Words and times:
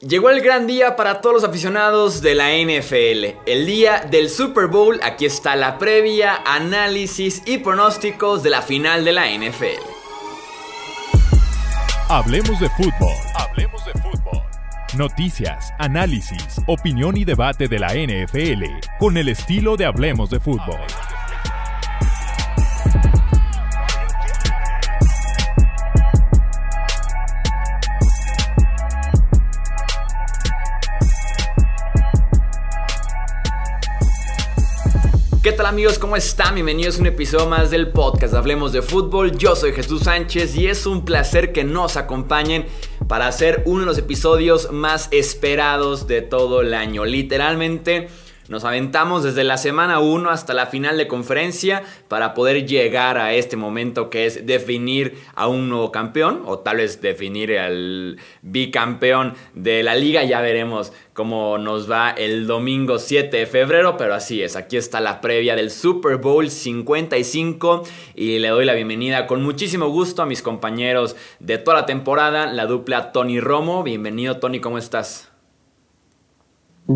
Llegó 0.00 0.30
el 0.30 0.40
gran 0.42 0.68
día 0.68 0.94
para 0.94 1.20
todos 1.20 1.34
los 1.34 1.44
aficionados 1.44 2.22
de 2.22 2.36
la 2.36 2.50
NFL, 2.50 3.40
el 3.46 3.66
día 3.66 4.06
del 4.08 4.30
Super 4.30 4.68
Bowl, 4.68 5.00
aquí 5.02 5.26
está 5.26 5.56
la 5.56 5.76
previa, 5.76 6.40
análisis 6.46 7.42
y 7.46 7.58
pronósticos 7.58 8.44
de 8.44 8.50
la 8.50 8.62
final 8.62 9.04
de 9.04 9.12
la 9.12 9.26
NFL. 9.26 9.82
Hablemos 12.08 12.60
de 12.60 12.70
fútbol, 12.70 13.12
hablemos 13.34 13.84
de 13.86 13.92
fútbol. 13.94 14.40
Noticias, 14.96 15.72
análisis, 15.80 16.60
opinión 16.68 17.16
y 17.16 17.24
debate 17.24 17.66
de 17.66 17.80
la 17.80 17.88
NFL 17.88 18.64
con 19.00 19.16
el 19.16 19.28
estilo 19.28 19.76
de 19.76 19.86
Hablemos 19.86 20.30
de 20.30 20.38
fútbol. 20.38 20.78
¿Qué 20.86 21.17
tal 35.68 35.74
amigos? 35.74 35.98
¿Cómo 35.98 36.16
están? 36.16 36.54
Bienvenidos 36.54 36.96
a 36.96 37.00
un 37.00 37.08
episodio 37.08 37.46
más 37.46 37.70
del 37.70 37.88
podcast 37.88 38.32
Hablemos 38.32 38.72
de 38.72 38.80
Fútbol. 38.80 39.36
Yo 39.36 39.54
soy 39.54 39.74
Jesús 39.74 40.04
Sánchez 40.04 40.56
y 40.56 40.66
es 40.66 40.86
un 40.86 41.04
placer 41.04 41.52
que 41.52 41.62
nos 41.62 41.98
acompañen 41.98 42.64
para 43.06 43.26
hacer 43.26 43.64
uno 43.66 43.80
de 43.80 43.86
los 43.86 43.98
episodios 43.98 44.72
más 44.72 45.08
esperados 45.10 46.06
de 46.06 46.22
todo 46.22 46.62
el 46.62 46.72
año. 46.72 47.04
Literalmente 47.04 48.08
nos 48.48 48.64
aventamos 48.64 49.24
desde 49.24 49.44
la 49.44 49.58
semana 49.58 50.00
1 50.00 50.30
hasta 50.30 50.54
la 50.54 50.66
final 50.66 50.96
de 50.96 51.06
conferencia 51.06 51.82
para 52.08 52.34
poder 52.34 52.66
llegar 52.66 53.18
a 53.18 53.34
este 53.34 53.56
momento 53.56 54.10
que 54.10 54.26
es 54.26 54.46
definir 54.46 55.18
a 55.34 55.48
un 55.48 55.68
nuevo 55.68 55.92
campeón 55.92 56.42
o 56.46 56.58
tal 56.58 56.78
vez 56.78 57.00
definir 57.00 57.58
al 57.58 58.18
bicampeón 58.42 59.34
de 59.54 59.82
la 59.82 59.94
liga. 59.94 60.24
Ya 60.24 60.40
veremos 60.40 60.92
cómo 61.12 61.58
nos 61.58 61.90
va 61.90 62.10
el 62.10 62.46
domingo 62.46 62.98
7 62.98 63.36
de 63.36 63.46
febrero, 63.46 63.96
pero 63.96 64.14
así 64.14 64.42
es, 64.42 64.56
aquí 64.56 64.76
está 64.76 65.00
la 65.00 65.20
previa 65.20 65.54
del 65.54 65.70
Super 65.70 66.16
Bowl 66.16 66.50
55 66.50 67.82
y 68.14 68.38
le 68.38 68.48
doy 68.48 68.64
la 68.64 68.74
bienvenida 68.74 69.26
con 69.26 69.42
muchísimo 69.42 69.88
gusto 69.88 70.22
a 70.22 70.26
mis 70.26 70.42
compañeros 70.42 71.16
de 71.38 71.58
toda 71.58 71.78
la 71.78 71.86
temporada, 71.86 72.46
la 72.46 72.66
dupla 72.66 73.12
Tony 73.12 73.40
Romo. 73.40 73.82
Bienvenido 73.82 74.38
Tony, 74.38 74.60
¿cómo 74.60 74.78
estás? 74.78 75.27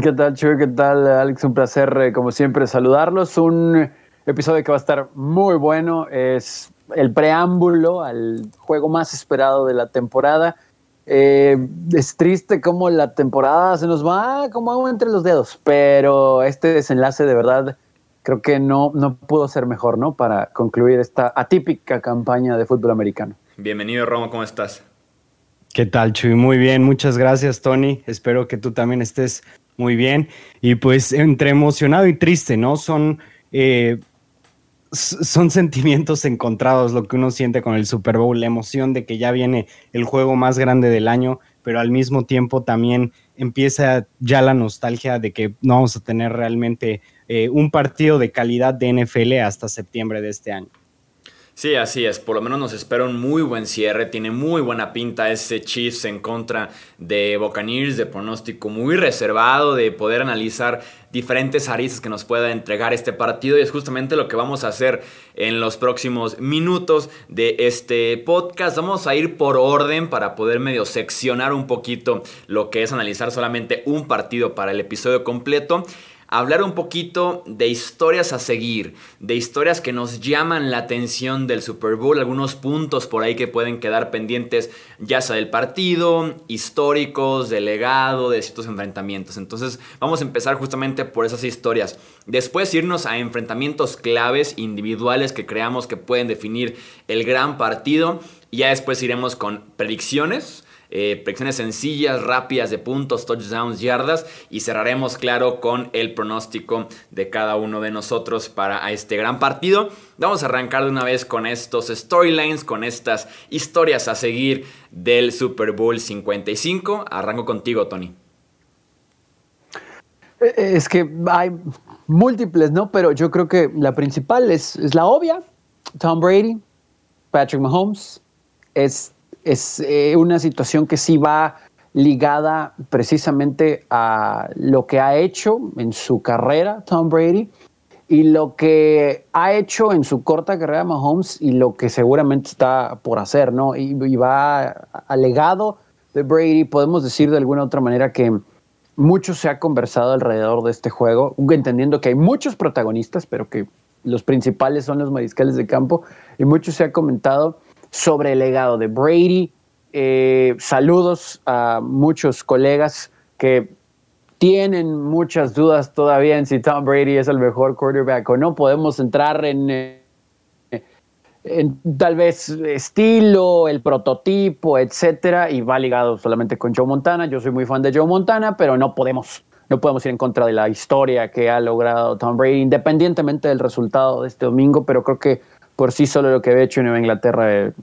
¿Qué 0.00 0.10
tal, 0.10 0.32
Chuy? 0.32 0.56
¿Qué 0.56 0.68
tal, 0.68 1.06
Alex? 1.06 1.44
Un 1.44 1.52
placer, 1.52 1.94
eh, 2.00 2.12
como 2.14 2.32
siempre, 2.32 2.66
saludarlos. 2.66 3.36
Un 3.36 3.90
episodio 4.24 4.64
que 4.64 4.72
va 4.72 4.76
a 4.76 4.80
estar 4.80 5.10
muy 5.14 5.56
bueno. 5.56 6.08
Es 6.08 6.72
el 6.96 7.12
preámbulo 7.12 8.02
al 8.02 8.46
juego 8.56 8.88
más 8.88 9.12
esperado 9.12 9.66
de 9.66 9.74
la 9.74 9.88
temporada. 9.88 10.56
Eh, 11.04 11.58
es 11.92 12.16
triste 12.16 12.62
cómo 12.62 12.88
la 12.88 13.14
temporada 13.14 13.76
se 13.76 13.86
nos 13.86 14.06
va 14.06 14.48
como 14.50 14.72
agua 14.72 14.88
entre 14.88 15.10
los 15.10 15.24
dedos, 15.24 15.60
pero 15.62 16.42
este 16.42 16.68
desenlace 16.68 17.26
de 17.26 17.34
verdad 17.34 17.76
creo 18.22 18.40
que 18.40 18.60
no, 18.60 18.92
no 18.94 19.16
pudo 19.16 19.46
ser 19.46 19.66
mejor, 19.66 19.98
¿no? 19.98 20.14
Para 20.14 20.46
concluir 20.46 21.00
esta 21.00 21.34
atípica 21.36 22.00
campaña 22.00 22.56
de 22.56 22.64
fútbol 22.64 22.92
americano. 22.92 23.34
Bienvenido, 23.58 24.06
Romo, 24.06 24.30
¿cómo 24.30 24.42
estás? 24.42 24.84
¿Qué 25.74 25.86
tal, 25.86 26.12
Chuy? 26.12 26.34
Muy 26.34 26.58
bien, 26.58 26.82
muchas 26.82 27.16
gracias, 27.16 27.62
Tony. 27.62 28.02
Espero 28.06 28.46
que 28.46 28.58
tú 28.58 28.72
también 28.72 29.00
estés 29.00 29.42
muy 29.76 29.96
bien. 29.96 30.28
Y 30.60 30.74
pues 30.76 31.12
entre 31.12 31.50
emocionado 31.50 32.06
y 32.06 32.14
triste, 32.14 32.56
¿no? 32.56 32.76
Son, 32.76 33.18
eh, 33.52 34.00
son 34.92 35.50
sentimientos 35.50 36.24
encontrados 36.24 36.92
lo 36.92 37.04
que 37.04 37.16
uno 37.16 37.30
siente 37.30 37.62
con 37.62 37.74
el 37.74 37.86
Super 37.86 38.18
Bowl, 38.18 38.38
la 38.38 38.46
emoción 38.46 38.92
de 38.92 39.04
que 39.04 39.18
ya 39.18 39.32
viene 39.32 39.66
el 39.92 40.04
juego 40.04 40.36
más 40.36 40.58
grande 40.58 40.90
del 40.90 41.08
año, 41.08 41.40
pero 41.62 41.80
al 41.80 41.90
mismo 41.90 42.26
tiempo 42.26 42.62
también 42.62 43.12
empieza 43.36 44.06
ya 44.20 44.42
la 44.42 44.54
nostalgia 44.54 45.18
de 45.18 45.32
que 45.32 45.54
no 45.62 45.74
vamos 45.74 45.96
a 45.96 46.00
tener 46.00 46.32
realmente 46.32 47.00
eh, 47.28 47.48
un 47.48 47.70
partido 47.70 48.18
de 48.18 48.30
calidad 48.30 48.74
de 48.74 48.92
NFL 48.92 49.38
hasta 49.38 49.68
septiembre 49.68 50.20
de 50.20 50.28
este 50.28 50.52
año. 50.52 50.68
Sí, 51.54 51.74
así 51.74 52.06
es. 52.06 52.18
Por 52.18 52.34
lo 52.34 52.40
menos 52.40 52.58
nos 52.58 52.72
espera 52.72 53.04
un 53.04 53.20
muy 53.20 53.42
buen 53.42 53.66
cierre. 53.66 54.06
Tiene 54.06 54.30
muy 54.30 54.62
buena 54.62 54.94
pinta 54.94 55.30
ese 55.30 55.60
Chiefs 55.60 56.06
en 56.06 56.18
contra 56.18 56.70
de 56.96 57.36
Buccaneers, 57.36 57.98
de 57.98 58.06
pronóstico 58.06 58.70
muy 58.70 58.96
reservado, 58.96 59.74
de 59.74 59.92
poder 59.92 60.22
analizar 60.22 60.80
diferentes 61.12 61.68
aristas 61.68 62.00
que 62.00 62.08
nos 62.08 62.24
pueda 62.24 62.50
entregar 62.52 62.94
este 62.94 63.12
partido. 63.12 63.58
Y 63.58 63.60
es 63.60 63.70
justamente 63.70 64.16
lo 64.16 64.28
que 64.28 64.36
vamos 64.36 64.64
a 64.64 64.68
hacer 64.68 65.02
en 65.34 65.60
los 65.60 65.76
próximos 65.76 66.38
minutos 66.40 67.10
de 67.28 67.56
este 67.58 68.16
podcast. 68.16 68.74
Vamos 68.78 69.06
a 69.06 69.14
ir 69.14 69.36
por 69.36 69.58
orden 69.58 70.08
para 70.08 70.34
poder 70.34 70.58
medio 70.58 70.86
seccionar 70.86 71.52
un 71.52 71.66
poquito 71.66 72.22
lo 72.46 72.70
que 72.70 72.82
es 72.82 72.92
analizar 72.92 73.30
solamente 73.30 73.82
un 73.84 74.08
partido 74.08 74.54
para 74.54 74.72
el 74.72 74.80
episodio 74.80 75.22
completo 75.22 75.84
hablar 76.32 76.62
un 76.62 76.72
poquito 76.72 77.44
de 77.46 77.68
historias 77.68 78.32
a 78.32 78.38
seguir, 78.38 78.94
de 79.20 79.34
historias 79.34 79.82
que 79.82 79.92
nos 79.92 80.20
llaman 80.20 80.70
la 80.70 80.78
atención 80.78 81.46
del 81.46 81.60
Super 81.60 81.96
Bowl, 81.96 82.18
algunos 82.18 82.54
puntos 82.54 83.06
por 83.06 83.22
ahí 83.22 83.36
que 83.36 83.48
pueden 83.48 83.80
quedar 83.80 84.10
pendientes, 84.10 84.70
ya 84.98 85.20
sea 85.20 85.36
del 85.36 85.50
partido, 85.50 86.34
históricos, 86.48 87.50
del 87.50 87.66
legado, 87.66 88.30
de 88.30 88.40
ciertos 88.40 88.64
enfrentamientos. 88.64 89.36
Entonces 89.36 89.78
vamos 90.00 90.22
a 90.22 90.24
empezar 90.24 90.54
justamente 90.54 91.04
por 91.04 91.26
esas 91.26 91.44
historias. 91.44 91.98
Después 92.24 92.72
irnos 92.72 93.04
a 93.04 93.18
enfrentamientos 93.18 93.98
claves 93.98 94.54
individuales 94.56 95.32
que 95.34 95.44
creamos 95.44 95.86
que 95.86 95.98
pueden 95.98 96.28
definir 96.28 96.78
el 97.08 97.24
gran 97.24 97.58
partido. 97.58 98.20
Y 98.50 98.58
ya 98.58 98.68
después 98.68 99.02
iremos 99.02 99.36
con 99.36 99.64
predicciones 99.76 100.64
eh, 100.94 101.16
predicciones 101.24 101.56
sencillas, 101.56 102.22
rápidas 102.22 102.68
de 102.68 102.76
puntos, 102.76 103.24
touchdowns, 103.24 103.80
yardas 103.80 104.26
y 104.50 104.60
cerraremos 104.60 105.16
claro 105.16 105.58
con 105.58 105.88
el 105.94 106.12
pronóstico 106.12 106.86
de 107.10 107.30
cada 107.30 107.56
uno 107.56 107.80
de 107.80 107.90
nosotros 107.90 108.50
para 108.50 108.92
este 108.92 109.16
gran 109.16 109.38
partido. 109.38 109.88
Vamos 110.18 110.42
a 110.42 110.46
arrancar 110.46 110.84
de 110.84 110.90
una 110.90 111.02
vez 111.02 111.24
con 111.24 111.46
estos 111.46 111.88
storylines, 111.88 112.62
con 112.62 112.84
estas 112.84 113.26
historias 113.48 114.06
a 114.06 114.14
seguir 114.14 114.66
del 114.90 115.32
Super 115.32 115.72
Bowl 115.72 115.98
55. 115.98 117.06
Arranco 117.10 117.46
contigo, 117.46 117.88
Tony. 117.88 118.14
Eh, 120.42 120.74
es 120.76 120.90
que 120.90 121.10
hay 121.26 121.52
múltiples, 122.06 122.70
¿no? 122.70 122.92
Pero 122.92 123.12
yo 123.12 123.30
creo 123.30 123.48
que 123.48 123.70
la 123.74 123.94
principal 123.94 124.50
es, 124.50 124.76
es 124.76 124.94
la 124.94 125.06
obvia. 125.06 125.42
Tom 125.98 126.20
Brady, 126.20 126.60
Patrick 127.30 127.62
Mahomes. 127.62 128.20
Es 128.74 129.14
es 129.44 129.80
eh, 129.80 130.14
una 130.16 130.38
situación 130.38 130.86
que 130.86 130.96
sí 130.96 131.18
va 131.18 131.56
ligada 131.94 132.74
precisamente 132.88 133.84
a 133.90 134.48
lo 134.56 134.86
que 134.86 135.00
ha 135.00 135.16
hecho 135.16 135.50
en 135.76 135.92
su 135.92 136.20
carrera 136.22 136.82
Tom 136.86 137.08
Brady 137.08 137.50
y 138.08 138.24
lo 138.24 138.54
que 138.56 139.26
ha 139.32 139.52
hecho 139.52 139.92
en 139.92 140.04
su 140.04 140.22
corta 140.22 140.58
carrera 140.58 140.84
Mahomes 140.84 141.40
y 141.40 141.52
lo 141.52 141.72
que 141.72 141.88
seguramente 141.88 142.50
está 142.50 142.96
por 143.02 143.18
hacer, 143.18 143.52
¿no? 143.52 143.74
Y, 143.76 143.96
y 144.06 144.16
va 144.16 144.64
al 145.06 145.20
legado 145.20 145.78
de 146.14 146.22
Brady, 146.22 146.64
podemos 146.64 147.02
decir 147.02 147.30
de 147.30 147.38
alguna 147.38 147.64
otra 147.64 147.80
manera 147.80 148.10
que 148.12 148.30
mucho 148.96 149.34
se 149.34 149.48
ha 149.48 149.58
conversado 149.58 150.12
alrededor 150.12 150.62
de 150.62 150.70
este 150.70 150.90
juego, 150.90 151.34
entendiendo 151.50 152.00
que 152.00 152.10
hay 152.10 152.14
muchos 152.14 152.56
protagonistas, 152.56 153.26
pero 153.26 153.48
que 153.48 153.64
los 154.04 154.22
principales 154.22 154.84
son 154.84 154.98
los 154.98 155.10
mariscales 155.10 155.56
de 155.56 155.66
campo, 155.66 156.02
y 156.38 156.44
mucho 156.44 156.72
se 156.72 156.84
ha 156.84 156.92
comentado 156.92 157.58
sobre 157.92 158.32
el 158.32 158.40
legado 158.40 158.78
de 158.78 158.88
Brady. 158.88 159.52
Eh, 159.92 160.56
saludos 160.58 161.40
a 161.44 161.80
muchos 161.82 162.42
colegas 162.42 163.12
que 163.36 163.70
tienen 164.38 165.00
muchas 165.02 165.54
dudas 165.54 165.92
todavía 165.94 166.38
en 166.38 166.46
si 166.46 166.58
Tom 166.58 166.84
Brady 166.84 167.18
es 167.18 167.28
el 167.28 167.38
mejor 167.38 167.76
quarterback 167.76 168.28
o 168.30 168.36
no. 168.36 168.54
Podemos 168.54 168.98
entrar 168.98 169.44
en, 169.44 169.68
eh, 169.70 170.02
en 171.44 171.78
tal 171.98 172.16
vez 172.16 172.48
estilo, 172.48 173.68
el 173.68 173.82
prototipo, 173.82 174.78
etcétera, 174.78 175.50
y 175.50 175.60
va 175.60 175.78
ligado 175.78 176.16
solamente 176.16 176.56
con 176.56 176.74
Joe 176.74 176.86
Montana. 176.86 177.26
Yo 177.26 177.40
soy 177.40 177.52
muy 177.52 177.66
fan 177.66 177.82
de 177.82 177.92
Joe 177.92 178.06
Montana, 178.06 178.56
pero 178.56 178.78
no 178.78 178.94
podemos, 178.94 179.44
no 179.68 179.80
podemos 179.80 180.04
ir 180.06 180.10
en 180.10 180.18
contra 180.18 180.46
de 180.46 180.54
la 180.54 180.68
historia 180.70 181.30
que 181.30 181.50
ha 181.50 181.60
logrado 181.60 182.16
Tom 182.16 182.38
Brady, 182.38 182.62
independientemente 182.62 183.48
del 183.48 183.58
resultado 183.58 184.22
de 184.22 184.28
este 184.28 184.46
domingo, 184.46 184.86
pero 184.86 185.04
creo 185.04 185.18
que 185.18 185.42
por 185.76 185.92
sí 185.92 186.06
solo 186.06 186.30
lo 186.30 186.42
que 186.42 186.50
había 186.50 186.64
hecho 186.64 186.80
en 186.80 186.86
Nueva 186.86 186.98
Inglaterra 186.98 187.66
es 187.66 187.74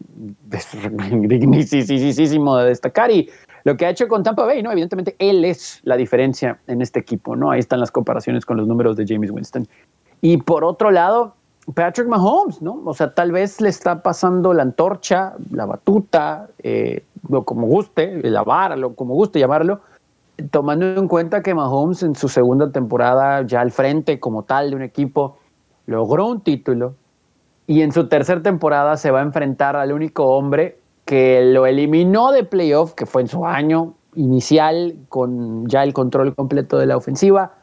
dignísimo 1.87 2.57
de 2.57 2.69
destacar. 2.69 3.11
Y 3.11 3.29
lo 3.63 3.77
que 3.77 3.85
ha 3.85 3.89
hecho 3.89 4.07
con 4.07 4.23
Tampa 4.23 4.45
Bay, 4.45 4.63
¿no? 4.63 4.71
Evidentemente, 4.71 5.15
él 5.19 5.43
es 5.45 5.79
la 5.83 5.97
diferencia 5.97 6.59
en 6.67 6.81
este 6.81 6.99
equipo, 6.99 7.35
¿no? 7.35 7.51
Ahí 7.51 7.59
están 7.59 7.79
las 7.79 7.91
comparaciones 7.91 8.45
con 8.45 8.57
los 8.57 8.67
números 8.67 8.95
de 8.95 9.05
James 9.07 9.31
Winston. 9.31 9.67
Y 10.21 10.37
por 10.37 10.63
otro 10.63 10.91
lado, 10.91 11.35
Patrick 11.73 12.07
Mahomes, 12.07 12.61
¿no? 12.61 12.81
O 12.85 12.93
sea, 12.93 13.13
tal 13.13 13.31
vez 13.31 13.61
le 13.61 13.69
está 13.69 14.01
pasando 14.01 14.53
la 14.53 14.63
antorcha, 14.63 15.33
la 15.51 15.65
batuta, 15.65 16.47
eh, 16.63 17.03
lo 17.27 17.43
como 17.43 17.67
guste, 17.67 18.21
la 18.23 18.43
vara, 18.43 18.75
lo 18.75 18.95
como 18.95 19.13
guste 19.13 19.39
llamarlo, 19.39 19.81
tomando 20.51 20.85
en 20.85 21.07
cuenta 21.07 21.43
que 21.43 21.53
Mahomes 21.53 22.03
en 22.03 22.15
su 22.15 22.29
segunda 22.29 22.71
temporada, 22.71 23.45
ya 23.45 23.61
al 23.61 23.71
frente 23.71 24.19
como 24.19 24.43
tal 24.43 24.69
de 24.71 24.75
un 24.77 24.81
equipo, 24.81 25.37
logró 25.85 26.27
un 26.27 26.41
título, 26.41 26.95
y 27.69 27.83
en 27.83 27.91
su 27.91 28.07
tercera 28.07 28.41
temporada 28.41 28.97
se 28.97 29.11
va 29.11 29.19
a 29.19 29.21
enfrentar 29.21 29.75
al 29.75 29.91
único 29.91 30.25
hombre 30.25 30.79
que 31.05 31.39
lo 31.53 31.67
eliminó 31.67 32.31
de 32.31 32.43
playoff, 32.43 32.95
que 32.95 33.05
fue 33.05 33.21
en 33.21 33.27
su 33.27 33.45
año 33.45 33.93
inicial 34.15 34.95
con 35.07 35.67
ya 35.67 35.83
el 35.83 35.93
control 35.93 36.33
completo 36.33 36.79
de 36.79 36.87
la 36.87 36.97
ofensiva. 36.97 37.53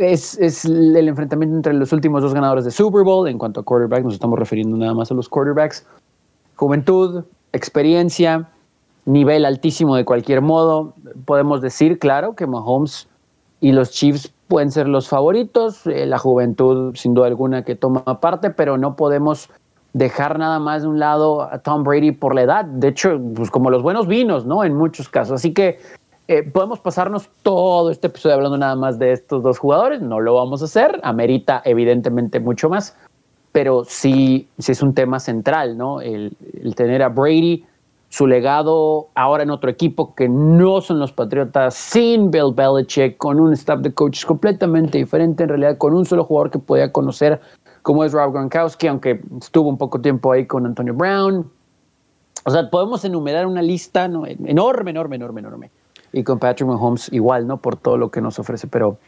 Es, 0.00 0.36
es, 0.40 0.64
el 0.64 1.06
enfrentamiento 1.06 1.54
entre 1.54 1.74
los 1.74 1.92
últimos 1.92 2.22
dos 2.22 2.34
ganadores 2.34 2.64
de 2.64 2.72
Super 2.72 3.04
Bowl. 3.04 3.28
En 3.28 3.38
cuanto 3.38 3.60
a 3.60 3.62
quarterback, 3.62 4.02
nos 4.02 4.14
estamos 4.14 4.36
refiriendo 4.36 4.76
nada 4.76 4.94
más 4.94 5.12
a 5.12 5.14
los 5.14 5.28
quarterbacks. 5.28 5.86
Juventud, 6.56 7.22
experiencia, 7.52 8.48
nivel 9.04 9.44
altísimo 9.44 9.94
de 9.94 10.04
cualquier 10.04 10.40
modo. 10.40 10.94
Podemos 11.24 11.60
decir, 11.60 12.00
claro, 12.00 12.34
que 12.34 12.48
Mahomes 12.48 13.08
y 13.60 13.70
los 13.70 13.92
Chiefs 13.92 14.34
pueden 14.50 14.72
ser 14.72 14.88
los 14.88 15.08
favoritos. 15.08 15.86
Eh, 15.86 16.04
la 16.04 16.18
juventud, 16.18 16.94
sin 16.96 17.14
duda 17.14 17.28
alguna, 17.28 17.64
que 17.64 17.76
toma 17.76 18.20
parte, 18.20 18.50
pero 18.50 18.76
no 18.76 18.96
podemos 18.96 19.48
dejar 19.92 20.38
nada 20.38 20.58
más 20.58 20.82
de 20.82 20.88
un 20.88 20.98
lado 20.98 21.42
a 21.42 21.58
Tom 21.60 21.84
Brady 21.84 22.12
por 22.12 22.34
la 22.34 22.42
edad. 22.42 22.64
De 22.64 22.88
hecho, 22.88 23.18
pues 23.34 23.50
como 23.50 23.70
los 23.70 23.82
buenos 23.82 24.06
vinos, 24.08 24.44
¿no? 24.44 24.64
En 24.64 24.74
muchos 24.74 25.08
casos. 25.08 25.36
Así 25.36 25.54
que 25.54 25.78
eh, 26.28 26.42
podemos 26.42 26.80
pasarnos 26.80 27.30
todo 27.42 27.90
este 27.90 28.08
episodio 28.08 28.34
hablando 28.34 28.58
nada 28.58 28.74
más 28.74 28.98
de 28.98 29.12
estos 29.12 29.42
dos 29.42 29.58
jugadores. 29.58 30.02
No 30.02 30.20
lo 30.20 30.34
vamos 30.34 30.62
a 30.62 30.64
hacer. 30.64 31.00
Amerita, 31.04 31.62
evidentemente, 31.64 32.40
mucho 32.40 32.68
más. 32.68 32.96
Pero 33.52 33.84
sí, 33.84 34.48
sí 34.58 34.72
es 34.72 34.82
un 34.82 34.94
tema 34.94 35.20
central, 35.20 35.78
¿no? 35.78 36.00
El, 36.00 36.36
el 36.62 36.74
tener 36.74 37.02
a 37.02 37.08
Brady, 37.08 37.64
su 38.10 38.26
legado 38.26 39.08
ahora 39.14 39.44
en 39.44 39.50
otro 39.50 39.70
equipo 39.70 40.14
que 40.16 40.28
no 40.28 40.80
son 40.80 40.98
los 40.98 41.12
Patriotas, 41.12 41.74
sin 41.74 42.30
Bill 42.30 42.52
Belichick, 42.52 43.16
con 43.16 43.38
un 43.38 43.52
staff 43.52 43.80
de 43.80 43.94
coaches 43.94 44.26
completamente 44.26 44.98
diferente, 44.98 45.44
en 45.44 45.48
realidad 45.48 45.78
con 45.78 45.94
un 45.94 46.04
solo 46.04 46.24
jugador 46.24 46.50
que 46.50 46.58
podía 46.58 46.92
conocer 46.92 47.40
como 47.82 48.04
es 48.04 48.12
Rob 48.12 48.32
Gronkowski, 48.32 48.88
aunque 48.88 49.22
estuvo 49.40 49.68
un 49.68 49.78
poco 49.78 50.00
tiempo 50.00 50.32
ahí 50.32 50.44
con 50.44 50.66
Antonio 50.66 50.92
Brown. 50.92 51.48
O 52.44 52.50
sea, 52.50 52.68
podemos 52.68 53.04
enumerar 53.04 53.46
una 53.46 53.62
lista 53.62 54.08
¿no? 54.08 54.26
enorme, 54.26 54.90
enorme, 54.90 55.16
enorme, 55.16 55.40
enorme. 55.40 55.70
Y 56.12 56.24
con 56.24 56.40
Patrick 56.40 56.68
Mahomes 56.68 57.12
igual, 57.12 57.46
¿no? 57.46 57.58
Por 57.58 57.76
todo 57.76 57.96
lo 57.96 58.10
que 58.10 58.20
nos 58.20 58.38
ofrece, 58.40 58.66
pero, 58.66 58.98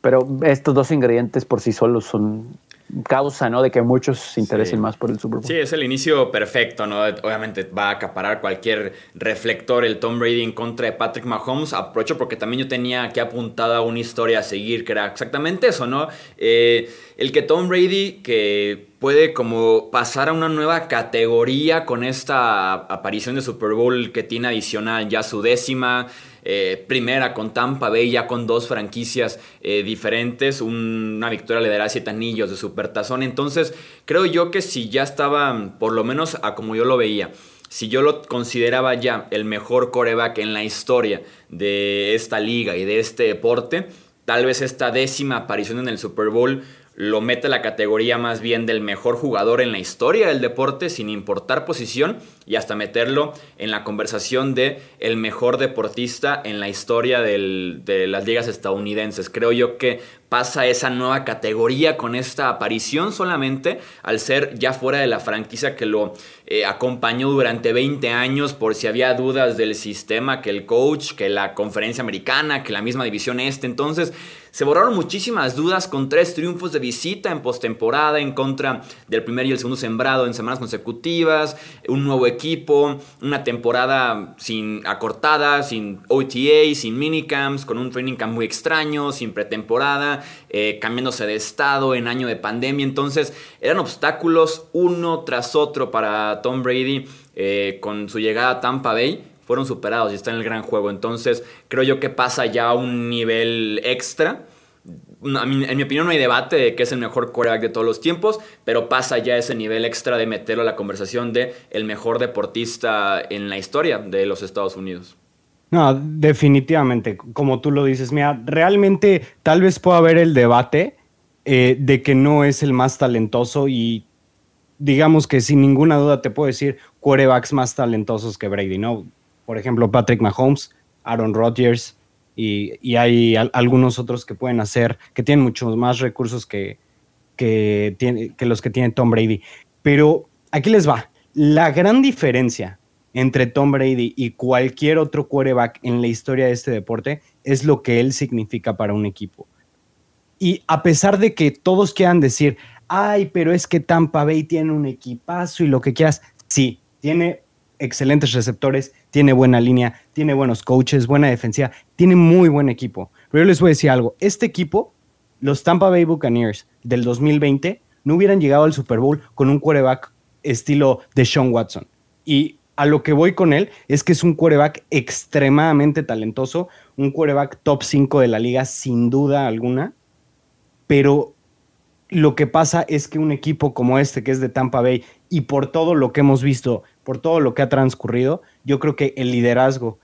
pero 0.00 0.26
estos 0.42 0.74
dos 0.74 0.90
ingredientes 0.90 1.44
por 1.44 1.60
sí 1.60 1.72
solos 1.72 2.04
son 2.04 2.58
causa, 3.06 3.48
¿no? 3.48 3.62
De 3.62 3.70
que 3.70 3.82
muchos 3.82 4.18
se 4.18 4.40
interesen 4.40 4.80
más 4.80 4.96
por 4.96 5.10
el 5.10 5.18
Super 5.18 5.40
Bowl. 5.40 5.46
Sí, 5.46 5.54
es 5.54 5.72
el 5.72 5.82
inicio 5.82 6.30
perfecto, 6.30 6.86
¿no? 6.86 7.00
Obviamente 7.22 7.64
va 7.64 7.88
a 7.88 7.90
acaparar 7.92 8.40
cualquier 8.40 8.92
reflector 9.14 9.84
el 9.84 9.98
Tom 9.98 10.18
Brady 10.18 10.42
en 10.42 10.52
contra 10.52 10.86
de 10.86 10.92
Patrick 10.92 11.24
Mahomes. 11.24 11.72
Aprovecho 11.72 12.16
porque 12.16 12.36
también 12.36 12.62
yo 12.62 12.68
tenía 12.68 13.04
aquí 13.04 13.20
apuntada 13.20 13.80
una 13.80 13.98
historia 13.98 14.40
a 14.40 14.42
seguir, 14.42 14.84
que 14.84 14.92
era 14.92 15.06
exactamente 15.06 15.68
eso, 15.68 15.86
¿no? 15.86 16.08
Eh, 16.36 16.88
el 17.16 17.32
que 17.32 17.42
Tom 17.42 17.68
Brady, 17.68 18.20
que 18.22 18.88
puede 18.98 19.32
como 19.32 19.90
pasar 19.90 20.28
a 20.28 20.32
una 20.32 20.48
nueva 20.48 20.88
categoría 20.88 21.84
con 21.84 22.04
esta 22.04 22.74
aparición 22.74 23.34
de 23.34 23.42
Super 23.42 23.72
Bowl 23.74 24.12
que 24.12 24.22
tiene 24.22 24.48
adicional 24.48 25.08
ya 25.08 25.22
su 25.22 25.42
décima. 25.42 26.06
Eh, 26.44 26.84
primera 26.88 27.34
con 27.34 27.52
Tampa 27.52 27.88
Bay, 27.88 28.10
ya 28.10 28.26
con 28.26 28.46
dos 28.46 28.68
franquicias 28.68 29.38
eh, 29.60 29.82
diferentes. 29.82 30.60
una 30.60 31.28
victoria 31.28 31.60
le 31.60 31.68
dará 31.68 31.88
siete 31.88 32.10
anillos 32.10 32.50
de 32.50 32.56
supertazón. 32.56 33.22
Entonces, 33.22 33.74
creo 34.04 34.26
yo 34.26 34.50
que 34.50 34.62
si 34.62 34.88
ya 34.88 35.02
estaba, 35.02 35.78
por 35.78 35.92
lo 35.92 36.04
menos 36.04 36.38
a 36.42 36.54
como 36.54 36.74
yo 36.76 36.84
lo 36.84 36.96
veía, 36.96 37.30
si 37.68 37.88
yo 37.88 38.02
lo 38.02 38.22
consideraba 38.22 38.94
ya 38.94 39.28
el 39.30 39.44
mejor 39.44 39.90
coreback 39.90 40.38
en 40.38 40.52
la 40.52 40.64
historia 40.64 41.22
de 41.48 42.14
esta 42.14 42.40
liga 42.40 42.76
y 42.76 42.84
de 42.84 42.98
este 42.98 43.24
deporte, 43.24 43.86
tal 44.24 44.44
vez 44.44 44.60
esta 44.60 44.90
décima 44.90 45.36
aparición 45.36 45.78
en 45.78 45.88
el 45.88 45.98
Super 45.98 46.30
Bowl 46.30 46.64
lo 46.96 47.20
mete 47.20 47.46
a 47.46 47.50
la 47.50 47.62
categoría 47.62 48.18
más 48.18 48.40
bien 48.40 48.66
del 48.66 48.80
mejor 48.80 49.16
jugador 49.16 49.60
en 49.60 49.72
la 49.72 49.78
historia 49.78 50.28
del 50.28 50.40
deporte 50.40 50.90
sin 50.90 51.08
importar 51.08 51.64
posición 51.64 52.18
y 52.50 52.56
hasta 52.56 52.74
meterlo 52.74 53.32
en 53.58 53.70
la 53.70 53.84
conversación 53.84 54.56
de 54.56 54.82
el 54.98 55.16
mejor 55.16 55.56
deportista 55.56 56.42
en 56.44 56.58
la 56.58 56.68
historia 56.68 57.20
de 57.20 58.06
las 58.08 58.26
ligas 58.26 58.48
estadounidenses. 58.48 59.30
Creo 59.30 59.52
yo 59.52 59.78
que 59.78 60.00
pasa 60.28 60.66
esa 60.66 60.90
nueva 60.90 61.24
categoría 61.24 61.96
con 61.96 62.14
esta 62.16 62.48
aparición 62.48 63.12
solamente 63.12 63.80
al 64.02 64.18
ser 64.18 64.58
ya 64.58 64.72
fuera 64.72 64.98
de 64.98 65.06
la 65.06 65.20
franquicia 65.20 65.76
que 65.76 65.86
lo 65.86 66.14
eh, 66.46 66.64
acompañó 66.64 67.30
durante 67.30 67.72
20 67.72 68.08
años 68.10 68.52
por 68.52 68.74
si 68.74 68.86
había 68.86 69.14
dudas 69.14 69.56
del 69.56 69.74
sistema, 69.74 70.40
que 70.40 70.50
el 70.50 70.66
coach, 70.66 71.12
que 71.12 71.28
la 71.28 71.54
conferencia 71.54 72.02
americana, 72.02 72.62
que 72.62 72.72
la 72.72 72.80
misma 72.80 73.04
división 73.04 73.40
este. 73.40 73.66
Entonces 73.66 74.12
se 74.52 74.64
borraron 74.64 74.94
muchísimas 74.94 75.54
dudas 75.54 75.86
con 75.86 76.08
tres 76.08 76.34
triunfos 76.34 76.72
de 76.72 76.80
visita 76.80 77.30
en 77.30 77.40
postemporada 77.40 78.18
en 78.18 78.32
contra 78.32 78.82
del 79.06 79.22
primer 79.22 79.46
y 79.46 79.52
el 79.52 79.58
segundo 79.58 79.76
sembrado 79.76 80.26
en 80.26 80.34
semanas 80.34 80.58
consecutivas, 80.58 81.56
un 81.88 82.04
nuevo 82.04 82.26
equipo, 82.26 82.39
una 83.20 83.44
temporada 83.44 84.34
sin 84.38 84.86
acortada, 84.86 85.62
sin 85.62 86.00
OTA, 86.08 86.74
sin 86.74 86.98
minicamps, 86.98 87.64
con 87.64 87.78
un 87.78 87.90
training 87.90 88.16
camp 88.16 88.34
muy 88.34 88.44
extraño, 88.44 89.12
sin 89.12 89.32
pretemporada, 89.32 90.24
eh, 90.48 90.78
cambiándose 90.80 91.26
de 91.26 91.34
estado 91.34 91.94
en 91.94 92.08
año 92.08 92.26
de 92.26 92.36
pandemia. 92.36 92.84
Entonces 92.84 93.32
eran 93.60 93.78
obstáculos 93.78 94.66
uno 94.72 95.20
tras 95.20 95.54
otro 95.54 95.90
para 95.90 96.42
Tom 96.42 96.62
Brady 96.62 97.06
eh, 97.36 97.78
con 97.80 98.08
su 98.08 98.18
llegada 98.18 98.50
a 98.50 98.60
Tampa 98.60 98.92
Bay 98.92 99.24
fueron 99.50 99.66
superados 99.66 100.12
y 100.12 100.14
está 100.14 100.30
en 100.30 100.36
el 100.36 100.44
gran 100.44 100.62
juego. 100.62 100.90
Entonces, 100.90 101.42
creo 101.66 101.82
yo 101.82 101.98
que 101.98 102.08
pasa 102.08 102.46
ya 102.46 102.68
a 102.68 102.74
un 102.74 103.10
nivel 103.10 103.80
extra. 103.82 104.44
En 105.22 105.76
mi 105.76 105.82
opinión 105.82 106.06
no 106.06 106.12
hay 106.12 106.18
debate 106.18 106.56
de 106.56 106.74
que 106.74 106.82
es 106.82 106.92
el 106.92 106.98
mejor 106.98 107.32
quarterback 107.32 107.62
de 107.62 107.68
todos 107.68 107.86
los 107.86 108.00
tiempos, 108.00 108.38
pero 108.64 108.88
pasa 108.88 109.18
ya 109.18 109.36
ese 109.36 109.54
nivel 109.54 109.84
extra 109.84 110.16
de 110.16 110.26
meterlo 110.26 110.62
a 110.62 110.64
la 110.66 110.76
conversación 110.76 111.32
de 111.32 111.54
el 111.70 111.84
mejor 111.84 112.18
deportista 112.18 113.20
en 113.28 113.48
la 113.48 113.58
historia 113.58 113.98
de 113.98 114.26
los 114.26 114.42
Estados 114.42 114.76
Unidos. 114.76 115.16
No, 115.70 115.94
definitivamente, 115.94 117.16
como 117.32 117.60
tú 117.60 117.70
lo 117.70 117.84
dices, 117.84 118.12
mira, 118.12 118.42
realmente 118.44 119.22
tal 119.42 119.62
vez 119.62 119.78
pueda 119.78 119.98
haber 119.98 120.18
el 120.18 120.34
debate 120.34 120.96
eh, 121.44 121.76
de 121.78 122.02
que 122.02 122.14
no 122.14 122.44
es 122.44 122.62
el 122.62 122.72
más 122.72 122.98
talentoso 122.98 123.68
y 123.68 124.04
digamos 124.78 125.26
que 125.26 125.40
sin 125.40 125.60
ninguna 125.60 125.96
duda 125.96 126.22
te 126.22 126.30
puedo 126.30 126.48
decir 126.48 126.78
quarterbacks 126.98 127.52
más 127.52 127.74
talentosos 127.74 128.36
que 128.36 128.48
Brady, 128.48 128.78
¿no? 128.78 129.06
por 129.50 129.58
ejemplo, 129.58 129.90
Patrick 129.90 130.20
Mahomes, 130.20 130.70
Aaron 131.02 131.34
Rodgers, 131.34 131.96
y, 132.40 132.96
hay 132.96 133.36
algunos 133.36 133.98
otros 133.98 134.24
que 134.24 134.34
pueden 134.34 134.60
hacer, 134.60 134.98
que 135.14 135.22
tienen 135.22 135.44
muchos 135.44 135.76
más 135.76 135.98
recursos 135.98 136.46
que, 136.46 136.78
que, 137.36 138.32
que 138.36 138.46
los 138.46 138.62
que 138.62 138.70
tiene 138.70 138.90
Tom 138.90 139.10
Brady. 139.10 139.42
Pero 139.82 140.28
aquí 140.50 140.70
les 140.70 140.88
va. 140.88 141.10
La 141.34 141.70
gran 141.70 142.02
diferencia 142.02 142.78
entre 143.12 143.46
Tom 143.46 143.72
Brady 143.72 144.14
y 144.16 144.30
cualquier 144.30 144.98
otro 144.98 145.28
quarterback 145.28 145.80
en 145.82 146.00
la 146.00 146.06
historia 146.06 146.46
de 146.46 146.52
este 146.52 146.70
deporte 146.70 147.20
es 147.44 147.64
lo 147.64 147.82
que 147.82 148.00
él 148.00 148.12
significa 148.12 148.76
para 148.76 148.94
un 148.94 149.04
equipo. 149.04 149.46
Y 150.38 150.62
a 150.66 150.82
pesar 150.82 151.18
de 151.18 151.34
que 151.34 151.50
todos 151.50 151.92
quieran 151.92 152.20
decir, 152.20 152.56
ay, 152.88 153.26
pero 153.26 153.52
es 153.52 153.66
que 153.66 153.80
Tampa 153.80 154.24
Bay 154.24 154.44
tiene 154.44 154.72
un 154.72 154.86
equipazo 154.86 155.64
y 155.64 155.66
lo 155.66 155.80
que 155.80 155.92
quieras, 155.92 156.22
sí, 156.48 156.80
tiene 157.00 157.42
excelentes 157.80 158.32
receptores, 158.32 158.92
tiene 159.10 159.32
buena 159.32 159.60
línea, 159.60 160.00
tiene 160.12 160.34
buenos 160.34 160.62
coaches, 160.62 161.06
buena 161.06 161.28
defensiva, 161.28 161.72
tiene 161.96 162.14
muy 162.14 162.48
buen 162.48 162.68
equipo. 162.68 163.10
Pero 163.30 163.44
yo 163.44 163.48
les 163.48 163.60
voy 163.60 163.68
a 163.68 163.72
decir 163.72 163.90
algo, 163.90 164.14
este 164.20 164.46
equipo, 164.46 164.94
los 165.40 165.64
Tampa 165.64 165.90
Bay 165.90 166.04
Buccaneers 166.04 166.68
del 166.84 167.02
2020, 167.02 167.82
no 168.04 168.14
hubieran 168.14 168.40
llegado 168.40 168.64
al 168.64 168.72
Super 168.72 169.00
Bowl 169.00 169.20
con 169.34 169.50
un 169.50 169.58
quarterback 169.58 170.12
estilo 170.42 171.00
de 171.14 171.24
Sean 171.24 171.52
Watson. 171.52 171.86
Y 172.24 172.58
a 172.76 172.86
lo 172.86 173.02
que 173.02 173.12
voy 173.12 173.34
con 173.34 173.52
él 173.52 173.70
es 173.88 174.04
que 174.04 174.12
es 174.12 174.22
un 174.22 174.34
quarterback 174.34 174.84
extremadamente 174.90 176.02
talentoso, 176.02 176.68
un 176.96 177.10
quarterback 177.10 177.58
top 177.62 177.82
5 177.82 178.20
de 178.20 178.28
la 178.28 178.38
liga 178.38 178.64
sin 178.64 179.10
duda 179.10 179.46
alguna, 179.46 179.92
pero 180.86 181.34
lo 182.08 182.34
que 182.34 182.46
pasa 182.46 182.84
es 182.88 183.06
que 183.06 183.18
un 183.18 183.32
equipo 183.32 183.74
como 183.74 183.98
este, 183.98 184.24
que 184.24 184.30
es 184.30 184.40
de 184.40 184.48
Tampa 184.48 184.80
Bay, 184.80 185.04
y 185.28 185.42
por 185.42 185.70
todo 185.70 185.94
lo 185.94 186.12
que 186.12 186.20
hemos 186.20 186.42
visto, 186.42 186.82
por 187.04 187.18
todo 187.18 187.40
lo 187.40 187.54
que 187.54 187.62
ha 187.62 187.68
transcurrido, 187.68 188.42
yo 188.64 188.78
creo 188.78 188.96
que 188.96 189.14
el 189.16 189.32
liderazgo 189.32 189.98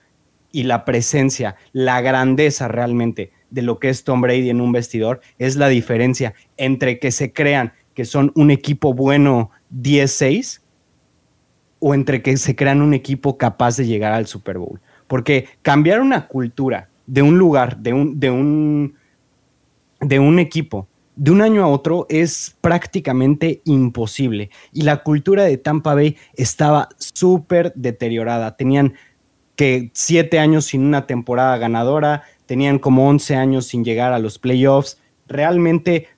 y 0.53 0.63
la 0.63 0.85
presencia, 0.85 1.57
la 1.73 2.01
grandeza 2.01 2.69
realmente 2.69 3.33
de 3.51 3.63
lo 3.63 3.79
que 3.79 3.89
es 3.89 4.05
Tom 4.05 4.21
Brady 4.21 4.51
en 4.51 4.61
un 4.61 4.73
vestidor 4.73 5.21
es 5.39 5.57
la 5.57 5.69
diferencia 5.69 6.35
entre 6.57 6.99
que 6.99 7.11
se 7.11 7.33
crean 7.33 7.73
que 7.95 8.05
son 8.05 8.33
un 8.35 8.51
equipo 8.51 8.93
bueno 8.93 9.51
10-6 9.75 10.61
o 11.79 11.95
entre 11.95 12.23
que 12.23 12.37
se 12.37 12.55
crean 12.55 12.83
un 12.83 12.95
equipo 12.95 13.39
capaz 13.39 13.77
de 13.77 13.87
llegar 13.87 14.13
al 14.13 14.27
Super 14.27 14.59
Bowl. 14.59 14.81
Porque 15.07 15.49
cambiar 15.63 16.01
una 16.01 16.27
cultura 16.27 16.89
de 17.07 17.23
un 17.23 17.39
lugar, 17.39 17.79
de 17.79 17.93
un, 17.93 18.19
de 18.19 18.31
un, 18.31 18.95
de 20.01 20.19
un 20.19 20.39
equipo, 20.39 20.89
de 21.17 21.31
un 21.31 21.41
año 21.41 21.65
a 21.65 21.69
otro 21.69 22.07
es 22.09 22.57
prácticamente 22.61 23.63
imposible. 23.65 24.51
Y 24.73 24.83
la 24.83 25.03
cultura 25.03 25.45
de 25.45 25.57
Tampa 25.57 25.95
Bay 25.95 26.17
estaba 26.35 26.91
súper 26.99 27.73
deteriorada. 27.75 28.57
Tenían 28.57 28.95
que 29.57 29.91
siete 29.95 30.39
años 30.39 30.67
sin 30.67 30.85
una 30.85 31.07
temporada 31.07 31.57
ganadora, 31.57 32.23
tenían 32.45 32.79
como 32.79 33.09
11 33.09 33.35
años 33.35 33.67
sin 33.67 33.85
llegar 33.85 34.13
a 34.13 34.19
los 34.19 34.39
playoffs. 34.39 35.01
Realmente 35.27 36.09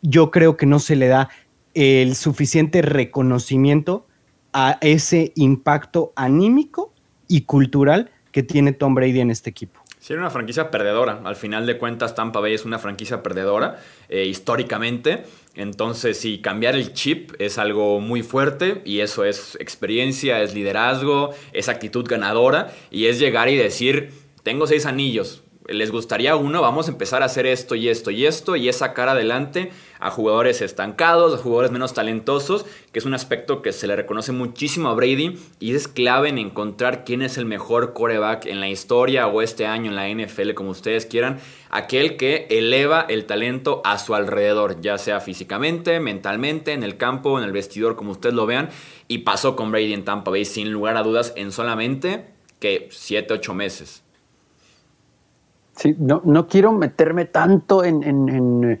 yo 0.00 0.30
creo 0.30 0.56
que 0.56 0.66
no 0.66 0.78
se 0.78 0.96
le 0.96 1.08
da 1.08 1.28
el 1.74 2.16
suficiente 2.16 2.80
reconocimiento 2.80 4.06
a 4.54 4.78
ese 4.80 5.32
impacto 5.36 6.14
anímico 6.16 6.94
y 7.28 7.42
cultural 7.42 8.10
que 8.32 8.42
tiene 8.42 8.72
Tom 8.72 8.94
Brady 8.94 9.20
en 9.20 9.30
este 9.30 9.50
equipo. 9.50 9.80
Sí, 10.06 10.12
era 10.12 10.22
una 10.22 10.30
franquicia 10.30 10.70
perdedora. 10.70 11.20
Al 11.24 11.34
final 11.34 11.66
de 11.66 11.78
cuentas, 11.78 12.14
Tampa 12.14 12.38
Bay 12.38 12.54
es 12.54 12.64
una 12.64 12.78
franquicia 12.78 13.24
perdedora 13.24 13.80
eh, 14.08 14.24
históricamente. 14.24 15.24
Entonces, 15.56 16.16
sí, 16.16 16.38
cambiar 16.38 16.76
el 16.76 16.92
chip 16.92 17.32
es 17.40 17.58
algo 17.58 17.98
muy 17.98 18.22
fuerte 18.22 18.82
y 18.84 19.00
eso 19.00 19.24
es 19.24 19.56
experiencia, 19.58 20.40
es 20.42 20.54
liderazgo, 20.54 21.34
es 21.52 21.68
actitud 21.68 22.06
ganadora 22.08 22.72
y 22.88 23.06
es 23.06 23.18
llegar 23.18 23.48
y 23.48 23.56
decir, 23.56 24.12
tengo 24.44 24.68
seis 24.68 24.86
anillos, 24.86 25.42
les 25.68 25.90
gustaría 25.90 26.36
uno, 26.36 26.62
vamos 26.62 26.88
a 26.88 26.92
empezar 26.92 27.22
a 27.22 27.26
hacer 27.26 27.46
esto 27.46 27.74
y 27.74 27.88
esto 27.88 28.10
y 28.10 28.26
esto 28.26 28.56
y 28.56 28.68
es 28.68 28.76
sacar 28.76 29.08
adelante 29.08 29.70
a 29.98 30.10
jugadores 30.10 30.60
estancados, 30.60 31.34
a 31.34 31.42
jugadores 31.42 31.70
menos 31.70 31.94
talentosos, 31.94 32.66
que 32.92 32.98
es 32.98 33.04
un 33.04 33.14
aspecto 33.14 33.62
que 33.62 33.72
se 33.72 33.86
le 33.86 33.96
reconoce 33.96 34.32
muchísimo 34.32 34.88
a 34.88 34.94
Brady 34.94 35.38
y 35.58 35.74
es 35.74 35.88
clave 35.88 36.28
en 36.28 36.38
encontrar 36.38 37.04
quién 37.04 37.22
es 37.22 37.38
el 37.38 37.46
mejor 37.46 37.94
coreback 37.94 38.46
en 38.46 38.60
la 38.60 38.68
historia 38.68 39.26
o 39.26 39.42
este 39.42 39.66
año 39.66 39.90
en 39.90 39.96
la 39.96 40.08
NFL, 40.08 40.54
como 40.54 40.70
ustedes 40.70 41.06
quieran, 41.06 41.40
aquel 41.70 42.16
que 42.16 42.46
eleva 42.50 43.06
el 43.08 43.24
talento 43.24 43.80
a 43.84 43.98
su 43.98 44.14
alrededor, 44.14 44.80
ya 44.80 44.98
sea 44.98 45.20
físicamente, 45.20 45.98
mentalmente, 46.00 46.72
en 46.72 46.82
el 46.82 46.96
campo, 46.96 47.38
en 47.38 47.44
el 47.44 47.52
vestidor, 47.52 47.96
como 47.96 48.12
ustedes 48.12 48.34
lo 48.34 48.46
vean, 48.46 48.68
y 49.08 49.18
pasó 49.18 49.56
con 49.56 49.70
Brady 49.70 49.94
en 49.94 50.04
Tampa 50.04 50.30
Bay 50.30 50.44
sin 50.44 50.70
lugar 50.72 50.96
a 50.96 51.02
dudas 51.02 51.32
en 51.36 51.52
solamente 51.52 52.26
que 52.60 52.88
7, 52.90 53.34
8 53.34 53.54
meses. 53.54 54.05
Sí, 55.76 55.94
no, 55.98 56.22
no 56.24 56.48
quiero 56.48 56.72
meterme 56.72 57.26
tanto 57.26 57.84
en, 57.84 58.80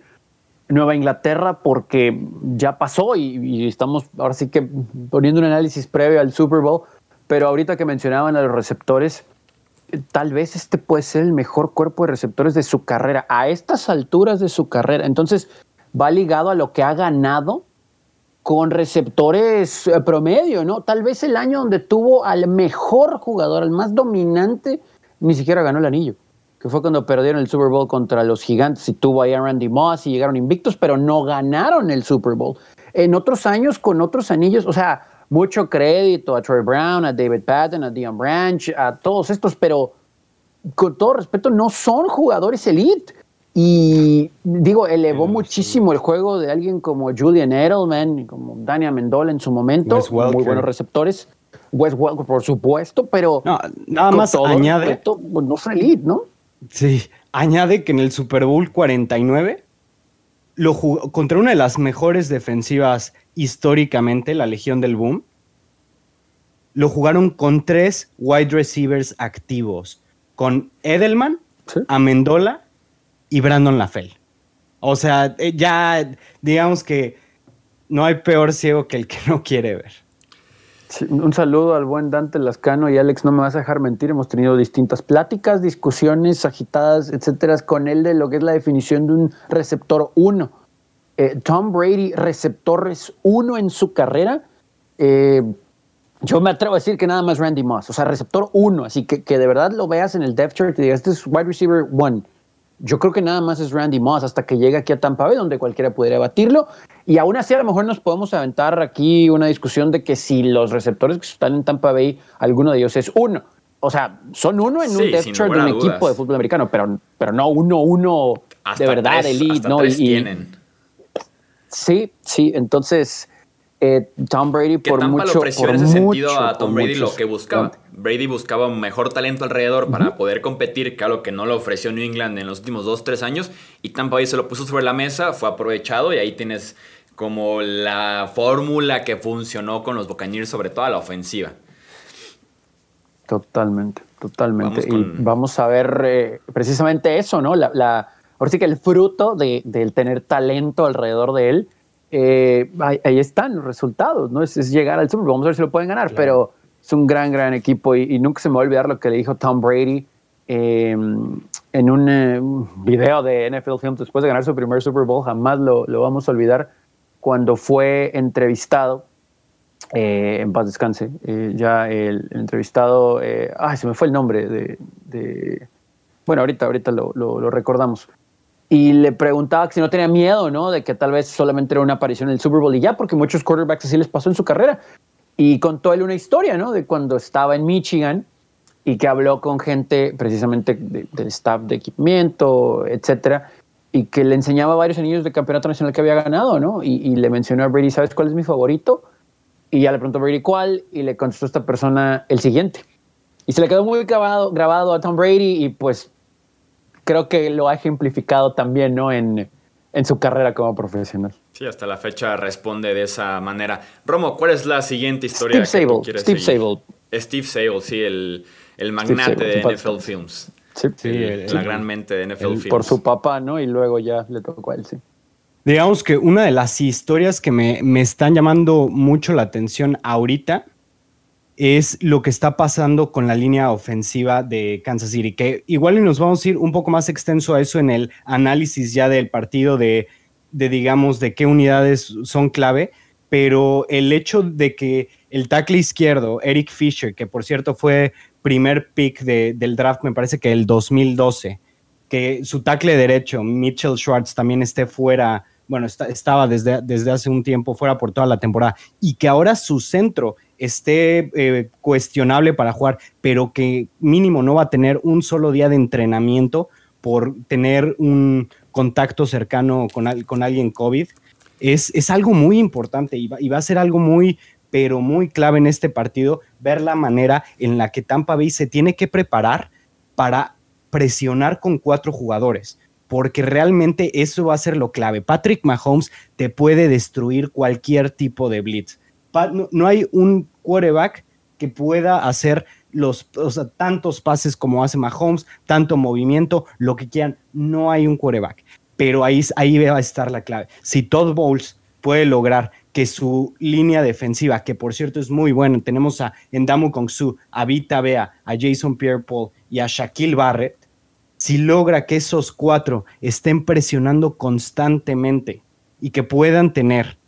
Nueva 0.68 0.96
Inglaterra 0.96 1.60
porque 1.62 2.26
ya 2.56 2.76
pasó 2.76 3.14
y, 3.14 3.68
estamos 3.68 4.06
ahora 4.18 4.34
sí 4.34 4.48
que 4.48 4.68
poniendo 5.10 5.40
un 5.40 5.46
análisis 5.46 5.86
previo 5.86 6.20
al 6.20 6.32
Super 6.32 6.60
Bowl, 6.60 6.82
pero 7.28 7.46
ahorita 7.46 7.76
que 7.76 7.84
mencionaban 7.84 8.34
a 8.34 8.42
los 8.42 8.50
receptores, 8.50 9.24
tal 10.10 10.32
vez 10.32 10.56
este 10.56 10.76
puede 10.78 11.04
ser 11.04 11.22
el 11.22 11.32
mejor 11.32 11.72
cuerpo 11.72 12.04
de 12.04 12.10
receptores 12.10 12.54
de 12.54 12.64
su 12.64 12.84
carrera, 12.84 13.26
a 13.28 13.46
estas 13.46 13.88
alturas 13.88 14.40
de 14.40 14.48
su 14.48 14.68
carrera. 14.68 15.06
Entonces, 15.06 15.48
va 15.98 16.10
ligado 16.10 16.50
a 16.50 16.56
lo 16.56 16.72
que 16.72 16.82
ha 16.82 16.94
ganado 16.94 17.62
con 18.42 18.72
receptores 18.72 19.86
eh, 19.86 20.00
promedio, 20.00 20.64
¿no? 20.64 20.80
Tal 20.80 21.04
vez 21.04 21.22
el 21.22 21.36
año 21.36 21.60
donde 21.60 21.78
tuvo 21.78 22.24
al 22.24 22.48
mejor 22.48 23.18
jugador, 23.18 23.62
al 23.62 23.70
más 23.70 23.94
dominante, 23.94 24.80
ni 25.20 25.34
siquiera 25.34 25.62
ganó 25.62 25.78
el 25.78 25.86
anillo 25.86 26.16
que 26.66 26.70
fue 26.70 26.80
cuando 26.80 27.06
perdieron 27.06 27.40
el 27.40 27.48
Super 27.48 27.68
Bowl 27.68 27.86
contra 27.86 28.24
los 28.24 28.42
gigantes 28.42 28.88
y 28.88 28.92
tuvo 28.92 29.22
ahí 29.22 29.32
a 29.32 29.40
Randy 29.40 29.68
Moss 29.68 30.06
y 30.06 30.10
llegaron 30.10 30.36
invictos, 30.36 30.76
pero 30.76 30.96
no 30.96 31.22
ganaron 31.22 31.90
el 31.90 32.02
Super 32.02 32.34
Bowl. 32.34 32.56
En 32.92 33.14
otros 33.14 33.46
años, 33.46 33.78
con 33.78 34.00
otros 34.00 34.30
anillos, 34.30 34.66
o 34.66 34.72
sea, 34.72 35.02
mucho 35.30 35.68
crédito 35.68 36.34
a 36.34 36.42
Troy 36.42 36.62
Brown, 36.62 37.04
a 37.04 37.12
David 37.12 37.42
Patton, 37.44 37.84
a 37.84 37.90
Dion 37.90 38.18
Branch, 38.18 38.68
a 38.76 38.96
todos 38.96 39.30
estos, 39.30 39.54
pero 39.54 39.92
con 40.74 40.96
todo 40.96 41.14
respeto, 41.14 41.50
no 41.50 41.70
son 41.70 42.08
jugadores 42.08 42.66
elite. 42.66 43.14
Y 43.54 44.30
digo, 44.44 44.86
elevó 44.86 45.26
muchísimo 45.26 45.92
el 45.92 45.98
juego 45.98 46.38
de 46.38 46.50
alguien 46.50 46.80
como 46.80 47.10
Julian 47.16 47.52
Edelman, 47.52 48.26
como 48.26 48.56
Daniel 48.58 48.92
Mendola 48.92 49.30
en 49.30 49.40
su 49.40 49.50
momento, 49.50 50.00
muy 50.10 50.44
buenos 50.44 50.64
receptores. 50.64 51.28
Wes 51.72 51.94
Welker, 51.94 52.26
por 52.26 52.42
supuesto, 52.42 53.06
pero 53.06 53.42
nada 53.86 54.10
más 54.10 54.34
añade. 54.34 55.00
Pues, 55.02 55.46
no 55.46 55.56
fue 55.56 55.72
elite, 55.72 56.02
¿no? 56.04 56.24
Sí, 56.70 57.02
añade 57.32 57.84
que 57.84 57.92
en 57.92 57.98
el 57.98 58.12
Super 58.12 58.44
Bowl 58.44 58.72
49 58.72 59.64
lo 60.54 60.72
jugó 60.72 61.12
contra 61.12 61.38
una 61.38 61.50
de 61.50 61.56
las 61.56 61.78
mejores 61.78 62.28
defensivas 62.28 63.12
históricamente, 63.34 64.34
la 64.34 64.46
Legión 64.46 64.80
del 64.80 64.96
Boom. 64.96 65.24
Lo 66.72 66.88
jugaron 66.88 67.30
con 67.30 67.64
tres 67.64 68.10
wide 68.18 68.50
receivers 68.50 69.14
activos, 69.18 70.02
con 70.34 70.70
Edelman, 70.82 71.40
Amendola 71.88 72.64
y 73.28 73.40
Brandon 73.40 73.78
LaFell. 73.78 74.12
O 74.80 74.96
sea, 74.96 75.34
eh, 75.38 75.52
ya 75.54 76.10
digamos 76.40 76.84
que 76.84 77.18
no 77.88 78.04
hay 78.04 78.16
peor 78.16 78.52
ciego 78.52 78.88
que 78.88 78.96
el 78.96 79.06
que 79.06 79.18
no 79.26 79.42
quiere 79.42 79.76
ver 79.76 80.05
un 81.08 81.32
saludo 81.32 81.74
al 81.74 81.84
buen 81.84 82.10
Dante 82.10 82.38
Lascano 82.38 82.88
y 82.88 82.98
Alex, 82.98 83.24
no 83.24 83.32
me 83.32 83.40
vas 83.40 83.54
a 83.54 83.58
dejar 83.58 83.80
mentir, 83.80 84.10
hemos 84.10 84.28
tenido 84.28 84.56
distintas 84.56 85.02
pláticas, 85.02 85.62
discusiones 85.62 86.44
agitadas, 86.44 87.12
etcétera, 87.12 87.58
con 87.58 87.88
él 87.88 88.02
de 88.02 88.14
lo 88.14 88.28
que 88.28 88.36
es 88.36 88.42
la 88.42 88.52
definición 88.52 89.06
de 89.06 89.12
un 89.12 89.34
receptor 89.48 90.10
1. 90.14 90.50
Eh, 91.16 91.40
Tom 91.42 91.72
Brady, 91.72 92.12
receptores 92.12 93.12
1 93.22 93.56
en 93.56 93.70
su 93.70 93.92
carrera. 93.92 94.42
Eh, 94.98 95.42
yo 96.22 96.40
me 96.40 96.50
atrevo 96.50 96.74
a 96.74 96.78
decir 96.78 96.96
que 96.96 97.06
nada 97.06 97.22
más 97.22 97.38
Randy 97.38 97.62
Moss, 97.62 97.90
o 97.90 97.92
sea, 97.92 98.04
receptor 98.04 98.48
1, 98.52 98.84
así 98.84 99.04
que, 99.04 99.22
que 99.22 99.38
de 99.38 99.46
verdad 99.46 99.72
lo 99.72 99.86
veas 99.88 100.14
en 100.14 100.22
el 100.22 100.34
depth 100.34 100.54
chart 100.54 100.78
y 100.78 100.82
digas, 100.82 101.00
este 101.00 101.10
es 101.10 101.26
wide 101.26 101.44
receiver 101.44 101.86
1. 101.90 102.22
Yo 102.78 102.98
creo 102.98 103.12
que 103.12 103.22
nada 103.22 103.40
más 103.40 103.58
es 103.60 103.70
Randy 103.72 104.00
Moss 104.00 104.22
hasta 104.22 104.44
que 104.44 104.56
llegue 104.56 104.76
aquí 104.76 104.92
a 104.92 105.00
Tampa 105.00 105.24
Bay, 105.24 105.36
donde 105.36 105.58
cualquiera 105.58 105.94
pudiera 105.94 106.18
batirlo. 106.18 106.68
Y 107.06 107.18
aún 107.18 107.36
así, 107.36 107.54
a 107.54 107.58
lo 107.58 107.64
mejor 107.64 107.86
nos 107.86 108.00
podemos 108.00 108.34
aventar 108.34 108.82
aquí 108.82 109.30
una 109.30 109.46
discusión 109.46 109.90
de 109.90 110.04
que 110.04 110.14
si 110.14 110.42
los 110.42 110.70
receptores 110.72 111.18
que 111.18 111.26
están 111.26 111.54
en 111.54 111.64
Tampa 111.64 111.92
Bay, 111.92 112.18
alguno 112.38 112.72
de 112.72 112.78
ellos 112.78 112.96
es 112.96 113.10
uno. 113.14 113.42
O 113.80 113.90
sea, 113.90 114.20
son 114.32 114.60
uno 114.60 114.82
en 114.82 114.90
un 114.90 115.10
depth 115.10 115.32
chart 115.32 115.52
de 115.52 115.60
un 115.60 115.68
equipo 115.68 116.08
de 116.08 116.14
fútbol 116.14 116.34
americano, 116.34 116.68
pero, 116.70 116.98
pero 117.16 117.32
no 117.32 117.48
uno, 117.48 117.80
uno 117.80 118.34
de 118.76 118.86
verdad, 118.86 119.24
elite, 119.24 119.68
¿no? 119.68 119.84
y, 119.84 119.94
tienen. 119.94 120.56
Sí, 121.68 122.12
sí, 122.20 122.52
entonces 122.54 123.28
eh, 123.80 124.10
Tom 124.30 124.50
Brady 124.50 124.78
que 124.78 124.90
por 124.90 125.00
Tampa 125.00 125.18
mucho, 125.18 125.34
le 125.34 125.38
ofreció 125.38 125.68
en 125.68 125.76
ese 125.76 125.88
sentido 125.88 126.40
a 126.40 126.56
Tom 126.56 126.74
Brady 126.74 126.94
lo 126.94 127.14
que 127.14 127.24
buscaba. 127.24 127.72
Brady 127.96 128.26
buscaba 128.26 128.66
un 128.66 128.78
mejor 128.78 129.12
talento 129.12 129.44
alrededor 129.44 129.90
para 129.90 130.16
poder 130.16 130.42
competir, 130.42 130.96
que 130.96 131.04
algo 131.04 131.22
que 131.22 131.32
no 131.32 131.46
le 131.46 131.54
ofreció 131.54 131.92
New 131.92 132.04
England 132.04 132.38
en 132.38 132.46
los 132.46 132.60
últimos 132.60 132.84
dos, 132.84 133.04
tres 133.04 133.22
años. 133.22 133.50
Y 133.82 133.90
Tampa 133.90 134.16
Bay 134.16 134.26
se 134.26 134.36
lo 134.36 134.48
puso 134.48 134.66
sobre 134.66 134.84
la 134.84 134.92
mesa, 134.92 135.32
fue 135.32 135.48
aprovechado 135.48 136.12
y 136.12 136.18
ahí 136.18 136.32
tienes 136.32 136.76
como 137.14 137.62
la 137.62 138.30
fórmula 138.34 139.02
que 139.02 139.16
funcionó 139.16 139.82
con 139.82 139.96
los 139.96 140.06
Buccaneers, 140.06 140.48
sobre 140.48 140.68
todo 140.68 140.84
a 140.84 140.90
la 140.90 140.98
ofensiva. 140.98 141.52
Totalmente, 143.26 144.02
totalmente. 144.20 144.86
Y 144.88 145.14
vamos 145.18 145.58
a 145.58 145.66
ver 145.66 146.02
eh, 146.04 146.40
precisamente 146.52 147.18
eso, 147.18 147.40
¿no? 147.40 147.56
La, 147.56 147.70
la, 147.74 148.10
ahora 148.38 148.50
sí 148.50 148.58
que 148.58 148.66
el 148.66 148.76
fruto 148.76 149.34
de, 149.34 149.62
del 149.64 149.92
tener 149.92 150.20
talento 150.20 150.86
alrededor 150.86 151.32
de 151.32 151.48
él 151.48 151.68
eh, 152.12 152.70
ahí, 152.78 153.18
están 153.18 153.56
los 153.56 153.64
resultados, 153.64 154.30
¿no? 154.30 154.42
Es, 154.42 154.70
llegar 154.70 154.98
al 154.98 155.10
Super 155.10 155.24
Bowl, 155.24 155.32
vamos 155.32 155.46
a 155.46 155.48
ver 155.48 155.54
si 155.56 155.62
lo 155.62 155.70
pueden 155.70 155.88
ganar, 155.88 156.12
pero 156.14 156.52
es 156.86 156.92
un 156.92 157.06
gran, 157.06 157.32
gran 157.32 157.52
equipo 157.52 157.96
y, 157.96 158.18
nunca 158.20 158.40
se 158.40 158.48
me 158.48 158.54
va 158.54 158.60
a 158.60 158.64
olvidar 158.64 158.88
lo 158.88 159.00
que 159.00 159.10
le 159.10 159.16
dijo 159.16 159.34
Tom 159.34 159.60
Brady 159.60 160.06
em, 160.46 161.40
en 161.72 161.90
un 161.90 162.08
eh, 162.08 162.40
video 162.84 163.24
de 163.24 163.50
NFL 163.50 163.78
Films 163.80 163.98
después 163.98 164.22
de 164.22 164.28
ganar 164.28 164.44
su 164.44 164.54
primer 164.54 164.80
Super 164.80 165.04
Bowl, 165.04 165.24
jamás 165.24 165.58
lo, 165.58 165.84
lo 165.86 166.00
vamos 166.00 166.28
a 166.28 166.32
olvidar, 166.32 166.70
cuando 167.18 167.56
fue 167.56 168.12
entrevistado, 168.14 169.04
eh, 169.94 170.38
en 170.40 170.52
paz 170.52 170.66
descanse, 170.66 171.10
ya 171.54 171.88
el, 171.90 172.28
entrevistado, 172.30 173.20
ay, 173.58 173.76
se 173.76 173.86
me 173.88 173.94
fue 173.94 174.06
el 174.06 174.12
nombre 174.12 174.46
de, 174.48 175.68
bueno, 176.24 176.42
ahorita, 176.42 176.66
ahorita 176.66 176.92
lo, 176.92 177.12
lo 177.14 177.50
recordamos 177.50 178.08
y 178.68 178.92
le 178.92 179.12
preguntaba 179.12 179.70
si 179.70 179.80
no 179.80 179.90
tenía 179.90 180.08
miedo, 180.08 180.50
¿no? 180.50 180.70
De 180.70 180.82
que 180.82 180.94
tal 180.94 181.12
vez 181.12 181.28
solamente 181.28 181.74
era 181.74 181.80
una 181.80 181.94
aparición 181.94 182.28
en 182.28 182.34
el 182.34 182.40
Super 182.40 182.60
Bowl 182.60 182.74
y 182.74 182.80
ya, 182.80 182.96
porque 182.96 183.14
muchos 183.14 183.44
quarterbacks 183.44 183.84
así 183.84 183.96
les 183.96 184.08
pasó 184.08 184.28
en 184.28 184.34
su 184.34 184.44
carrera. 184.44 184.80
Y 185.36 185.58
contó 185.58 185.92
él 185.92 186.02
una 186.02 186.14
historia, 186.14 186.56
¿no? 186.56 186.72
De 186.72 186.86
cuando 186.86 187.16
estaba 187.16 187.56
en 187.56 187.64
Michigan 187.66 188.24
y 188.84 188.96
que 188.98 189.08
habló 189.08 189.40
con 189.40 189.58
gente 189.58 190.14
precisamente 190.16 190.74
del 190.74 191.26
staff 191.26 191.62
de 191.62 191.74
equipamiento, 191.74 192.86
etcétera, 192.86 193.50
y 193.90 194.04
que 194.04 194.24
le 194.24 194.36
enseñaba 194.36 194.76
varios 194.76 194.98
anillos 194.98 195.24
de 195.24 195.32
campeonato 195.32 195.68
nacional 195.68 195.92
que 195.92 196.00
había 196.00 196.14
ganado, 196.14 196.60
¿no? 196.60 196.82
Y, 196.82 197.16
le 197.16 197.28
mencionó 197.28 197.64
a 197.64 197.66
Brady, 197.66 197.90
¿sabes 197.90 198.14
cuál 198.14 198.28
es 198.28 198.34
mi 198.34 198.44
favorito? 198.44 199.02
Y 199.72 199.80
ya 199.80 199.90
le 199.90 199.98
preguntó 199.98 200.18
a 200.18 200.22
Brady 200.22 200.40
cuál, 200.40 200.84
y 200.92 201.02
le 201.02 201.16
contestó 201.16 201.46
a 201.46 201.48
esta 201.48 201.66
persona 201.66 202.26
el 202.28 202.38
siguiente. 202.38 202.80
Y 203.46 203.52
se 203.52 203.60
le 203.60 203.68
quedó 203.68 203.84
muy 203.84 204.04
grabado, 204.04 204.52
grabado 204.52 204.92
a 204.92 205.00
Tom 205.00 205.16
Brady 205.16 205.64
y 205.64 205.68
pues 205.70 206.12
creo 207.02 207.28
que 207.28 207.50
lo 207.50 207.68
ha 207.68 207.74
ejemplificado 207.74 208.52
también, 208.52 208.94
¿no? 208.94 209.10
En, 209.10 209.50
en 209.92 210.04
su 210.04 210.18
carrera 210.18 210.54
como 210.54 210.74
profesional. 210.74 211.32
Sí, 211.56 211.64
hasta 211.64 211.86
la 211.86 211.96
fecha 211.96 212.36
responde 212.36 212.92
de 212.92 213.04
esa 213.04 213.40
manera. 213.40 213.80
Romo, 214.04 214.36
¿cuál 214.36 214.50
es 214.50 214.66
la 214.66 214.82
siguiente 214.82 215.24
historia 215.24 215.64
Steve 215.64 215.86
que 215.86 216.00
quieres 216.04 216.20
Steve 216.20 216.38
Sable. 216.38 216.82
Steve 217.14 217.46
Sable, 217.46 217.80
sí, 217.80 217.98
el, 217.98 218.44
el 218.76 218.92
magnate 218.92 219.42
de 219.42 219.62
NFL 219.62 220.00
Films. 220.00 220.52
Sí, 220.74 221.14
la 221.48 221.62
gran 221.62 221.82
mente 221.82 222.12
de 222.12 222.26
NFL 222.26 222.56
Films. 222.58 222.66
Por 222.66 222.84
su 222.84 223.02
papá, 223.02 223.40
¿no? 223.40 223.58
Y 223.58 223.66
luego 223.66 223.98
ya 223.98 224.26
le 224.28 224.42
tocó 224.42 224.72
a 224.72 224.74
él, 224.74 224.84
sí. 224.84 224.98
Digamos 225.64 226.04
que 226.04 226.18
una 226.18 226.44
de 226.44 226.50
las 226.50 226.78
historias 226.78 227.40
que 227.40 227.52
me, 227.52 227.80
me 227.82 228.02
están 228.02 228.34
llamando 228.34 228.88
mucho 228.88 229.32
la 229.32 229.40
atención 229.40 229.98
ahorita 230.02 230.66
es 231.56 231.96
lo 232.02 232.20
que 232.20 232.28
está 232.28 232.58
pasando 232.58 233.12
con 233.12 233.26
la 233.26 233.34
línea 233.34 233.72
ofensiva 233.72 234.42
de 234.42 234.82
Kansas 234.84 235.08
City, 235.08 235.32
que 235.32 235.64
igual 235.66 236.04
nos 236.04 236.18
vamos 236.18 236.44
a 236.44 236.50
ir 236.50 236.58
un 236.58 236.70
poco 236.70 236.90
más 236.90 237.08
extenso 237.08 237.54
a 237.54 237.62
eso 237.62 237.78
en 237.78 237.88
el 237.88 238.12
análisis 238.26 238.92
ya 238.92 239.08
del 239.08 239.30
partido 239.30 239.78
de, 239.78 240.08
digamos, 240.52 241.20
de 241.20 241.34
qué 241.34 241.46
unidades 241.46 242.14
son 242.24 242.50
clave, 242.50 242.92
pero 243.28 243.86
el 243.88 244.12
hecho 244.12 244.42
de 244.42 244.74
que 244.74 245.08
el 245.30 245.48
tackle 245.48 245.78
izquierdo, 245.78 246.40
Eric 246.42 246.70
Fisher, 246.70 247.14
que 247.14 247.26
por 247.26 247.44
cierto 247.44 247.74
fue 247.74 248.12
primer 248.42 248.90
pick 248.92 249.22
del 249.22 249.76
draft, 249.76 250.04
me 250.04 250.12
parece 250.12 250.38
que 250.38 250.52
el 250.52 250.66
2012, 250.66 251.60
que 252.08 252.44
su 252.44 252.62
tackle 252.62 252.96
derecho, 252.96 253.42
Mitchell 253.42 253.96
Schwartz, 253.96 254.34
también 254.34 254.62
esté 254.62 254.86
fuera, 254.86 255.44
bueno, 255.66 255.86
estaba 255.86 256.46
desde, 256.46 256.80
desde 256.80 257.10
hace 257.10 257.28
un 257.28 257.42
tiempo 257.42 257.74
fuera 257.74 257.98
por 257.98 258.12
toda 258.12 258.26
la 258.26 258.38
temporada, 258.38 258.76
y 259.00 259.14
que 259.14 259.26
ahora 259.26 259.56
su 259.56 259.80
centro 259.80 260.36
esté 260.58 261.30
eh, 261.34 261.70
cuestionable 261.80 262.54
para 262.54 262.72
jugar, 262.72 262.98
pero 263.20 263.52
que 263.52 263.88
mínimo 263.98 264.42
no 264.42 264.54
va 264.54 264.62
a 264.62 264.70
tener 264.70 265.00
un 265.02 265.22
solo 265.22 265.50
día 265.50 265.68
de 265.68 265.76
entrenamiento 265.76 266.68
por 267.00 267.34
tener 267.48 267.94
un 267.98 268.48
contacto 268.76 269.26
cercano 269.26 269.86
con, 269.92 270.22
con 270.22 270.42
alguien 270.42 270.70
COVID, 270.70 271.08
es, 271.60 271.90
es, 271.94 272.10
algo 272.10 272.34
muy 272.34 272.58
importante 272.58 273.16
y 273.16 273.28
va, 273.28 273.56
a 273.56 273.62
ser 273.62 273.78
algo 273.78 273.98
muy, 273.98 274.38
pero 274.68 275.00
muy 275.00 275.30
clave 275.30 275.56
en 275.56 275.66
este 275.66 275.88
partido, 275.88 276.42
ver 276.60 276.82
la 276.82 276.94
manera 276.94 277.44
en 277.58 277.78
la 277.78 277.90
que 277.90 278.02
Tampa 278.02 278.36
Bay 278.36 278.50
se 278.50 278.66
tiene 278.66 278.94
que 278.94 279.08
preparar 279.08 279.70
para 280.14 280.56
presionar 280.90 281.58
con 281.58 281.78
cuatro 281.78 282.12
jugadores, 282.12 282.78
porque 283.08 283.40
realmente 283.40 284.20
eso 284.20 284.44
va 284.44 284.54
a 284.54 284.58
ser 284.58 284.76
lo 284.76 284.92
clave. 284.92 285.22
Patrick 285.22 285.64
Mahomes 285.64 286.12
te 286.36 286.50
puede 286.50 286.88
destruir 286.88 287.50
cualquier 287.52 288.10
tipo 288.10 288.50
de 288.50 288.60
blitz 288.60 288.98
no, 289.72 289.86
hay 289.86 290.06
un 290.12 290.48
quarterback 290.62 291.24
que 291.58 291.68
pueda 291.68 292.26
hacer 292.26 292.66
los, 292.96 293.28
tantos 293.76 294.20
pases 294.20 294.56
como 294.56 294.82
hace 294.82 294.96
Mahomes, 294.98 295.46
tanto 295.66 295.96
movimiento, 295.96 296.64
lo 296.78 296.96
que 296.96 297.08
quieran. 297.08 297.36
No 297.52 297.90
hay 297.90 298.06
un 298.06 298.16
quarterback. 298.16 298.64
Pero 298.96 299.22
ahí, 299.22 299.42
ahí 299.56 299.78
va 299.78 299.96
a 299.96 300.00
estar 300.00 300.30
la 300.30 300.40
clave. 300.40 300.68
Si 300.82 301.02
Todd 301.02 301.34
Bowles 301.34 301.78
puede 302.00 302.24
lograr 302.24 302.70
que 302.92 303.04
su 303.04 303.54
línea 303.58 304.02
defensiva, 304.02 304.64
que 304.64 304.74
por 304.74 304.94
cierto 304.94 305.20
es 305.20 305.30
muy 305.30 305.52
buena, 305.52 305.78
tenemos 305.80 306.22
a 306.22 306.32
Endamu 306.50 306.90
Kongsu, 306.90 307.36
a 307.50 307.66
Vita 307.66 308.00
Bea, 308.00 308.32
a 308.44 308.54
Jason 308.58 308.96
Pierre-Paul 308.96 309.50
y 309.68 309.80
a 309.80 309.86
Shaquille 309.86 310.34
Barrett, 310.34 310.88
si 311.36 311.58
logra 311.58 312.06
que 312.06 312.16
esos 312.16 312.52
cuatro 312.52 313.04
estén 313.20 313.66
presionando 313.66 314.38
constantemente 314.38 315.62
y 316.00 316.10
que 316.10 316.22
puedan 316.22 316.72
tener 316.72 317.18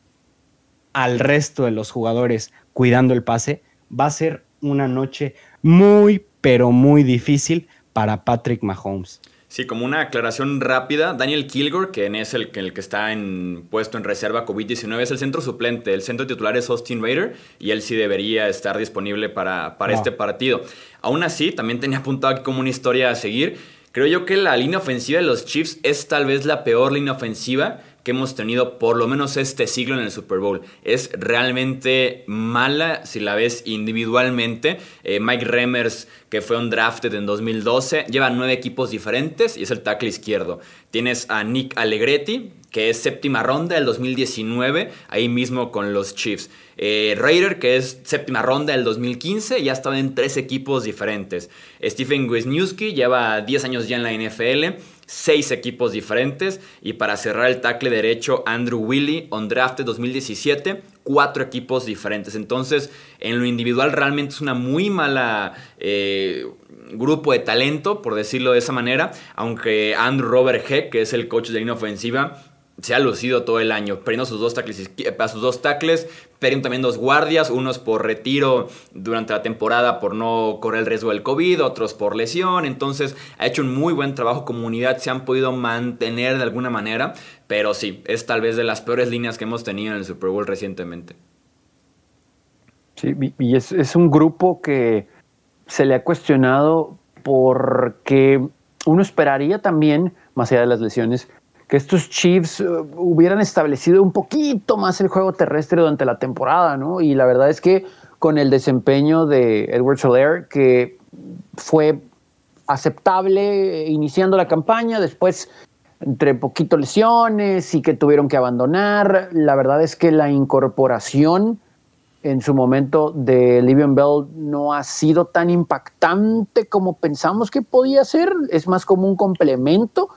al 0.94 1.18
resto 1.18 1.66
de 1.66 1.72
los 1.72 1.90
jugadores 1.90 2.52
cuidando 2.72 3.12
el 3.12 3.22
pase, 3.22 3.62
va 3.92 4.06
a 4.06 4.10
ser 4.10 4.46
una 4.60 4.88
noche 4.88 5.34
muy, 5.62 6.24
pero 6.40 6.70
muy 6.70 7.02
difícil 7.02 7.68
para 7.92 8.24
Patrick 8.24 8.62
Mahomes. 8.62 9.20
Sí, 9.48 9.66
como 9.66 9.86
una 9.86 10.02
aclaración 10.02 10.60
rápida, 10.60 11.14
Daniel 11.14 11.46
Kilgore, 11.46 11.90
que 11.90 12.06
es 12.20 12.34
el, 12.34 12.50
el 12.54 12.74
que 12.74 12.80
está 12.80 13.12
en, 13.12 13.66
puesto 13.70 13.96
en 13.96 14.04
reserva 14.04 14.44
COVID-19, 14.44 15.00
es 15.00 15.10
el 15.10 15.18
centro 15.18 15.40
suplente. 15.40 15.94
El 15.94 16.02
centro 16.02 16.26
titular 16.26 16.54
es 16.58 16.68
Austin 16.68 17.02
Raider 17.02 17.34
y 17.58 17.70
él 17.70 17.80
sí 17.80 17.96
debería 17.96 18.46
estar 18.48 18.76
disponible 18.76 19.30
para, 19.30 19.78
para 19.78 19.94
este 19.94 20.12
partido. 20.12 20.60
Aún 21.00 21.22
así, 21.22 21.50
también 21.50 21.80
tenía 21.80 21.98
apuntado 21.98 22.34
aquí 22.34 22.42
como 22.42 22.60
una 22.60 22.68
historia 22.68 23.08
a 23.08 23.14
seguir. 23.14 23.56
Creo 23.92 24.06
yo 24.06 24.26
que 24.26 24.36
la 24.36 24.54
línea 24.54 24.78
ofensiva 24.78 25.18
de 25.18 25.26
los 25.26 25.46
Chiefs 25.46 25.80
es 25.82 26.08
tal 26.08 26.26
vez 26.26 26.44
la 26.44 26.62
peor 26.62 26.92
línea 26.92 27.14
ofensiva 27.14 27.80
hemos 28.10 28.34
tenido 28.34 28.78
por 28.78 28.96
lo 28.96 29.06
menos 29.06 29.36
este 29.36 29.66
siglo 29.66 29.94
en 29.94 30.04
el 30.04 30.10
Super 30.10 30.38
Bowl. 30.38 30.62
Es 30.84 31.10
realmente 31.12 32.24
mala 32.26 33.04
si 33.06 33.20
la 33.20 33.34
ves 33.34 33.62
individualmente. 33.66 34.78
Eh, 35.04 35.20
Mike 35.20 35.44
Remmers, 35.44 36.08
que 36.28 36.40
fue 36.40 36.56
un 36.56 36.70
drafted 36.70 37.14
en 37.14 37.26
2012, 37.26 38.06
lleva 38.10 38.30
nueve 38.30 38.52
equipos 38.52 38.90
diferentes 38.90 39.56
y 39.56 39.62
es 39.62 39.70
el 39.70 39.80
tackle 39.80 40.08
izquierdo. 40.08 40.60
Tienes 40.90 41.26
a 41.28 41.44
Nick 41.44 41.76
Allegretti, 41.76 42.52
que 42.70 42.90
es 42.90 42.98
séptima 42.98 43.42
ronda 43.42 43.74
del 43.76 43.84
2019, 43.84 44.90
ahí 45.08 45.28
mismo 45.28 45.70
con 45.72 45.92
los 45.94 46.14
Chiefs. 46.14 46.50
Eh, 46.76 47.14
Raider, 47.18 47.58
que 47.58 47.76
es 47.76 48.00
séptima 48.04 48.42
ronda 48.42 48.72
del 48.72 48.84
2015, 48.84 49.62
ya 49.62 49.72
estaba 49.72 49.98
en 49.98 50.14
tres 50.14 50.36
equipos 50.36 50.84
diferentes. 50.84 51.50
Stephen 51.82 52.28
Wisniewski 52.28 52.92
lleva 52.92 53.40
10 53.40 53.64
años 53.64 53.88
ya 53.88 53.96
en 53.96 54.02
la 54.02 54.12
NFL 54.12 54.78
seis 55.08 55.50
equipos 55.50 55.90
diferentes. 55.90 56.60
Y 56.80 56.92
para 56.92 57.16
cerrar 57.16 57.46
el 57.50 57.60
tackle 57.60 57.90
derecho, 57.90 58.44
Andrew 58.46 58.78
Willy, 58.78 59.26
on 59.30 59.48
draft 59.48 59.80
2017, 59.80 60.82
cuatro 61.02 61.42
equipos 61.42 61.86
diferentes. 61.86 62.36
Entonces, 62.36 62.92
en 63.18 63.40
lo 63.40 63.46
individual 63.46 63.90
realmente 63.90 64.34
es 64.34 64.40
una 64.40 64.54
muy 64.54 64.90
mala... 64.90 65.54
Eh, 65.78 66.46
grupo 66.90 67.32
de 67.32 67.40
talento, 67.40 68.00
por 68.00 68.14
decirlo 68.14 68.52
de 68.52 68.60
esa 68.60 68.72
manera, 68.72 69.12
aunque 69.34 69.94
Andrew 69.94 70.30
Robert 70.30 70.64
Heck, 70.70 70.90
que 70.90 71.02
es 71.02 71.12
el 71.12 71.28
coach 71.28 71.50
de 71.50 71.58
línea 71.58 71.74
ofensiva, 71.74 72.42
se 72.80 72.94
ha 72.94 72.98
lucido 73.00 73.42
todo 73.42 73.58
el 73.58 73.72
año, 73.72 74.00
perdiendo 74.00 74.24
sus 74.24 74.40
dos 74.40 74.54
tackles, 74.54 74.90
a 75.18 75.28
sus 75.28 75.42
dos 75.42 75.62
tackles, 75.62 76.08
perdiendo 76.38 76.64
también 76.64 76.82
dos 76.82 76.96
guardias, 76.96 77.50
unos 77.50 77.78
por 77.78 78.04
retiro 78.04 78.68
durante 78.92 79.32
la 79.32 79.42
temporada 79.42 79.98
por 79.98 80.14
no 80.14 80.58
correr 80.60 80.80
el 80.80 80.86
riesgo 80.86 81.10
del 81.10 81.24
COVID, 81.24 81.64
otros 81.64 81.94
por 81.94 82.14
lesión, 82.14 82.64
entonces 82.64 83.16
ha 83.38 83.46
hecho 83.46 83.62
un 83.62 83.74
muy 83.74 83.92
buen 83.92 84.14
trabajo, 84.14 84.44
comunidad 84.44 84.98
se 84.98 85.10
han 85.10 85.24
podido 85.24 85.50
mantener 85.50 86.36
de 86.36 86.44
alguna 86.44 86.70
manera, 86.70 87.14
pero 87.48 87.74
sí, 87.74 88.02
es 88.06 88.26
tal 88.26 88.40
vez 88.40 88.56
de 88.56 88.64
las 88.64 88.80
peores 88.80 89.10
líneas 89.10 89.38
que 89.38 89.44
hemos 89.44 89.64
tenido 89.64 89.92
en 89.92 89.98
el 89.98 90.04
Super 90.04 90.30
Bowl 90.30 90.46
recientemente. 90.46 91.16
Sí, 92.94 93.12
y 93.38 93.56
es, 93.56 93.72
es 93.72 93.96
un 93.96 94.08
grupo 94.08 94.60
que 94.60 95.06
se 95.66 95.84
le 95.84 95.94
ha 95.94 96.02
cuestionado 96.02 96.96
porque 97.24 98.38
uno 98.86 99.02
esperaría 99.02 99.58
también, 99.58 100.14
más 100.34 100.50
allá 100.52 100.62
de 100.62 100.66
las 100.68 100.80
lesiones, 100.80 101.28
que 101.68 101.76
estos 101.76 102.08
Chiefs 102.08 102.60
uh, 102.60 102.86
hubieran 102.96 103.40
establecido 103.40 104.02
un 104.02 104.12
poquito 104.12 104.76
más 104.76 105.00
el 105.00 105.08
juego 105.08 105.32
terrestre 105.32 105.80
durante 105.80 106.04
la 106.04 106.18
temporada, 106.18 106.76
¿no? 106.76 107.00
Y 107.00 107.14
la 107.14 107.26
verdad 107.26 107.50
es 107.50 107.60
que 107.60 107.86
con 108.18 108.38
el 108.38 108.50
desempeño 108.50 109.26
de 109.26 109.64
Edward 109.66 109.98
Soler, 109.98 110.48
que 110.48 110.98
fue 111.56 112.00
aceptable 112.66 113.86
iniciando 113.86 114.36
la 114.36 114.48
campaña, 114.48 114.98
después 114.98 115.48
entre 116.00 116.34
poquito 116.34 116.76
lesiones 116.76 117.74
y 117.74 117.82
que 117.82 117.94
tuvieron 117.94 118.28
que 118.28 118.36
abandonar, 118.36 119.28
la 119.32 119.54
verdad 119.56 119.82
es 119.82 119.96
que 119.96 120.12
la 120.12 120.30
incorporación 120.30 121.60
en 122.22 122.40
su 122.40 122.54
momento 122.54 123.12
de 123.14 123.62
Livian 123.62 123.94
Bell 123.94 124.26
no 124.34 124.72
ha 124.72 124.82
sido 124.82 125.26
tan 125.26 125.50
impactante 125.50 126.66
como 126.66 126.94
pensamos 126.94 127.50
que 127.50 127.62
podía 127.62 128.04
ser, 128.04 128.32
es 128.50 128.66
más 128.66 128.84
como 128.84 129.06
un 129.06 129.16
complemento 129.16 130.08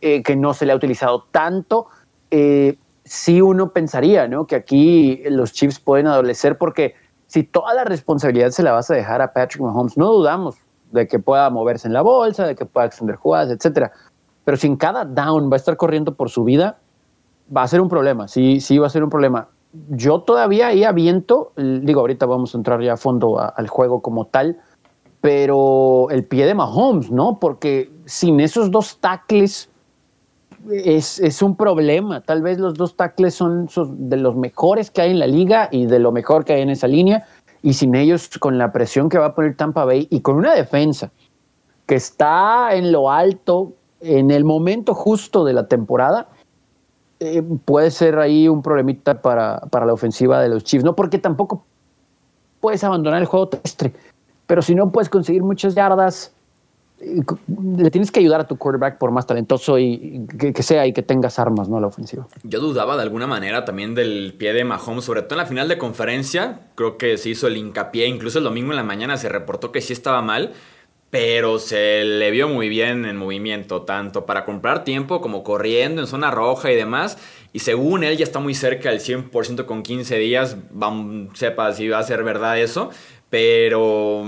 eh, 0.00 0.22
que 0.22 0.36
no 0.36 0.54
se 0.54 0.66
le 0.66 0.72
ha 0.72 0.76
utilizado 0.76 1.24
tanto. 1.30 1.86
Eh, 2.30 2.76
sí 3.04 3.40
uno 3.40 3.70
pensaría 3.70 4.28
¿no? 4.28 4.46
que 4.46 4.56
aquí 4.56 5.22
los 5.28 5.52
Chiefs 5.52 5.78
pueden 5.78 6.06
adolecer 6.06 6.58
porque 6.58 6.94
si 7.26 7.44
toda 7.44 7.74
la 7.74 7.84
responsabilidad 7.84 8.50
se 8.50 8.62
la 8.62 8.72
vas 8.72 8.90
a 8.90 8.94
dejar 8.94 9.22
a 9.22 9.32
Patrick 9.32 9.62
Mahomes, 9.62 9.96
no 9.96 10.12
dudamos 10.12 10.56
de 10.92 11.06
que 11.06 11.18
pueda 11.18 11.50
moverse 11.50 11.88
en 11.88 11.94
la 11.94 12.02
bolsa, 12.02 12.46
de 12.46 12.54
que 12.54 12.64
pueda 12.64 12.86
extender 12.86 13.16
jugadas, 13.16 13.50
etcétera. 13.50 13.92
Pero 14.44 14.56
si 14.56 14.66
en 14.66 14.76
cada 14.76 15.04
down 15.04 15.50
va 15.50 15.54
a 15.54 15.56
estar 15.56 15.76
corriendo 15.76 16.14
por 16.14 16.30
su 16.30 16.44
vida, 16.44 16.78
va 17.54 17.62
a 17.62 17.68
ser 17.68 17.80
un 17.80 17.88
problema. 17.88 18.28
Sí, 18.28 18.60
sí 18.60 18.78
va 18.78 18.86
a 18.86 18.90
ser 18.90 19.02
un 19.02 19.10
problema. 19.10 19.48
Yo 19.90 20.20
todavía 20.20 20.68
ahí 20.68 20.84
aviento, 20.84 21.52
digo, 21.56 22.00
ahorita 22.00 22.26
vamos 22.26 22.54
a 22.54 22.58
entrar 22.58 22.80
ya 22.80 22.94
a 22.94 22.96
fondo 22.96 23.38
al 23.38 23.68
juego 23.68 24.00
como 24.00 24.26
tal, 24.26 24.58
pero 25.20 26.08
el 26.10 26.24
pie 26.24 26.46
de 26.46 26.54
Mahomes, 26.54 27.10
¿no? 27.10 27.38
Porque 27.40 27.90
sin 28.04 28.40
esos 28.40 28.70
dos 28.70 28.98
tackles 29.00 29.68
es, 30.70 31.42
un 31.42 31.56
problema. 31.56 32.20
Tal 32.20 32.42
vez 32.42 32.58
los 32.58 32.74
dos 32.74 32.96
tackles 32.96 33.34
son, 33.34 33.68
de 34.08 34.16
los 34.16 34.36
mejores 34.36 34.90
que 34.90 35.02
hay 35.02 35.10
en 35.10 35.18
la 35.18 35.26
liga 35.26 35.68
y 35.70 35.86
de 35.86 35.98
lo 35.98 36.12
mejor 36.12 36.44
que 36.44 36.54
hay 36.54 36.62
en 36.62 36.70
esa 36.70 36.88
línea. 36.88 37.26
Y 37.62 37.74
sin 37.74 37.94
ellos, 37.94 38.28
con 38.38 38.58
la 38.58 38.72
presión 38.72 39.08
que 39.08 39.18
va 39.18 39.26
a 39.26 39.34
poner 39.34 39.56
Tampa 39.56 39.84
Bay 39.84 40.06
y 40.10 40.20
con 40.20 40.36
una 40.36 40.54
defensa 40.54 41.10
que 41.86 41.94
está 41.94 42.74
en 42.74 42.92
lo 42.92 43.10
alto, 43.10 43.72
en 44.00 44.30
el 44.30 44.44
momento 44.44 44.94
justo 44.94 45.44
de 45.44 45.52
la 45.52 45.68
temporada, 45.68 46.28
eh, 47.20 47.42
puede 47.64 47.90
ser 47.90 48.18
ahí 48.18 48.46
un 48.48 48.62
problemita 48.62 49.22
para, 49.22 49.60
para 49.70 49.86
la 49.86 49.92
ofensiva 49.92 50.40
de 50.40 50.48
los 50.48 50.64
Chiefs. 50.64 50.84
No 50.84 50.94
porque 50.94 51.18
tampoco 51.18 51.64
puedes 52.60 52.84
abandonar 52.84 53.20
el 53.20 53.26
juego 53.26 53.48
terrestre, 53.48 53.92
pero 54.46 54.62
si 54.62 54.74
no 54.74 54.90
puedes 54.90 55.08
conseguir 55.08 55.42
muchas 55.42 55.74
yardas, 55.74 56.35
le 56.98 57.90
tienes 57.90 58.10
que 58.10 58.20
ayudar 58.20 58.40
a 58.40 58.46
tu 58.46 58.56
quarterback 58.56 58.98
por 58.98 59.10
más 59.10 59.26
talentoso 59.26 59.78
y 59.78 60.26
que, 60.38 60.62
sea 60.62 60.86
y 60.86 60.92
que 60.92 61.02
tengas 61.02 61.38
armas, 61.38 61.68
¿no? 61.68 61.78
La 61.78 61.88
ofensiva. 61.88 62.26
Yo 62.42 62.60
dudaba 62.60 62.96
de 62.96 63.02
alguna 63.02 63.26
manera 63.26 63.64
también 63.64 63.94
del 63.94 64.34
pie 64.38 64.54
de 64.54 64.64
Mahomes, 64.64 65.04
sobre 65.04 65.22
todo 65.22 65.34
en 65.34 65.38
la 65.38 65.46
final 65.46 65.68
de 65.68 65.76
conferencia. 65.76 66.60
Creo 66.74 66.96
que 66.96 67.18
se 67.18 67.30
hizo 67.30 67.48
el 67.48 67.56
hincapié, 67.56 68.06
incluso 68.06 68.38
el 68.38 68.44
domingo 68.44 68.70
en 68.70 68.76
la 68.76 68.82
mañana 68.82 69.16
se 69.18 69.28
reportó 69.28 69.72
que 69.72 69.82
sí 69.82 69.92
estaba 69.92 70.22
mal, 70.22 70.52
pero 71.10 71.58
se 71.58 72.04
le 72.04 72.30
vio 72.30 72.48
muy 72.48 72.68
bien 72.70 73.04
en 73.04 73.16
movimiento, 73.16 73.82
tanto 73.82 74.24
para 74.24 74.46
comprar 74.46 74.82
tiempo 74.82 75.20
como 75.20 75.44
corriendo 75.44 76.00
en 76.00 76.06
zona 76.06 76.30
roja 76.30 76.72
y 76.72 76.76
demás. 76.76 77.18
Y 77.52 77.58
según 77.58 78.04
él 78.04 78.16
ya 78.16 78.24
está 78.24 78.38
muy 78.38 78.54
cerca 78.54 78.90
del 78.90 79.00
100% 79.00 79.66
con 79.66 79.82
15 79.82 80.16
días, 80.16 80.56
vamos, 80.70 81.38
sepa 81.38 81.72
si 81.74 81.88
va 81.88 81.98
a 81.98 82.02
ser 82.02 82.24
verdad 82.24 82.58
eso, 82.58 82.90
pero 83.28 84.24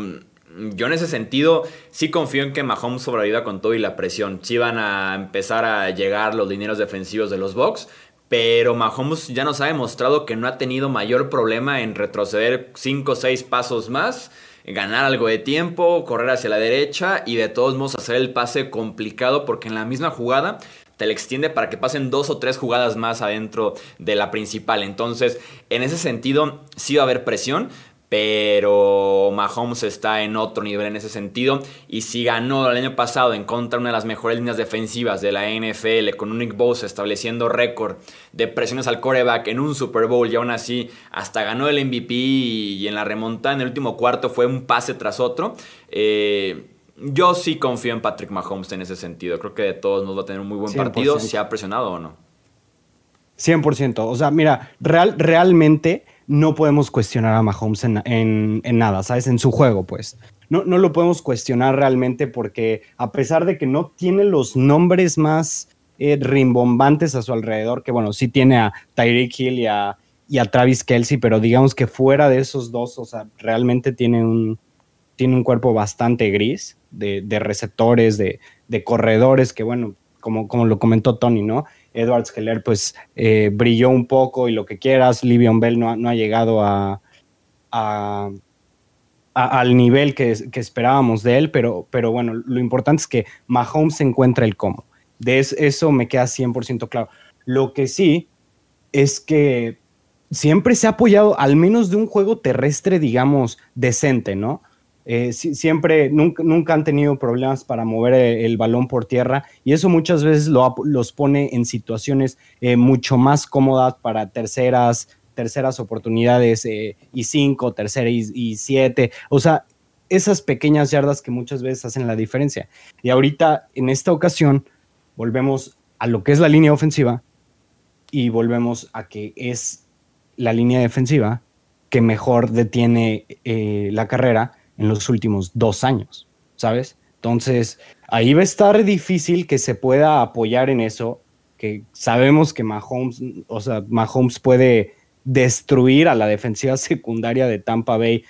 yo 0.75 0.87
en 0.87 0.93
ese 0.93 1.07
sentido 1.07 1.65
sí 1.91 2.11
confío 2.11 2.43
en 2.43 2.53
que 2.53 2.63
Mahomes 2.63 3.03
sobreviva 3.03 3.45
con 3.45 3.61
todo 3.61 3.75
y 3.75 3.79
la 3.79 3.97
presión. 3.97 4.41
Sí 4.43 4.59
van 4.59 4.79
a 4.79 5.15
empezar 5.15 5.65
a 5.65 5.91
llegar 5.91 6.35
los 6.35 6.49
dineros 6.49 6.79
defensivos 6.79 7.31
de 7.31 7.39
los 7.39 7.55
Bucks, 7.55 7.89
pero 8.29 8.75
Mahomes 8.75 9.29
ya 9.29 9.45
nos 9.45 9.61
ha 9.61 9.67
demostrado 9.67 10.27
que 10.27 10.37
no 10.37 10.47
ha 10.49 10.59
tenido 10.59 10.89
mayor 10.89 11.31
problema 11.31 11.81
en 11.81 11.95
retroceder 11.95 12.71
5 12.75 13.13
o 13.13 13.17
6 13.17 13.43
pasos 13.45 13.89
más 13.89 14.31
ganar 14.73 15.05
algo 15.05 15.29
de 15.29 15.39
tiempo, 15.39 16.05
correr 16.05 16.31
hacia 16.31 16.51
la 16.51 16.59
derecha 16.59 17.23
y 17.25 17.37
de 17.37 17.49
todos 17.49 17.75
modos 17.77 17.95
hacer 17.97 18.17
el 18.17 18.33
pase 18.33 18.71
complicado 18.71 19.45
porque 19.45 19.69
en 19.69 19.75
la 19.75 19.85
misma 19.85 20.11
jugada 20.11 20.59
te 20.99 21.07
le 21.07 21.13
extiende 21.13 21.49
para 21.49 21.71
que 21.71 21.79
pasen 21.79 22.11
dos 22.11 22.29
o 22.29 22.39
tres 22.39 22.59
jugadas 22.59 22.97
más 22.97 23.23
adentro 23.23 23.75
de 23.99 24.17
la 24.17 24.31
principal. 24.31 24.83
Entonces, 24.83 25.41
en 25.71 25.83
ese 25.83 25.97
sentido, 25.97 26.61
sí 26.77 26.97
va 26.97 27.03
a 27.03 27.05
haber 27.05 27.25
presión, 27.25 27.71
pero 28.09 29.31
Mahomes 29.35 29.83
está 29.83 30.23
en 30.23 30.37
otro 30.37 30.65
nivel 30.65 30.87
en 30.87 30.97
ese 30.97 31.09
sentido. 31.09 31.63
Y 31.89 32.03
si 32.03 32.25
ganó 32.25 32.71
el 32.71 32.77
año 32.77 32.97
pasado 32.97 33.35
en 33.35 33.45
contra 33.45 33.79
de 33.79 33.83
una 33.83 33.91
de 33.91 33.97
las 33.97 34.07
mejores 34.07 34.39
líneas 34.39 34.57
defensivas 34.57 35.21
de 35.21 35.33
la 35.33 35.49
NFL, 35.49 36.17
con 36.17 36.31
un 36.31 36.39
Nick 36.39 36.57
Bosa 36.57 36.87
estableciendo 36.87 37.49
récord 37.49 37.97
de 38.33 38.49
presiones 38.49 38.87
al 38.87 39.01
coreback 39.01 39.49
en 39.49 39.61
un 39.61 39.75
Super 39.75 40.07
Bowl, 40.07 40.31
y 40.31 40.37
aún 40.37 40.51
así 40.51 40.91
hasta 41.11 41.43
ganó 41.43 41.69
el 41.69 41.85
MVP 41.85 42.15
y 42.15 42.89
en 42.89 42.95
la 42.95 43.05
remontada 43.05 43.55
en 43.55 43.61
el 43.61 43.69
último 43.69 43.97
cuarto 43.97 44.31
fue 44.31 44.47
un 44.47 44.63
pase 44.63 44.95
tras 44.95 45.21
otro. 45.21 45.55
Eh, 45.91 46.67
yo 46.97 47.35
sí 47.35 47.57
confío 47.57 47.93
en 47.93 48.01
Patrick 48.01 48.31
Mahomes 48.31 48.73
en 48.73 48.83
ese 48.83 48.97
sentido. 48.97 49.39
Creo 49.39 49.55
que 49.55 49.63
de 49.63 49.75
todos 49.75 50.05
nos 50.07 50.17
va 50.17 50.23
a 50.23 50.25
tener 50.25 50.41
un 50.41 50.49
muy 50.49 50.59
buen 50.59 50.73
partido, 50.75 51.21
si 51.21 51.37
ha 51.37 51.49
presionado 51.49 51.93
o 51.93 51.99
no. 51.99 52.17
100%. 53.39 53.95
O 53.99 54.17
sea, 54.17 54.31
mira, 54.31 54.73
real, 54.81 55.15
realmente 55.17 56.05
no 56.29 56.55
podemos 56.55 56.91
cuestionar 56.91 57.35
a 57.35 57.43
Mahomes 57.43 57.85
en, 57.85 58.63
nada, 58.63 59.03
¿sabes? 59.03 59.27
En 59.27 59.39
su 59.39 59.51
juego, 59.51 59.85
pues. 59.85 60.19
No, 60.51 60.63
no 60.65 60.79
lo 60.79 60.93
podemos 60.93 61.23
cuestionar 61.23 61.75
realmente 61.75 62.27
porque 62.27 62.83
a 62.97 63.11
pesar 63.13 63.47
de 63.47 63.59
que 63.59 63.67
no 63.67 63.93
tiene 63.97 64.25
los 64.25 64.55
nombres 64.55 65.19
más 65.19 65.69
eh, 65.99 66.19
rimbombantes 66.21 67.15
a 67.15 67.23
su 67.23 67.33
alrededor, 67.33 67.83
que 67.83 67.93
bueno, 67.93 68.13
sí 68.13 68.29
tiene 68.29 68.59
a 68.59 68.73
Tyreek 68.95 69.41
Hill 69.41 69.59
y 69.59 69.67
a, 69.67 69.97
y 70.29 70.39
a 70.39 70.45
Travis 70.45 70.85
Kelsey, 70.85 71.17
pero 71.17 71.41
digamos 71.41 71.75
que 71.75 71.87
fuera 71.87 72.29
de 72.29 72.39
esos 72.39 72.71
dos, 72.71 72.99
o 72.99 73.07
sea, 73.07 73.27
realmente 73.39 73.93
tiene 73.93 74.23
un, 74.23 74.59
tiene 75.17 75.35
un 75.35 75.45
cuerpo 75.45 75.73
bastante 75.73 76.31
gris 76.31 76.79
de, 76.91 77.25
receptores, 77.41 78.19
de, 78.19 78.39
de, 78.69 78.85
corredores, 78.85 79.53
que 79.53 79.63
bueno, 79.63 79.95
como, 80.21 80.47
como 80.47 80.67
lo 80.67 80.79
comentó 80.79 81.17
Tony, 81.17 81.43
¿no? 81.43 81.65
Edwards 81.93 82.33
Heller 82.37 82.63
pues 82.63 82.95
eh, 83.17 83.51
brilló 83.53 83.91
un 83.91 84.07
poco 84.07 84.49
y 84.49 84.53
lo 84.53 84.67
que 84.67 84.79
quieras, 84.79 85.25
Livion 85.25 85.61
Bell 85.61 85.79
no, 85.79 86.09
ha 86.09 86.15
llegado 86.15 86.63
a, 86.63 87.01
al 89.35 89.77
nivel 89.77 90.15
que, 90.15 90.33
esperábamos 90.55 91.23
de 91.23 91.39
él, 91.39 91.51
pero, 91.51 91.87
pero 91.91 92.11
bueno, 92.11 92.35
lo 92.35 92.59
importante 92.59 93.03
es 93.03 93.07
que 93.07 93.27
Mahomes 93.47 94.01
encuentra 94.01 94.45
el 94.45 94.57
cómo. 94.57 94.85
De 95.19 95.39
eso, 95.39 95.93
me 95.93 96.09
queda 96.09 96.25
100% 96.25 96.89
claro. 96.89 97.09
Lo 97.45 97.73
que 97.73 97.87
sí 97.87 98.29
es 98.93 99.21
que 99.21 99.79
siempre 100.31 100.75
se 100.75 100.87
ha 100.87 100.91
apoyado 100.91 101.39
al 101.39 101.57
menos 101.57 101.91
de 101.91 101.97
un 101.97 102.07
juego 102.07 102.39
terrestre, 102.39 102.99
digamos, 102.99 103.59
decente, 103.75 104.37
¿no? 104.37 104.63
Eh, 105.11 105.33
siempre, 105.33 106.11
nunca, 106.11 106.75
han 106.75 106.85
tenido 106.85 107.19
problemas 107.19 107.65
para 107.65 107.87
mover 107.87 108.13
eh, 108.13 108.45
el, 108.45 108.59
balón 108.59 108.89
por 108.89 109.07
tierra 109.07 109.43
y 109.65 109.73
eso 109.73 109.89
muchas 109.89 110.23
veces 110.23 110.49
los 110.49 111.13
pone 111.13 111.49
en 111.55 111.65
situaciones 111.65 112.37
eh, 112.61 112.77
mucho 112.77 113.17
más 113.17 113.47
cómodas 113.47 113.95
para 114.03 114.29
terceras, 114.29 115.09
terceras 115.33 115.81
oportunidades 115.81 116.67
y 116.67 117.25
cinco, 117.25 117.73
tercera 117.73 118.11
y, 118.11 118.57
siete. 118.57 119.11
O 119.31 119.41
sea, 119.41 119.65
esas 120.11 120.43
pequeñas 120.43 120.91
yardas 120.91 121.23
que 121.23 121.31
muchas 121.31 121.63
veces 121.63 121.87
hacen 121.87 122.07
la 122.07 122.15
diferencia. 122.15 122.69
Y 123.03 123.09
ahorita, 123.09 123.67
en 123.75 123.89
esta 123.89 124.13
ocasión, 124.13 124.67
volvemos 125.17 125.79
a 125.99 126.07
lo 126.07 126.23
que 126.23 126.33
es 126.33 126.39
la 126.39 126.51
línea 126.51 126.75
ofensiva 126.75 127.23
y 128.11 128.29
volvemos 128.29 128.91
a 128.93 129.09
que 129.09 129.33
es 129.37 129.87
la 130.37 130.53
línea 130.53 130.81
defensiva 130.81 131.41
que 131.89 132.03
mejor 132.03 132.51
detiene 132.51 133.25
la 133.45 134.07
carrera 134.07 134.58
en 134.79 134.89
los 134.89 135.09
últimos 135.09 135.51
dos 135.55 135.85
años, 135.85 136.27
¿sabes? 136.57 136.97
Entonces, 137.17 137.79
ahí 138.07 138.33
va 138.33 138.41
a 138.41 138.45
estar 138.45 138.85
difícil 138.85 139.47
que 139.47 139.59
se 139.59 139.75
pueda 139.75 140.23
apoyar 140.23 140.71
en 140.71 140.81
eso, 140.81 141.21
que 141.57 141.83
sabemos 141.93 142.55
que 142.55 142.63
Mahomes, 142.63 143.21
o 143.49 143.61
sea, 143.61 143.85
Mahomes 143.89 144.39
puede 144.39 144.95
destruir 145.25 146.09
a 146.09 146.15
la 146.15 146.27
defensiva 146.27 146.77
secundaria 146.79 147.47
de 147.47 147.59
Tampa 147.59 147.97
Bay 147.97 148.25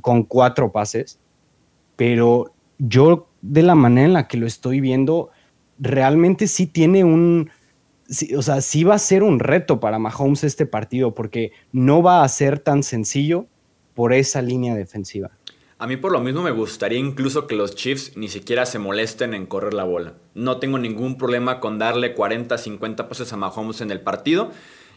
con 0.00 0.24
cuatro 0.24 0.70
pases, 0.72 1.18
pero 1.96 2.52
yo 2.78 3.28
de 3.40 3.62
la 3.62 3.74
manera 3.74 4.06
en 4.06 4.12
la 4.12 4.28
que 4.28 4.36
lo 4.36 4.46
estoy 4.46 4.80
viendo, 4.80 5.30
realmente 5.78 6.46
sí 6.46 6.66
tiene 6.66 7.04
un, 7.04 7.50
o 8.36 8.42
sea, 8.42 8.60
sí 8.60 8.84
va 8.84 8.94
a 8.94 8.98
ser 8.98 9.22
un 9.22 9.40
reto 9.40 9.80
para 9.80 9.98
Mahomes 9.98 10.44
este 10.44 10.66
partido, 10.66 11.14
porque 11.14 11.52
no 11.72 12.02
va 12.02 12.24
a 12.24 12.28
ser 12.28 12.58
tan 12.58 12.82
sencillo 12.82 13.46
por 13.94 14.12
esa 14.12 14.42
línea 14.42 14.74
defensiva. 14.74 15.30
A 15.76 15.88
mí 15.88 15.96
por 15.96 16.12
lo 16.12 16.20
mismo 16.20 16.42
me 16.42 16.52
gustaría 16.52 16.98
incluso 16.98 17.48
que 17.48 17.56
los 17.56 17.74
Chiefs 17.74 18.16
ni 18.16 18.28
siquiera 18.28 18.64
se 18.64 18.78
molesten 18.78 19.34
en 19.34 19.46
correr 19.46 19.74
la 19.74 19.82
bola. 19.82 20.14
No 20.34 20.58
tengo 20.58 20.78
ningún 20.78 21.18
problema 21.18 21.58
con 21.58 21.78
darle 21.78 22.14
40, 22.14 22.56
50 22.56 23.08
pases 23.08 23.32
a 23.32 23.36
Mahomes 23.36 23.80
en 23.80 23.90
el 23.90 24.00
partido 24.00 24.52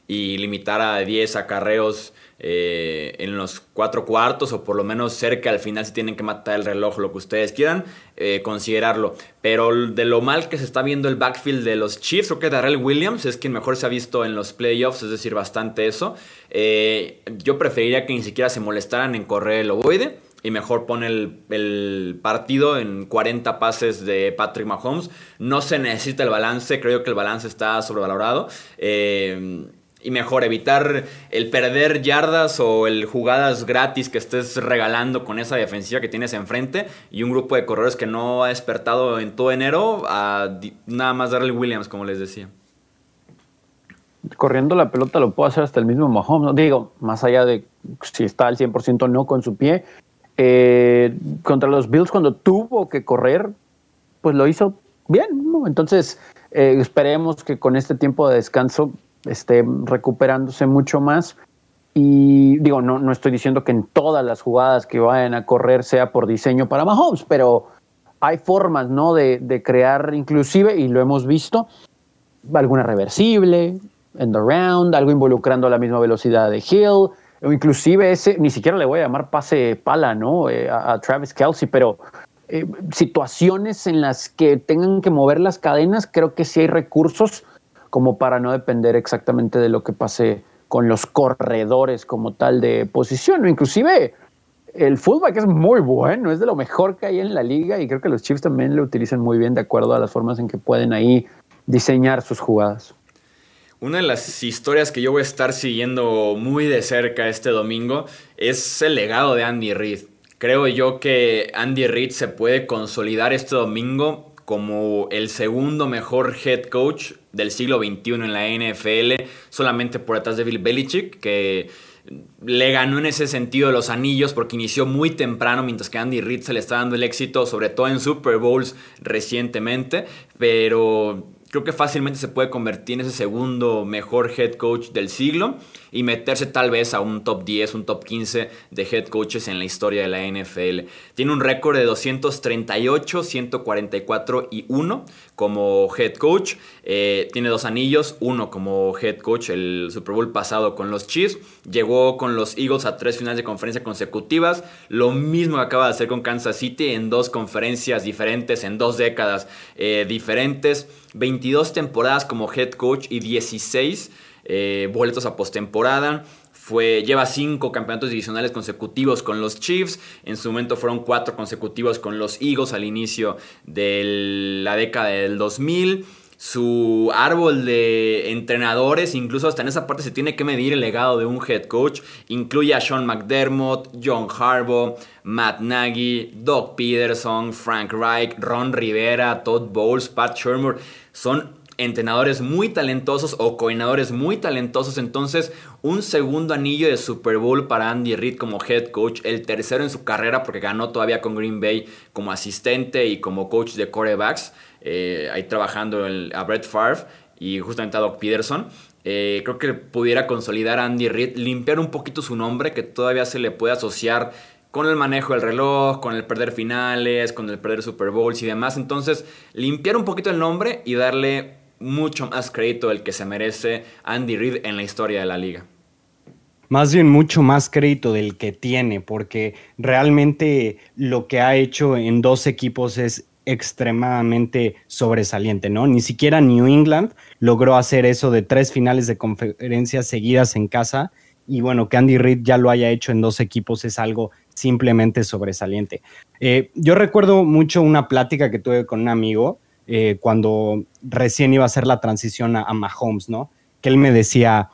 y 0.08 0.38
limitar 0.38 0.80
a 0.80 1.00
10 1.00 1.36
acarreos 1.36 2.14
eh, 2.40 3.16
en 3.18 3.36
los 3.36 3.60
cuatro 3.60 4.06
cuartos 4.06 4.54
o 4.54 4.64
por 4.64 4.76
lo 4.76 4.84
menos 4.84 5.14
cerca 5.14 5.50
al 5.50 5.60
final 5.60 5.86
si 5.86 5.94
tienen 5.94 6.16
que 6.16 6.22
matar 6.22 6.60
el 6.60 6.66
reloj, 6.66 7.00
lo 7.00 7.12
que 7.12 7.18
ustedes 7.18 7.52
quieran, 7.54 7.84
eh, 8.16 8.42
considerarlo. 8.44 9.16
Pero 9.42 9.74
de 9.88 10.06
lo 10.06 10.22
mal 10.22 10.48
que 10.48 10.60
se 10.60 10.64
está 10.64 10.84
viendo 10.84 11.10
el 11.10 11.16
backfield 11.16 11.64
de 11.64 11.76
los 11.76 12.00
Chiefs, 12.00 12.28
creo 12.28 12.40
que 12.40 12.50
Darrell 12.52 12.78
Williams 12.78 13.26
es 13.26 13.38
quien 13.38 13.52
mejor 13.52 13.78
se 13.78 13.88
ha 13.88 13.90
visto 13.90 14.24
en 14.24 14.36
los 14.36 14.54
playoffs, 14.54 15.02
es 15.02 15.10
decir, 15.10 15.34
bastante 15.34 15.88
eso. 15.88 16.16
Eh, 16.52 17.24
yo 17.44 17.58
preferiría 17.58 18.06
que 18.06 18.14
ni 18.14 18.22
siquiera 18.22 18.50
se 18.50 18.60
molestaran 18.60 19.16
en 19.16 19.26
correr 19.26 19.62
el 19.62 19.72
ovoide 19.72 20.27
y 20.44 20.52
mejor 20.52 20.86
pone 20.86 21.08
el, 21.08 22.20
partido 22.22 22.78
en 22.78 23.06
40 23.06 23.60
pases 23.60 24.06
de 24.06 24.32
Patrick 24.32 24.68
Mahomes. 24.68 25.10
No 25.40 25.62
se 25.62 25.80
necesita 25.80 26.24
el 26.24 26.30
balance, 26.30 26.80
creo 26.80 27.04
que 27.04 27.10
el 27.10 27.16
balance 27.16 27.48
está 27.48 27.82
sobrevalorado. 27.82 28.48
Eh, 28.78 29.68
y 30.02 30.12
mejor 30.12 30.44
evitar 30.44 31.04
el 31.32 31.50
perder 31.50 32.02
yardas 32.02 32.60
o 32.60 32.88
el 32.88 33.06
jugadas 33.06 33.66
gratis 33.66 34.10
que 34.10 34.18
estés 34.18 34.56
regalando 34.58 35.26
con 35.26 35.40
esa 35.40 35.56
defensiva 35.56 36.02
que 36.02 36.08
tienes 36.08 36.34
enfrente 36.34 36.88
y 37.10 37.24
un 37.24 37.32
grupo 37.32 37.56
de 37.56 37.66
corredores 37.66 37.96
que 37.96 38.06
no 38.06 38.44
ha 38.44 38.50
despertado 38.50 39.20
en 39.20 39.36
todo 39.36 39.52
enero 39.52 40.04
nada 40.86 41.14
más 41.14 41.32
darle 41.32 41.52
Williams, 41.52 41.88
como 41.88 42.06
les 42.06 42.20
decía. 42.20 42.50
Corriendo 44.36 44.76
la 44.76 44.92
pelota 44.92 45.20
lo 45.20 45.32
puede 45.32 45.50
hacer 45.50 45.64
hasta 45.64 45.80
el 45.80 45.86
mismo 45.86 46.08
Mahomes. 46.10 46.56
Digo, 46.56 46.94
más 47.00 47.24
allá 47.24 47.46
de 47.46 47.66
si 48.02 48.24
está 48.24 48.48
al 48.48 48.58
100% 48.58 49.10
no 49.10 49.26
con 49.26 49.42
su 49.42 49.56
pie, 49.56 49.84
eh, 50.38 51.18
contra 51.44 51.70
los 51.70 51.90
Bills 51.90 52.12
cuando 52.12 52.34
tuvo 52.34 52.90
que 52.90 53.04
correr, 53.04 53.50
pues 54.22 54.36
lo 54.36 54.48
hizo 54.48 54.74
bien. 55.08 55.28
Entonces, 55.66 56.20
eh, 56.52 56.76
esperemos 56.80 57.44
que 57.44 57.58
con 57.58 57.76
este 57.76 57.96
tiempo 57.96 58.30
de 58.30 58.36
descanso 58.36 58.92
esté 59.26 59.64
recuperándose 59.86 60.66
mucho 60.68 61.02
más. 61.02 61.36
Y 61.94 62.60
digo, 62.60 62.82
no, 62.82 63.00
no 63.00 63.12
estoy 63.12 63.32
diciendo 63.32 63.64
que 63.64 63.72
en 63.72 63.84
todas 63.84 64.24
las 64.24 64.42
jugadas 64.42 64.86
que 64.86 65.00
vayan 65.00 65.34
a 65.34 65.46
correr 65.46 65.84
sea 65.84 66.12
por 66.12 66.28
diseño 66.28 66.68
para 66.70 66.86
Mahomes, 66.86 67.26
pero 67.28 67.68
hay 68.20 68.38
formas, 68.38 68.88
¿no? 68.90 69.16
De, 69.16 69.40
de 69.40 69.64
crear 69.64 70.14
inclusive, 70.14 70.78
y 70.78 70.88
lo 70.88 71.02
hemos 71.02 71.26
visto, 71.26 71.68
alguna 72.54 72.84
reversible, 72.84 73.80
end 74.18 74.36
around, 74.36 74.94
algo 74.94 75.12
involucrando 75.12 75.70
la 75.70 75.80
misma 75.80 76.00
velocidad 76.00 76.52
de 76.52 76.58
Hill, 76.58 77.10
o 77.42 77.52
inclusive 77.52 78.12
ese, 78.12 78.38
ni 78.40 78.50
siquiera 78.50 78.78
le 78.78 78.86
voy 78.86 79.00
a 79.00 79.04
llamar 79.04 79.30
pase 79.30 79.80
pala, 79.82 80.16
¿no? 80.16 80.50
Eh, 80.50 80.70
a, 80.70 81.00
Travis 81.00 81.34
Kelsey, 81.34 81.68
pero 81.68 81.98
eh, 82.48 82.66
situaciones 82.92 83.88
en 83.88 84.02
las 84.02 84.30
que 84.30 84.58
tengan 84.58 85.02
que 85.02 85.10
mover 85.10 85.40
las 85.40 85.60
cadenas, 85.60 86.08
creo 86.08 86.34
que 86.34 86.46
sí 86.46 86.62
hay 86.62 86.68
recursos 86.68 87.44
como 87.90 88.18
para 88.18 88.40
no 88.40 88.52
depender 88.52 88.96
exactamente 88.96 89.60
de 89.60 89.70
lo 89.70 89.84
que 89.84 89.94
pase 89.94 90.44
con 90.68 90.88
los 90.88 91.06
corredores 91.06 92.06
como 92.06 92.34
tal 92.34 92.60
de 92.60 92.86
posición, 92.86 93.46
o 93.46 93.48
inclusive 93.48 94.14
el 94.74 94.98
fullback 94.98 95.38
es 95.38 95.48
muy 95.48 95.80
bueno, 95.82 96.32
es 96.32 96.40
de 96.40 96.46
lo 96.46 96.56
mejor 96.56 96.98
que 96.98 97.08
hay 97.08 97.20
en 97.20 97.34
la 97.34 97.44
liga 97.44 97.80
y 97.80 97.88
creo 97.88 98.02
que 98.02 98.10
los 98.10 98.22
Chiefs 98.22 98.42
también 98.42 98.76
lo 98.76 98.84
utilizan 98.84 99.20
muy 99.20 99.38
bien 99.38 99.54
de 99.54 99.62
acuerdo 99.62 99.94
a 99.94 100.00
las 100.00 100.12
formas 100.12 100.40
en 100.40 100.48
que 100.48 100.58
pueden 100.58 100.94
ahí 100.94 101.26
diseñar 101.66 102.22
sus 102.22 102.40
jugadas. 102.40 102.94
Una 103.80 103.98
de 103.98 104.04
las 104.04 104.42
historias 104.42 104.92
que 104.92 105.04
yo 105.04 105.12
voy 105.12 105.20
a 105.20 105.22
estar 105.22 105.54
siguiendo 105.54 106.36
muy 106.36 106.66
de 106.66 106.82
cerca 106.82 107.30
este 107.30 107.52
domingo 107.52 108.08
es 108.36 108.82
el 108.82 108.96
legado 108.96 109.36
de 109.36 109.44
Andy 109.44 109.76
Reid. 109.76 110.00
Creo 110.40 110.68
yo 110.68 111.00
que 111.00 111.52
Andy 111.54 111.86
Reid 111.86 112.10
se 112.10 112.28
puede 112.28 112.66
consolidar 112.66 113.34
este 113.34 113.56
domingo 113.56 114.34
como 114.46 115.10
el 115.12 115.30
segundo 115.30 115.86
mejor 115.86 116.36
head 116.44 116.64
coach 116.64 117.12
del 117.34 117.52
siglo 117.52 117.78
XXI 117.78 118.14
en 118.14 118.34
la 118.34 118.48
NFL, 118.48 119.24
solamente 119.50 120.00
por 120.00 120.16
detrás 120.16 120.38
de 120.38 120.44
Bill 120.44 120.58
Belichick, 120.58 121.20
que 121.20 121.70
le 122.44 122.72
ganó 122.72 122.98
en 122.98 123.06
ese 123.06 123.28
sentido 123.28 123.72
los 123.72 123.92
anillos 123.92 124.34
porque 124.34 124.56
inició 124.56 124.88
muy 124.88 125.12
temprano, 125.12 125.62
mientras 125.62 125.92
que 125.92 126.00
Andy 126.00 126.22
Reid 126.22 126.42
se 126.42 126.54
le 126.54 126.60
está 126.60 126.78
dando 126.78 126.96
el 126.96 127.04
éxito, 127.04 127.46
sobre 127.46 127.70
todo 127.70 127.90
en 127.90 128.00
Super 128.00 128.38
Bowls 128.38 128.76
recientemente, 129.02 130.06
pero 130.40 131.37
creo 131.50 131.64
que 131.64 131.74
fácilmente 131.74 132.20
se 132.20 132.28
puede 132.28 132.50
convertir 132.50 132.96
en 132.96 133.02
ese 133.02 133.16
segundo 133.16 133.86
mejor 133.86 134.32
head 134.38 134.56
coach 134.56 134.90
del 134.90 135.10
siglo 135.10 135.56
y 135.92 136.04
meterse 136.04 136.46
tal 136.46 136.72
vez 136.72 136.94
a 136.94 137.00
un 137.00 137.24
top 137.24 137.46
10, 137.46 137.76
un 137.76 137.86
top 137.86 138.04
15 138.04 138.50
de 138.72 138.88
head 138.92 139.08
coaches 139.08 139.48
en 139.48 139.60
la 139.60 139.66
historia 139.66 140.02
de 140.02 140.08
la 140.10 140.26
NFL. 140.26 140.90
Tiene 141.16 141.32
un 141.32 141.40
récord 141.40 141.78
de 141.78 141.86
238, 141.86 143.24
144 143.24 144.48
y 144.52 144.66
1 144.68 145.06
como 145.36 145.88
head 145.96 146.14
coach. 146.16 146.56
Eh, 146.84 147.28
tiene 147.32 147.50
dos 147.50 147.66
anillos, 147.66 148.18
uno 148.20 148.50
como 148.50 148.94
head 148.98 149.18
coach 149.18 149.50
el 149.50 149.90
Super 149.92 150.16
Bowl 150.16 150.32
pasado 150.32 150.76
con 150.76 150.92
los 150.92 151.08
Chiefs. 151.08 151.38
Llegó 151.70 152.18
con 152.18 152.36
los 152.36 152.58
Eagles 152.58 152.86
a 152.86 152.98
tres 152.98 153.18
finales 153.18 153.38
de 153.38 153.44
conferencia 153.44 153.84
consecutivas. 153.84 154.64
Lo 154.90 155.12
mismo 155.12 155.58
que 155.58 155.64
acaba 155.64 155.86
de 155.86 155.92
hacer 155.92 156.08
con 156.08 156.22
Kansas 156.22 156.58
City 156.58 156.90
en 156.90 157.10
dos 157.10 157.30
conferencias 157.30 158.04
diferentes, 158.04 158.64
en 158.64 158.78
dos 158.78 158.98
décadas 158.98 159.48
eh, 159.76 160.06
diferentes. 160.08 160.88
22 161.18 161.74
temporadas 161.74 162.26
como 162.26 162.52
head 162.52 162.72
coach 162.72 163.08
y 163.10 163.20
16 163.20 164.12
eh, 164.50 164.90
boletos 164.94 165.26
a 165.26 165.36
postemporada. 165.36 166.24
Fue, 166.52 167.04
lleva 167.06 167.26
cinco 167.26 167.72
campeonatos 167.72 168.10
divisionales 168.10 168.52
consecutivos 168.52 169.24
con 169.24 169.42
los 169.42 169.60
Chiefs. 169.60 170.00
En 170.24 170.38
su 170.38 170.50
momento 170.50 170.76
fueron 170.76 171.00
cuatro 171.00 171.36
consecutivos 171.36 172.00
con 172.00 172.20
los 172.20 172.42
Eagles 172.42 172.74
al 172.74 172.84
inicio 172.84 173.38
de 173.66 174.62
la 174.64 174.76
década 174.76 175.08
del 175.08 175.38
2000. 175.38 176.06
Su 176.40 177.12
árbol 177.16 177.66
de 177.66 178.32
entrenadores, 178.32 179.16
incluso 179.16 179.48
hasta 179.48 179.64
en 179.64 179.70
esa 179.70 179.88
parte 179.88 180.04
se 180.04 180.12
tiene 180.12 180.36
que 180.36 180.44
medir 180.44 180.72
el 180.72 180.80
legado 180.80 181.18
de 181.18 181.26
un 181.26 181.42
head 181.46 181.66
coach. 181.66 182.02
Incluye 182.28 182.76
a 182.76 182.80
Sean 182.80 183.08
McDermott, 183.08 183.90
John 184.04 184.28
Harbaugh, 184.30 184.98
Matt 185.24 185.62
Nagy, 185.62 186.34
Doug 186.36 186.76
Peterson, 186.76 187.54
Frank 187.54 187.92
Reich, 187.92 188.36
Ron 188.38 188.72
Rivera, 188.72 189.44
Todd 189.44 189.70
Bowles, 189.72 190.10
Pat 190.10 190.38
Shermer. 190.38 190.76
Son 191.12 191.58
entrenadores 191.78 192.42
muy 192.42 192.70
talentosos 192.70 193.36
o 193.40 193.58
coordinadores 193.58 194.12
muy 194.12 194.38
talentosos. 194.38 194.98
Entonces, 194.98 195.52
un 195.82 196.02
segundo 196.02 196.54
anillo 196.54 196.88
de 196.88 196.98
Super 196.98 197.38
Bowl 197.38 197.68
para 197.68 197.90
Andy 197.90 198.16
Reid 198.16 198.38
como 198.38 198.60
head 198.64 198.90
coach, 198.90 199.22
el 199.24 199.46
tercero 199.46 199.84
en 199.84 199.90
su 199.90 200.04
carrera 200.04 200.44
porque 200.44 200.60
ganó 200.60 200.90
todavía 200.90 201.22
con 201.22 201.36
Green 201.36 201.60
Bay 201.60 201.86
como 202.14 202.32
asistente 202.32 203.08
y 203.08 203.20
como 203.20 203.50
coach 203.50 203.74
de 203.74 203.90
corebacks, 203.90 204.54
eh, 204.82 205.30
ahí 205.34 205.44
trabajando 205.44 206.06
a 206.34 206.44
Brett 206.44 206.66
Favre 206.66 207.02
y 207.40 207.60
justamente 207.60 207.98
a 207.98 208.00
Doc 208.00 208.20
Peterson. 208.20 208.68
Eh, 209.04 209.42
creo 209.46 209.58
que 209.58 209.74
pudiera 209.74 210.28
consolidar 210.28 210.80
a 210.80 210.86
Andy 210.86 211.08
Reid, 211.08 211.38
limpiar 211.38 211.80
un 211.80 211.92
poquito 211.92 212.22
su 212.22 212.36
nombre 212.36 212.74
que 212.74 212.84
todavía 212.84 213.26
se 213.26 213.40
le 213.40 213.52
puede 213.52 213.74
asociar 213.74 214.34
con 214.72 214.86
el 214.86 214.96
manejo 214.96 215.34
del 215.34 215.42
reloj, 215.42 216.02
con 216.02 216.14
el 216.14 216.26
perder 216.26 216.52
finales, 216.52 217.32
con 217.32 217.50
el 217.50 217.58
perder 217.58 217.84
Super 217.84 218.10
Bowls 218.10 218.42
y 218.44 218.46
demás. 218.46 218.76
Entonces, 218.76 219.26
limpiar 219.54 219.96
un 219.96 220.04
poquito 220.04 220.30
el 220.30 220.40
nombre 220.40 220.82
y 220.86 220.96
darle 220.96 221.56
mucho 221.80 222.28
más 222.28 222.52
crédito 222.52 222.90
del 222.90 223.04
que 223.04 223.12
se 223.12 223.26
merece 223.26 223.86
Andy 224.04 224.36
Reid 224.36 224.66
en 224.66 224.76
la 224.76 224.84
historia 224.84 225.20
de 225.20 225.26
la 225.26 225.38
liga. 225.38 225.66
Más 226.70 226.94
bien 226.94 227.08
mucho 227.08 227.42
más 227.42 227.70
crédito 227.70 228.12
del 228.12 228.36
que 228.36 228.52
tiene, 228.52 229.00
porque 229.00 229.56
realmente 229.78 230.80
lo 230.98 231.28
que 231.28 231.40
ha 231.40 231.56
hecho 231.56 231.96
en 231.96 232.22
dos 232.22 232.46
equipos 232.46 232.98
es 232.98 233.26
extremadamente 233.48 234.76
sobresaliente, 234.88 235.70
¿no? 235.70 235.88
Ni 235.88 236.02
siquiera 236.02 236.42
New 236.42 236.68
England 236.68 237.14
logró 237.40 237.78
hacer 237.78 238.06
eso 238.06 238.30
de 238.30 238.42
tres 238.42 238.74
finales 238.74 239.08
de 239.08 239.18
conferencia 239.18 240.04
seguidas 240.04 240.56
en 240.58 240.68
casa 240.68 241.12
y 241.48 241.62
bueno, 241.62 241.88
que 241.88 241.96
Andy 241.96 242.18
Reid 242.18 242.40
ya 242.44 242.58
lo 242.58 242.70
haya 242.70 242.90
hecho 242.90 243.14
en 243.14 243.22
dos 243.22 243.40
equipos 243.40 243.86
es 243.86 244.00
algo 244.00 244.32
simplemente 244.54 245.24
sobresaliente. 245.24 246.02
Eh, 246.42 246.72
yo 246.76 246.94
recuerdo 246.94 247.46
mucho 247.46 247.82
una 247.82 248.10
plática 248.10 248.52
que 248.52 248.60
tuve 248.60 248.86
con 248.86 249.00
un 249.02 249.08
amigo 249.08 249.60
eh, 249.88 250.18
cuando 250.20 250.84
recién 251.02 251.54
iba 251.54 251.64
a 251.64 251.68
hacer 251.68 251.88
la 251.88 252.02
transición 252.02 252.58
a, 252.58 252.74
Mahomes, 252.74 253.30
¿no? 253.30 253.50
Que 253.80 253.88
él 253.88 253.96
me 253.96 254.12
decía, 254.12 254.70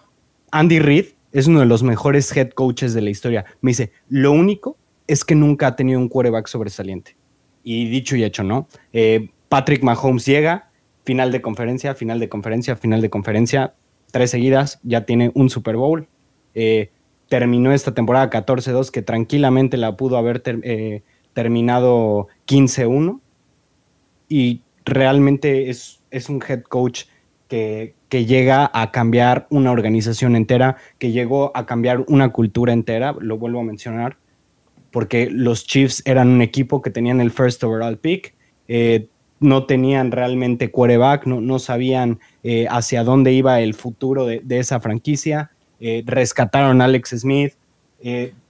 Andy 0.49 0.79
Reid 0.79 1.05
es 1.31 1.45
uno 1.45 1.59
de 1.59 1.67
los 1.67 1.83
mejores 1.83 2.35
head 2.35 2.49
coaches 2.49 2.95
de 2.95 3.01
la 3.01 3.11
historia. 3.11 3.45
Me 3.61 3.69
dice, 3.69 3.91
lo 4.09 4.31
único 4.31 4.75
es 5.05 5.23
que 5.23 5.35
nunca 5.35 5.67
ha 5.67 5.75
tenido 5.75 5.99
un 5.99 6.09
quarterback 6.09 6.47
sobresaliente. 6.47 7.15
Y 7.63 7.87
dicho 7.89 8.15
y 8.15 8.23
hecho, 8.23 8.43
¿no? 8.43 8.67
Eh, 8.91 9.29
Patrick 9.49 9.83
Mahomes 9.83 10.25
llega, 10.25 10.69
final 11.03 11.31
de 11.31 11.41
conferencia, 11.41 11.95
final 11.95 12.19
de 12.19 12.29
conferencia, 12.29 12.75
final 12.75 13.01
de 13.01 13.09
conferencia, 13.09 13.73
tres 14.11 14.31
seguidas, 14.31 14.79
ya 14.83 15.05
tiene 15.05 15.31
un 15.33 15.49
Super 15.49 15.75
Bowl. 15.75 16.07
Eh, 16.55 16.91
terminó 17.29 17.71
esta 17.71 17.93
temporada 17.93 18.29
14-2, 18.29 18.91
que 18.91 19.01
tranquilamente 19.01 19.77
la 19.77 19.95
pudo 19.95 20.17
haber 20.17 20.41
terminado 21.33 22.27
15-1. 22.47 23.19
Y 24.29 24.61
realmente 24.85 25.69
es, 25.69 26.01
es 26.11 26.29
un 26.29 26.43
head 26.47 26.63
coach 26.63 27.03
que, 27.47 27.95
que, 28.09 28.25
llega 28.25 28.69
a 28.73 28.91
cambiar 28.91 29.47
una 29.49 29.71
organización 29.71 30.35
entera, 30.35 30.77
que 30.97 31.11
llegó 31.11 31.51
a 31.55 31.65
cambiar 31.65 32.03
una 32.07 32.29
cultura 32.29 32.73
entera, 32.73 33.15
lo 33.19 33.37
vuelvo 33.37 33.59
a 33.59 33.63
mencionar, 33.63 34.17
porque 34.93 35.27
los 35.29 35.65
Chiefs 35.65 36.03
eran 36.05 36.29
un 36.29 36.41
equipo 36.41 36.81
que 36.81 36.91
tenían 36.91 37.19
el 37.19 37.31
first 37.31 37.63
overall 37.63 37.97
pick, 37.97 38.35
eh, 38.67 39.07
no 39.39 39.65
tenían 39.65 40.11
realmente 40.11 40.71
quarterback, 40.71 41.25
no, 41.25 41.41
no 41.41 41.59
sabían 41.59 42.19
eh, 42.43 42.67
hacia 42.69 43.03
dónde 43.03 43.33
iba 43.33 43.59
el 43.59 43.73
futuro 43.73 44.25
de, 44.25 44.39
de 44.43 44.59
esa 44.59 44.79
franquicia, 44.79 45.51
eh, 45.79 46.03
rescataron 46.05 46.79
a 46.79 46.85
Alex 46.85 47.09
Smith, 47.17 47.53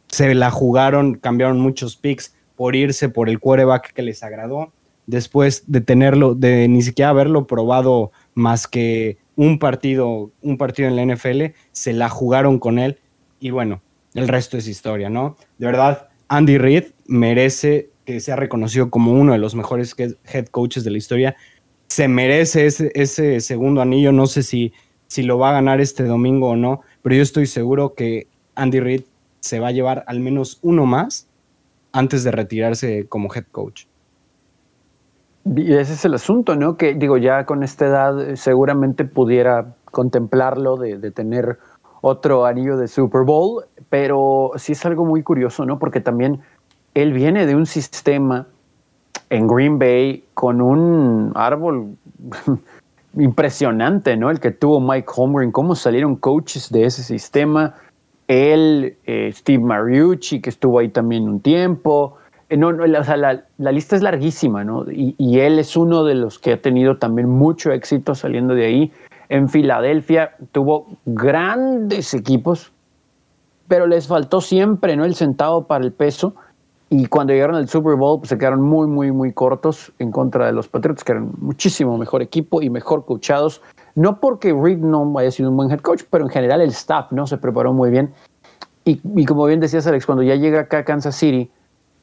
se 0.08 0.36
la 0.36 0.52
jugaron, 0.52 1.16
cambiaron 1.16 1.60
muchos 1.60 1.96
picks 1.96 2.36
por 2.56 2.76
irse 2.76 3.10
por 3.10 3.30
el 3.30 3.40
quarterback 3.40 3.94
que 3.94 4.02
les 4.02 4.22
agradó 4.24 4.74
después 5.06 5.64
de 5.68 5.82
tenerlo, 5.82 6.36
de 6.36 6.68
ni 6.68 6.82
siquiera 6.82 7.10
haberlo 7.10 7.48
probado 7.48 8.12
más 8.34 8.68
que 8.68 9.18
un 9.36 9.60
partido, 9.60 10.32
un 10.42 10.58
partido 10.58 10.90
en 10.90 10.96
la 10.96 11.16
NFL, 11.16 11.56
se 11.72 11.94
la 11.94 12.10
jugaron 12.10 12.60
con 12.60 12.80
él 12.80 13.00
y 13.40 13.52
bueno, 13.52 13.82
el 14.14 14.28
resto 14.28 14.58
es 14.58 14.68
historia, 14.68 15.10
¿no? 15.10 15.38
De 15.58 15.66
verdad, 15.66 16.10
Andy 16.34 16.58
Reid 16.58 16.86
merece 17.06 17.92
que 18.06 18.20
sea 18.20 18.36
reconocido 18.36 18.90
como 18.90 19.12
uno 19.12 19.34
de 19.34 19.38
los 19.38 19.54
mejores 19.54 19.96
head 20.00 20.48
coaches 20.48 20.84
de 20.84 20.90
la 20.90 20.98
historia. 20.98 21.36
Se 21.90 22.08
merece 22.08 22.66
ese, 22.66 23.40
segundo 23.40 23.82
anillo, 23.82 24.12
no 24.12 24.26
sé 24.26 24.42
si, 24.42 24.74
si 25.06 25.22
lo 25.22 25.38
va 25.38 25.52
a 25.52 25.54
ganar 25.54 25.80
este 25.80 26.06
domingo 26.06 26.50
o 26.50 26.56
no, 26.56 26.82
pero 27.04 27.16
yo 27.16 27.22
estoy 27.22 27.46
seguro 27.46 27.94
que 27.94 28.26
Andy 28.56 28.80
Reid 28.80 29.04
se 29.42 29.60
va 29.60 29.68
a 29.68 29.72
llevar 29.74 30.06
al 30.08 30.22
menos 30.22 30.58
uno 30.64 30.88
más 30.88 31.28
antes 31.92 32.24
de 32.24 32.32
retirarse 32.32 33.06
como 33.08 33.32
head 33.32 33.46
coach. 33.52 33.86
Y 35.46 35.74
ese 35.74 35.94
es 35.94 36.04
el 36.04 36.16
asunto, 36.16 36.56
¿no? 36.56 36.78
Que 36.78 36.96
digo, 36.96 37.18
ya 37.18 37.46
con 37.46 37.62
esta 37.62 37.86
edad 37.86 38.30
eh, 38.30 38.38
seguramente 38.38 39.06
pudiera 39.06 39.76
contemplarlo 39.94 40.78
de, 40.78 41.12
tener 41.12 41.60
otro 42.06 42.46
anillo 42.46 42.76
de 42.76 42.90
Super 42.90 43.22
Bowl, 43.24 43.64
pero 43.90 44.52
sí 44.58 44.74
es 44.74 44.86
algo 44.86 45.06
muy 45.06 45.24
curioso, 45.24 45.66
¿no? 45.66 45.80
Porque 45.80 46.02
también 46.02 46.42
él 46.94 47.14
viene 47.14 47.46
de 47.46 47.56
un 47.56 47.66
sistema 47.66 48.46
en 49.30 49.48
Green 49.48 49.80
Bay 49.80 50.26
con 50.34 50.62
un 50.62 51.32
árbol 51.34 51.96
impresionante, 53.18 54.18
¿no? 54.18 54.30
El 54.30 54.42
que 54.42 54.52
tuvo 54.52 54.82
Mike 54.82 55.08
Homer, 55.16 55.50
cómo 55.54 55.76
salieron 55.76 56.18
coaches 56.18 56.70
de 56.70 56.84
ese 56.84 57.04
sistema. 57.04 57.76
Él, 58.28 58.98
eh, 59.06 59.32
Steve 59.34 59.64
Mariucci, 59.64 60.42
que 60.42 60.50
estuvo 60.50 60.80
ahí 60.80 60.90
también 60.90 61.30
un 61.30 61.40
tiempo, 61.40 62.18
eh, 62.50 62.58
no, 62.58 62.72
no 62.72 62.84
o 62.84 62.88
la, 62.88 63.72
lista 63.72 63.96
es 63.96 64.02
larguísima, 64.02 64.64
¿no? 64.64 64.86
Y, 64.92 65.40
él 65.40 65.58
es 65.58 65.76
uno 65.76 66.04
de 66.04 66.16
los 66.16 66.38
que 66.38 66.54
ha 66.54 66.62
tenido 66.62 66.98
también 66.98 67.30
mucho 67.30 67.72
éxito 67.72 68.14
saliendo 68.14 68.54
de 68.54 68.66
ahí. 68.66 68.92
En 69.34 69.50
Filadelfia 69.50 70.36
tuvo 70.52 70.86
grandes 71.08 72.14
equipos, 72.14 72.72
pero 73.68 73.88
les 73.88 74.06
faltó 74.06 74.42
siempre, 74.42 74.96
¿no? 74.96 75.06
El 75.06 75.16
centavo 75.16 75.66
para 75.66 75.84
el 75.84 75.92
peso. 75.92 76.36
Y 76.92 77.08
cuando 77.08 77.34
llegaron 77.34 77.56
al 77.56 77.68
Super 77.68 77.96
Bowl, 77.96 78.20
pues 78.20 78.30
se 78.30 78.38
quedaron 78.38 78.62
muy, 78.62 78.86
muy, 78.86 79.12
muy 79.12 79.34
cortos 79.34 79.92
en 79.98 80.12
contra 80.12 80.46
de 80.46 80.52
los 80.52 80.68
Patriots, 80.68 81.04
que 81.04 81.14
eran 81.14 81.32
muchísimo 81.40 81.98
mejor 81.98 82.22
equipo 82.22 82.62
y 82.62 82.70
mejor 82.70 83.06
coachados. 83.06 83.64
No 83.96 84.20
porque 84.20 84.54
Reed 84.54 84.78
no 84.78 85.18
haya 85.18 85.32
sido 85.32 85.50
un 85.50 85.58
buen 85.58 85.72
head 85.72 85.80
coach, 85.80 86.04
pero 86.12 86.26
en 86.26 86.30
general 86.30 86.62
el 86.62 86.70
staff, 86.70 87.12
¿no? 87.12 87.26
Se 87.26 87.38
preparó 87.38 87.74
muy 87.74 87.90
bien. 87.90 88.14
Y, 88.86 89.26
como 89.26 89.48
bien 89.48 89.60
decías, 89.60 89.88
Alex, 89.88 90.06
cuando 90.06 90.22
ya 90.22 90.36
llega 90.36 90.60
acá 90.60 90.78
a 90.78 90.86
Kansas 90.86 91.16
City, 91.16 91.50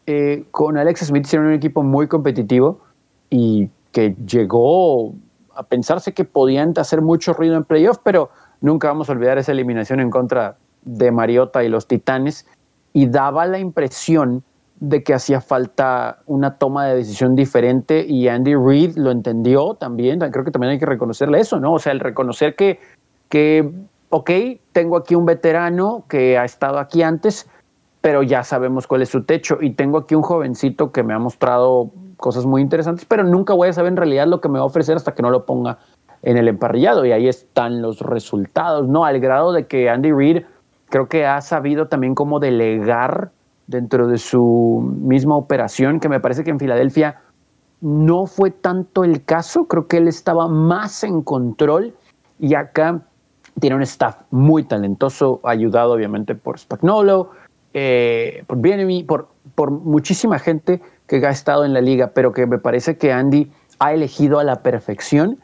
eh, 0.09 0.47
con 0.51 0.77
Alex 0.77 1.07
Smith 1.07 1.27
hicieron 1.27 1.47
un 1.47 1.55
equipo 1.55 1.85
muy 1.85 2.09
competitivo 2.09 2.81
y 3.31 3.71
que 3.93 4.17
llegó 4.27 5.15
a 5.55 5.63
pensarse 5.63 6.13
que 6.13 6.25
podían 6.25 6.73
hacer 6.77 7.03
mucho 7.03 7.33
ruido 7.33 7.57
en 7.57 7.65
playoff, 7.65 7.99
pero 8.03 8.31
nunca 8.61 8.89
vamos 8.89 9.09
a 9.09 9.13
olvidar 9.13 9.39
esa 9.39 9.53
eliminación 9.53 10.01
en 10.01 10.11
contra 10.11 10.57
de 10.83 11.11
Mariota 11.11 11.65
y 11.65 11.69
los 11.69 11.87
Titanes 11.87 12.47
y 12.93 13.07
daba 13.07 13.47
la 13.47 13.59
impresión 13.59 14.43
de 14.81 15.03
que 15.03 15.13
hacía 15.13 15.41
falta 15.41 16.21
una 16.27 16.57
toma 16.57 16.87
de 16.87 16.97
decisión 16.97 17.37
diferente 17.37 18.05
y 18.07 18.29
Andy 18.29 18.55
Reid 18.55 18.97
lo 18.97 19.11
entendió 19.11 19.75
también, 19.75 20.21
creo 20.21 20.45
que 20.45 20.51
también 20.51 20.73
hay 20.73 20.79
que 20.79 20.87
reconocerle 20.87 21.39
eso, 21.39 21.61
¿no? 21.61 21.75
O 21.75 21.79
sea, 21.79 21.93
el 21.93 22.01
reconocer 22.01 22.57
que, 22.57 22.81
que 23.29 23.71
ok, 24.09 24.31
tengo 24.73 24.97
aquí 24.97 25.15
un 25.15 25.25
veterano 25.25 26.05
que 26.09 26.39
ha 26.39 26.45
estado 26.45 26.79
aquí 26.79 27.03
antes, 27.03 27.49
pero 28.01 28.23
ya 28.23 28.43
sabemos 28.43 28.87
cuál 28.87 29.03
es 29.03 29.09
su 29.09 29.25
techo. 29.25 29.59
Y 29.61 29.71
tengo 29.71 29.99
aquí 29.99 30.15
un 30.15 30.23
jovencito 30.23 30.93
que 30.93 31.03
me 31.03 31.15
ha 31.15 31.19
mostrado 31.19 31.91
cosas 32.21 32.47
muy 32.47 32.63
interesantes, 32.63 33.05
pero 33.05 33.25
nunca 33.25 33.55
voy 33.55 33.69
a 33.69 33.73
saber 33.73 33.91
en 33.91 33.97
realidad 33.97 34.27
lo 34.27 34.41
que 34.41 34.49
me 34.49 34.59
va 34.59 34.65
a 34.65 34.67
ofrecer 34.67 34.97
hasta 34.97 35.15
que 35.15 35.23
no 35.23 35.31
lo 35.31 35.45
ponga 35.47 35.79
en 36.23 36.37
el 36.37 36.49
emparrillado 36.49 37.05
y 37.05 37.13
ahí 37.13 37.29
están 37.29 37.83
los 37.83 38.01
resultados, 38.01 38.89
¿no? 38.89 39.05
Al 39.05 39.21
grado 39.21 39.53
de 39.53 39.67
que 39.67 39.89
Andy 39.89 40.13
Reid 40.13 40.43
creo 40.91 41.09
que 41.09 41.27
ha 41.27 41.41
sabido 41.41 41.89
también 41.89 42.15
cómo 42.15 42.39
delegar 42.41 43.31
dentro 43.67 44.07
de 44.07 44.19
su 44.19 44.83
misma 45.01 45.37
operación, 45.37 46.01
que 46.01 46.09
me 46.09 46.21
parece 46.21 46.45
que 46.45 46.51
en 46.51 46.59
Filadelfia 46.59 47.21
no 47.81 48.27
fue 48.27 48.51
tanto 48.51 49.05
el 49.05 49.25
caso, 49.25 49.67
creo 49.67 49.87
que 49.87 49.97
él 49.97 50.09
estaba 50.09 50.49
más 50.49 51.03
en 51.05 51.23
control 51.23 51.95
y 52.39 52.55
acá 52.55 53.01
tiene 53.59 53.77
un 53.77 53.83
staff 53.83 54.17
muy 54.31 54.65
talentoso, 54.65 55.41
ayudado 55.45 55.93
obviamente 55.93 56.35
por 56.35 56.59
Spagnolo, 56.59 57.31
eh, 57.73 58.43
por 58.47 58.59
Bienemy, 58.59 59.05
por, 59.05 59.29
por 59.55 59.71
muchísima 59.71 60.39
gente 60.39 60.83
que 61.19 61.27
ha 61.27 61.31
estado 61.31 61.65
en 61.65 61.73
la 61.73 61.81
liga, 61.81 62.13
pero 62.15 62.33
que 62.33 62.47
me 62.47 62.59
parece 62.59 62.97
que 62.97 63.13
Andy 63.13 63.51
ha 63.81 63.93
elegido 63.93 64.39
a 64.39 64.45
la 64.45 64.63
perfección 64.63 65.39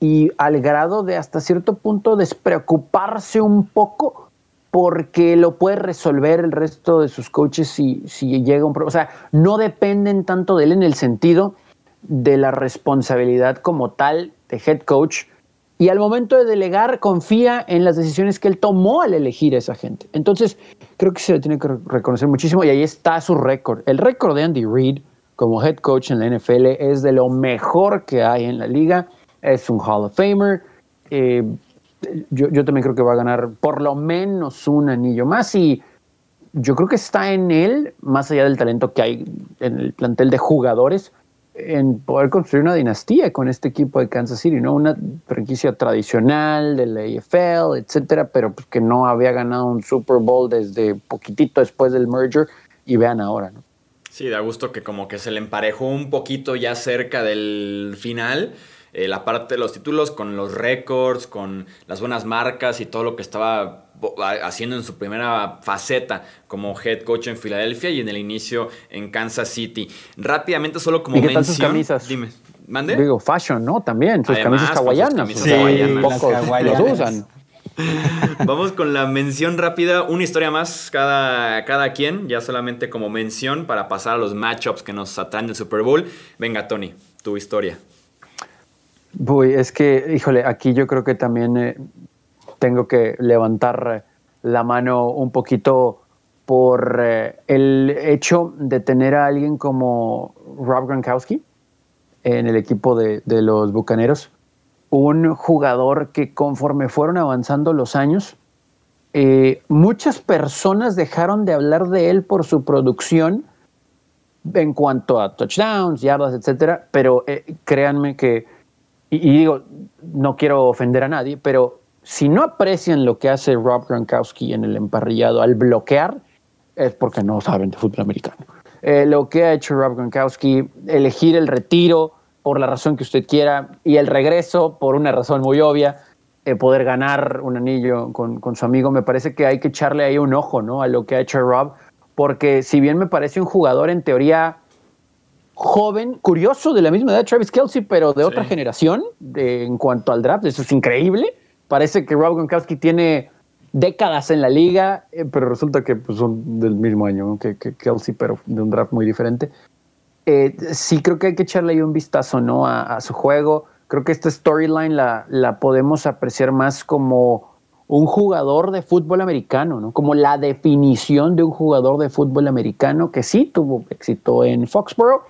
y 0.00 0.30
al 0.36 0.60
grado 0.60 1.02
de 1.02 1.16
hasta 1.16 1.40
cierto 1.40 1.74
punto 1.74 2.16
despreocuparse 2.16 3.40
un 3.40 3.66
poco 3.66 4.30
porque 4.70 5.36
lo 5.36 5.56
puede 5.56 5.76
resolver 5.76 6.40
el 6.40 6.52
resto 6.52 7.00
de 7.00 7.08
sus 7.08 7.30
coaches 7.30 7.68
si, 7.68 8.02
si 8.06 8.42
llega 8.42 8.64
un 8.64 8.72
problema. 8.72 8.88
O 8.88 8.92
sea, 8.92 9.08
no 9.32 9.56
dependen 9.56 10.24
tanto 10.24 10.56
de 10.56 10.64
él 10.64 10.72
en 10.72 10.82
el 10.82 10.94
sentido 10.94 11.54
de 12.02 12.36
la 12.36 12.50
responsabilidad 12.50 13.56
como 13.56 13.90
tal 13.90 14.32
de 14.48 14.62
head 14.64 14.80
coach. 14.80 15.24
Y 15.80 15.88
al 15.88 15.98
momento 15.98 16.36
de 16.36 16.44
delegar, 16.44 17.00
confía 17.00 17.64
en 17.66 17.86
las 17.86 17.96
decisiones 17.96 18.38
que 18.38 18.48
él 18.48 18.58
tomó 18.58 19.00
al 19.00 19.14
elegir 19.14 19.54
a 19.54 19.58
esa 19.58 19.74
gente. 19.74 20.10
Entonces, 20.12 20.58
creo 20.98 21.10
que 21.14 21.22
se 21.22 21.32
le 21.32 21.40
tiene 21.40 21.58
que 21.58 21.68
reconocer 21.86 22.28
muchísimo. 22.28 22.62
Y 22.62 22.68
ahí 22.68 22.82
está 22.82 23.18
su 23.22 23.34
récord. 23.34 23.80
El 23.86 23.96
récord 23.96 24.36
de 24.36 24.42
Andy 24.42 24.66
Reid 24.66 24.98
como 25.36 25.62
head 25.64 25.76
coach 25.76 26.10
en 26.10 26.18
la 26.18 26.28
NFL 26.28 26.66
es 26.78 27.00
de 27.00 27.12
lo 27.12 27.30
mejor 27.30 28.04
que 28.04 28.22
hay 28.22 28.44
en 28.44 28.58
la 28.58 28.66
liga. 28.66 29.08
Es 29.40 29.70
un 29.70 29.78
Hall 29.78 30.04
of 30.04 30.14
Famer. 30.14 30.60
Eh, 31.10 31.42
yo, 32.28 32.48
yo, 32.52 32.62
también 32.62 32.82
creo 32.82 32.94
que 32.94 33.02
va 33.02 33.14
a 33.14 33.16
ganar 33.16 33.48
por 33.58 33.80
lo 33.80 33.94
menos 33.94 34.68
un 34.68 34.90
anillo 34.90 35.24
más 35.24 35.54
y 35.54 35.82
yo 36.52 36.74
creo 36.74 36.88
que 36.88 36.96
está 36.96 37.32
en 37.32 37.50
él, 37.50 37.94
más 38.02 38.30
allá 38.30 38.44
del 38.44 38.58
talento 38.58 38.92
que 38.92 39.00
hay 39.00 39.24
en 39.60 39.80
el 39.80 39.94
plantel 39.94 40.28
de 40.28 40.36
jugadores, 40.36 41.10
en 41.66 42.00
poder 42.00 42.30
construir 42.30 42.62
una 42.62 42.74
dinastía 42.74 43.32
con 43.32 43.48
este 43.48 43.68
equipo 43.68 44.00
de 44.00 44.08
Kansas 44.08 44.40
City, 44.40 44.60
¿no? 44.60 44.74
Una 44.74 44.96
franquicia 45.26 45.72
tradicional 45.72 46.76
de 46.76 46.86
la 46.86 47.00
AFL, 47.00 47.78
etcétera, 47.78 48.28
pero 48.28 48.52
pues 48.52 48.66
que 48.66 48.80
no 48.80 49.06
había 49.06 49.32
ganado 49.32 49.66
un 49.66 49.82
Super 49.82 50.18
Bowl 50.18 50.48
desde 50.48 50.94
poquitito 50.94 51.60
después 51.60 51.92
del 51.92 52.08
merger 52.08 52.48
y 52.84 52.96
vean 52.96 53.20
ahora, 53.20 53.50
¿no? 53.50 53.62
Sí, 54.10 54.28
da 54.28 54.40
gusto 54.40 54.72
que 54.72 54.82
como 54.82 55.06
que 55.06 55.18
se 55.18 55.30
le 55.30 55.38
emparejó 55.38 55.86
un 55.86 56.10
poquito 56.10 56.56
ya 56.56 56.74
cerca 56.74 57.22
del 57.22 57.94
final 57.96 58.54
eh, 58.92 59.06
la 59.06 59.24
parte 59.24 59.54
de 59.54 59.58
los 59.58 59.72
títulos 59.72 60.10
con 60.10 60.36
los 60.36 60.54
récords, 60.54 61.26
con 61.26 61.66
las 61.86 62.00
buenas 62.00 62.24
marcas 62.24 62.80
y 62.80 62.86
todo 62.86 63.04
lo 63.04 63.14
que 63.14 63.22
estaba 63.22 63.89
haciendo 64.42 64.76
en 64.76 64.82
su 64.84 64.96
primera 64.98 65.58
faceta 65.62 66.24
como 66.46 66.74
head 66.80 67.02
coach 67.02 67.26
en 67.28 67.36
Filadelfia 67.36 67.90
y 67.90 68.00
en 68.00 68.08
el 68.08 68.16
inicio 68.18 68.68
en 68.90 69.10
Kansas 69.10 69.48
City. 69.48 69.88
Rápidamente, 70.16 70.80
solo 70.80 71.02
como 71.02 71.16
¿Y 71.16 71.20
qué 71.20 71.26
mención. 71.26 71.44
sus 71.44 71.58
camisas? 71.58 72.08
Dime. 72.08 72.28
¿Mande? 72.66 72.96
Digo, 72.96 73.18
fashion, 73.18 73.64
¿no? 73.64 73.80
También, 73.82 74.24
sus 74.24 74.36
Además, 74.36 74.60
camisas 74.60 74.68
sus 74.68 74.78
hawaianas. 74.78 75.14
camisas 75.16 75.42
Sí, 75.44 75.52
hawaianas. 75.52 76.02
pocos 76.04 76.32
Las 76.32 76.46
hawaianas. 76.46 76.78
los 76.80 76.92
usan. 76.92 77.26
Vamos 78.46 78.72
con 78.72 78.92
la 78.92 79.06
mención 79.06 79.56
rápida, 79.58 80.02
una 80.02 80.22
historia 80.22 80.50
más 80.50 80.90
cada, 80.90 81.64
cada 81.64 81.92
quien, 81.92 82.28
ya 82.28 82.40
solamente 82.40 82.90
como 82.90 83.08
mención 83.10 83.66
para 83.66 83.88
pasar 83.88 84.14
a 84.14 84.18
los 84.18 84.34
matchups 84.34 84.82
que 84.82 84.92
nos 84.92 85.18
atraen 85.18 85.46
del 85.46 85.56
Super 85.56 85.82
Bowl. 85.82 86.04
Venga, 86.38 86.68
Tony, 86.68 86.94
tu 87.22 87.36
historia. 87.36 87.78
Uy, 89.18 89.52
es 89.54 89.72
que, 89.72 90.12
híjole, 90.14 90.44
aquí 90.44 90.72
yo 90.72 90.86
creo 90.86 91.02
que 91.04 91.14
también 91.14 91.56
eh, 91.56 91.76
tengo 92.60 92.86
que 92.86 93.16
levantar 93.18 94.04
eh, 94.06 94.10
la 94.42 94.62
mano 94.62 95.08
un 95.08 95.32
poquito 95.32 96.02
por 96.46 97.00
eh, 97.00 97.40
el 97.48 97.90
hecho 97.90 98.54
de 98.56 98.78
tener 98.78 99.16
a 99.16 99.26
alguien 99.26 99.58
como 99.58 100.34
Rob 100.58 100.86
Gronkowski 100.86 101.42
en 102.22 102.46
el 102.46 102.54
equipo 102.54 102.94
de, 102.94 103.22
de 103.24 103.42
los 103.42 103.72
Bucaneros. 103.72 104.30
Un 104.90 105.34
jugador 105.34 106.10
que 106.12 106.34
conforme 106.34 106.88
fueron 106.88 107.16
avanzando 107.16 107.72
los 107.72 107.96
años, 107.96 108.36
eh, 109.12 109.62
muchas 109.68 110.20
personas 110.20 110.94
dejaron 110.94 111.44
de 111.44 111.54
hablar 111.54 111.88
de 111.88 112.10
él 112.10 112.24
por 112.24 112.44
su 112.44 112.64
producción 112.64 113.44
en 114.54 114.72
cuanto 114.72 115.20
a 115.20 115.36
touchdowns, 115.36 116.00
yardas, 116.00 116.34
etcétera, 116.34 116.88
pero 116.90 117.24
créanme 117.64 118.16
que 118.16 118.46
y 119.10 119.18
digo, 119.18 119.62
no 120.12 120.36
quiero 120.36 120.66
ofender 120.66 121.02
a 121.02 121.08
nadie, 121.08 121.36
pero 121.36 121.79
si 122.02 122.28
no 122.28 122.42
aprecian 122.42 123.04
lo 123.04 123.18
que 123.18 123.28
hace 123.28 123.54
Rob 123.54 123.86
Gronkowski 123.88 124.52
en 124.52 124.64
el 124.64 124.76
emparrillado 124.76 125.42
al 125.42 125.54
bloquear, 125.54 126.18
es 126.76 126.94
porque 126.94 127.22
no 127.22 127.40
saben 127.40 127.70
de 127.70 127.76
fútbol 127.76 128.00
americano. 128.02 128.38
Eh, 128.82 129.04
lo 129.06 129.28
que 129.28 129.44
ha 129.44 129.52
hecho 129.52 129.74
Rob 129.74 129.96
Gronkowski, 129.96 130.68
elegir 130.86 131.36
el 131.36 131.46
retiro 131.46 132.12
por 132.42 132.58
la 132.58 132.66
razón 132.66 132.96
que 132.96 133.02
usted 133.02 133.26
quiera 133.26 133.68
y 133.84 133.96
el 133.96 134.06
regreso 134.06 134.78
por 134.78 134.94
una 134.94 135.12
razón 135.12 135.42
muy 135.42 135.60
obvia, 135.60 135.98
eh, 136.46 136.56
poder 136.56 136.84
ganar 136.84 137.40
un 137.42 137.58
anillo 137.58 138.12
con, 138.14 138.40
con, 138.40 138.56
su 138.56 138.64
amigo, 138.64 138.90
me 138.90 139.02
parece 139.02 139.34
que 139.34 139.44
hay 139.44 139.60
que 139.60 139.68
echarle 139.68 140.04
ahí 140.04 140.16
un 140.16 140.32
ojo 140.32 140.62
¿no? 140.62 140.80
a 140.80 140.88
lo 140.88 141.04
que 141.04 141.16
ha 141.16 141.20
hecho 141.20 141.40
Rob, 141.40 141.72
porque 142.14 142.62
si 142.62 142.80
bien 142.80 142.96
me 142.96 143.06
parece 143.06 143.40
un 143.40 143.46
jugador 143.46 143.90
en 143.90 144.02
teoría 144.02 144.56
joven, 145.54 146.14
curioso, 146.22 146.72
de 146.72 146.80
la 146.80 146.90
misma 146.90 147.12
edad 147.12 147.26
Travis 147.26 147.50
Kelsey, 147.50 147.82
pero 147.82 148.14
de 148.14 148.22
Sí. 148.22 148.28
otra 148.28 148.44
generación 148.44 149.02
de- 149.18 149.64
en 149.64 149.76
cuanto 149.76 150.12
al 150.12 150.22
draft. 150.22 150.46
Eso 150.46 150.62
es 150.62 150.72
increíble. 150.72 151.34
Parece 151.70 152.04
que 152.04 152.16
Rob 152.16 152.34
Gronkowski 152.34 152.74
tiene 152.74 153.30
décadas 153.72 154.32
en 154.32 154.40
la 154.40 154.48
liga, 154.48 155.04
eh, 155.12 155.24
pero 155.24 155.48
resulta 155.48 155.84
que 155.84 155.94
pues, 155.94 156.18
son 156.18 156.58
del 156.58 156.74
mismo 156.74 157.06
año 157.06 157.24
¿no? 157.26 157.38
que, 157.38 157.56
Kelsey, 157.56 158.12
pero 158.12 158.40
de 158.46 158.60
un 158.60 158.70
draft 158.70 158.92
muy 158.92 159.06
diferente. 159.06 159.52
Eh, 160.26 160.56
sí 160.72 161.00
creo 161.00 161.20
que 161.20 161.28
hay 161.28 161.36
que 161.36 161.44
echarle 161.44 161.80
un 161.84 161.92
vistazo 161.92 162.40
¿no? 162.40 162.66
a, 162.66 163.00
su 163.00 163.14
juego. 163.14 163.66
Creo 163.86 164.02
que 164.02 164.10
esta 164.10 164.28
storyline 164.28 164.96
la, 164.96 165.26
la 165.28 165.60
podemos 165.60 166.06
apreciar 166.06 166.50
más 166.50 166.82
como 166.82 167.52
un 167.86 168.06
jugador 168.06 168.72
de 168.72 168.82
fútbol 168.82 169.20
americano, 169.20 169.80
¿no? 169.80 169.92
como 169.92 170.14
la 170.14 170.38
definición 170.38 171.36
de 171.36 171.44
un 171.44 171.52
jugador 171.52 172.00
de 172.00 172.10
fútbol 172.10 172.48
americano 172.48 173.12
que 173.12 173.22
sí 173.22 173.46
tuvo 173.46 173.84
éxito 173.90 174.42
en 174.42 174.66
Foxborough, 174.66 175.22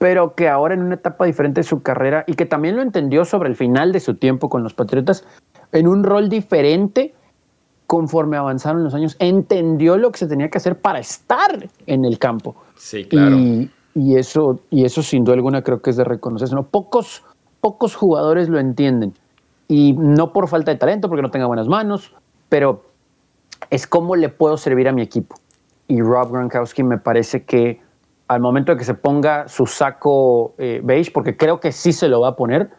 pero 0.00 0.34
que 0.34 0.48
ahora 0.48 0.72
en 0.72 0.80
una 0.82 0.94
etapa 0.94 1.26
diferente 1.26 1.60
de 1.60 1.64
su 1.64 1.82
carrera 1.82 2.24
y 2.26 2.32
que 2.32 2.46
también 2.46 2.74
lo 2.74 2.80
entendió 2.80 3.26
sobre 3.26 3.50
el 3.50 3.54
final 3.54 3.92
de 3.92 4.00
su 4.00 4.14
tiempo 4.14 4.48
con 4.48 4.62
los 4.62 4.72
Patriotas, 4.72 5.26
en 5.72 5.86
un 5.86 6.04
rol 6.04 6.30
diferente 6.30 7.12
conforme 7.86 8.38
avanzaron 8.38 8.82
los 8.82 8.94
años, 8.94 9.14
entendió 9.18 9.98
lo 9.98 10.10
que 10.10 10.20
se 10.20 10.26
tenía 10.26 10.48
que 10.48 10.56
hacer 10.56 10.80
para 10.80 11.00
estar 11.00 11.68
en 11.86 12.06
el 12.06 12.18
campo. 12.18 12.56
Sí, 12.76 13.04
claro. 13.04 13.36
Y, 13.36 13.70
y 13.94 14.16
eso, 14.16 14.60
y 14.70 14.86
eso 14.86 15.02
sin 15.02 15.22
duda 15.22 15.34
alguna 15.34 15.60
creo 15.60 15.82
que 15.82 15.90
es 15.90 15.96
de 15.96 16.04
reconocerse. 16.04 16.54
¿no? 16.54 16.62
Pocos, 16.62 17.22
pocos 17.60 17.94
jugadores 17.94 18.48
lo 18.48 18.58
entienden. 18.58 19.12
Y 19.68 19.92
no 19.92 20.32
por 20.32 20.48
falta 20.48 20.70
de 20.70 20.78
talento, 20.78 21.10
porque 21.10 21.20
no 21.20 21.30
tenga 21.30 21.46
buenas 21.46 21.68
manos, 21.68 22.14
pero 22.48 22.84
es 23.68 23.86
cómo 23.86 24.16
le 24.16 24.30
puedo 24.30 24.56
servir 24.56 24.88
a 24.88 24.92
mi 24.92 25.02
equipo. 25.02 25.36
Y 25.88 26.00
Rob 26.00 26.32
Gronkowski 26.32 26.84
me 26.84 26.96
parece 26.96 27.44
que 27.44 27.82
al 28.30 28.40
momento 28.40 28.70
de 28.70 28.78
que 28.78 28.84
se 28.84 28.94
ponga 28.94 29.48
su 29.48 29.66
saco 29.66 30.54
eh, 30.56 30.80
beige, 30.84 31.10
porque 31.10 31.36
creo 31.36 31.58
que 31.58 31.72
sí 31.72 31.92
se 31.92 32.08
lo 32.08 32.20
va 32.20 32.28
a 32.28 32.36
poner, 32.36 32.70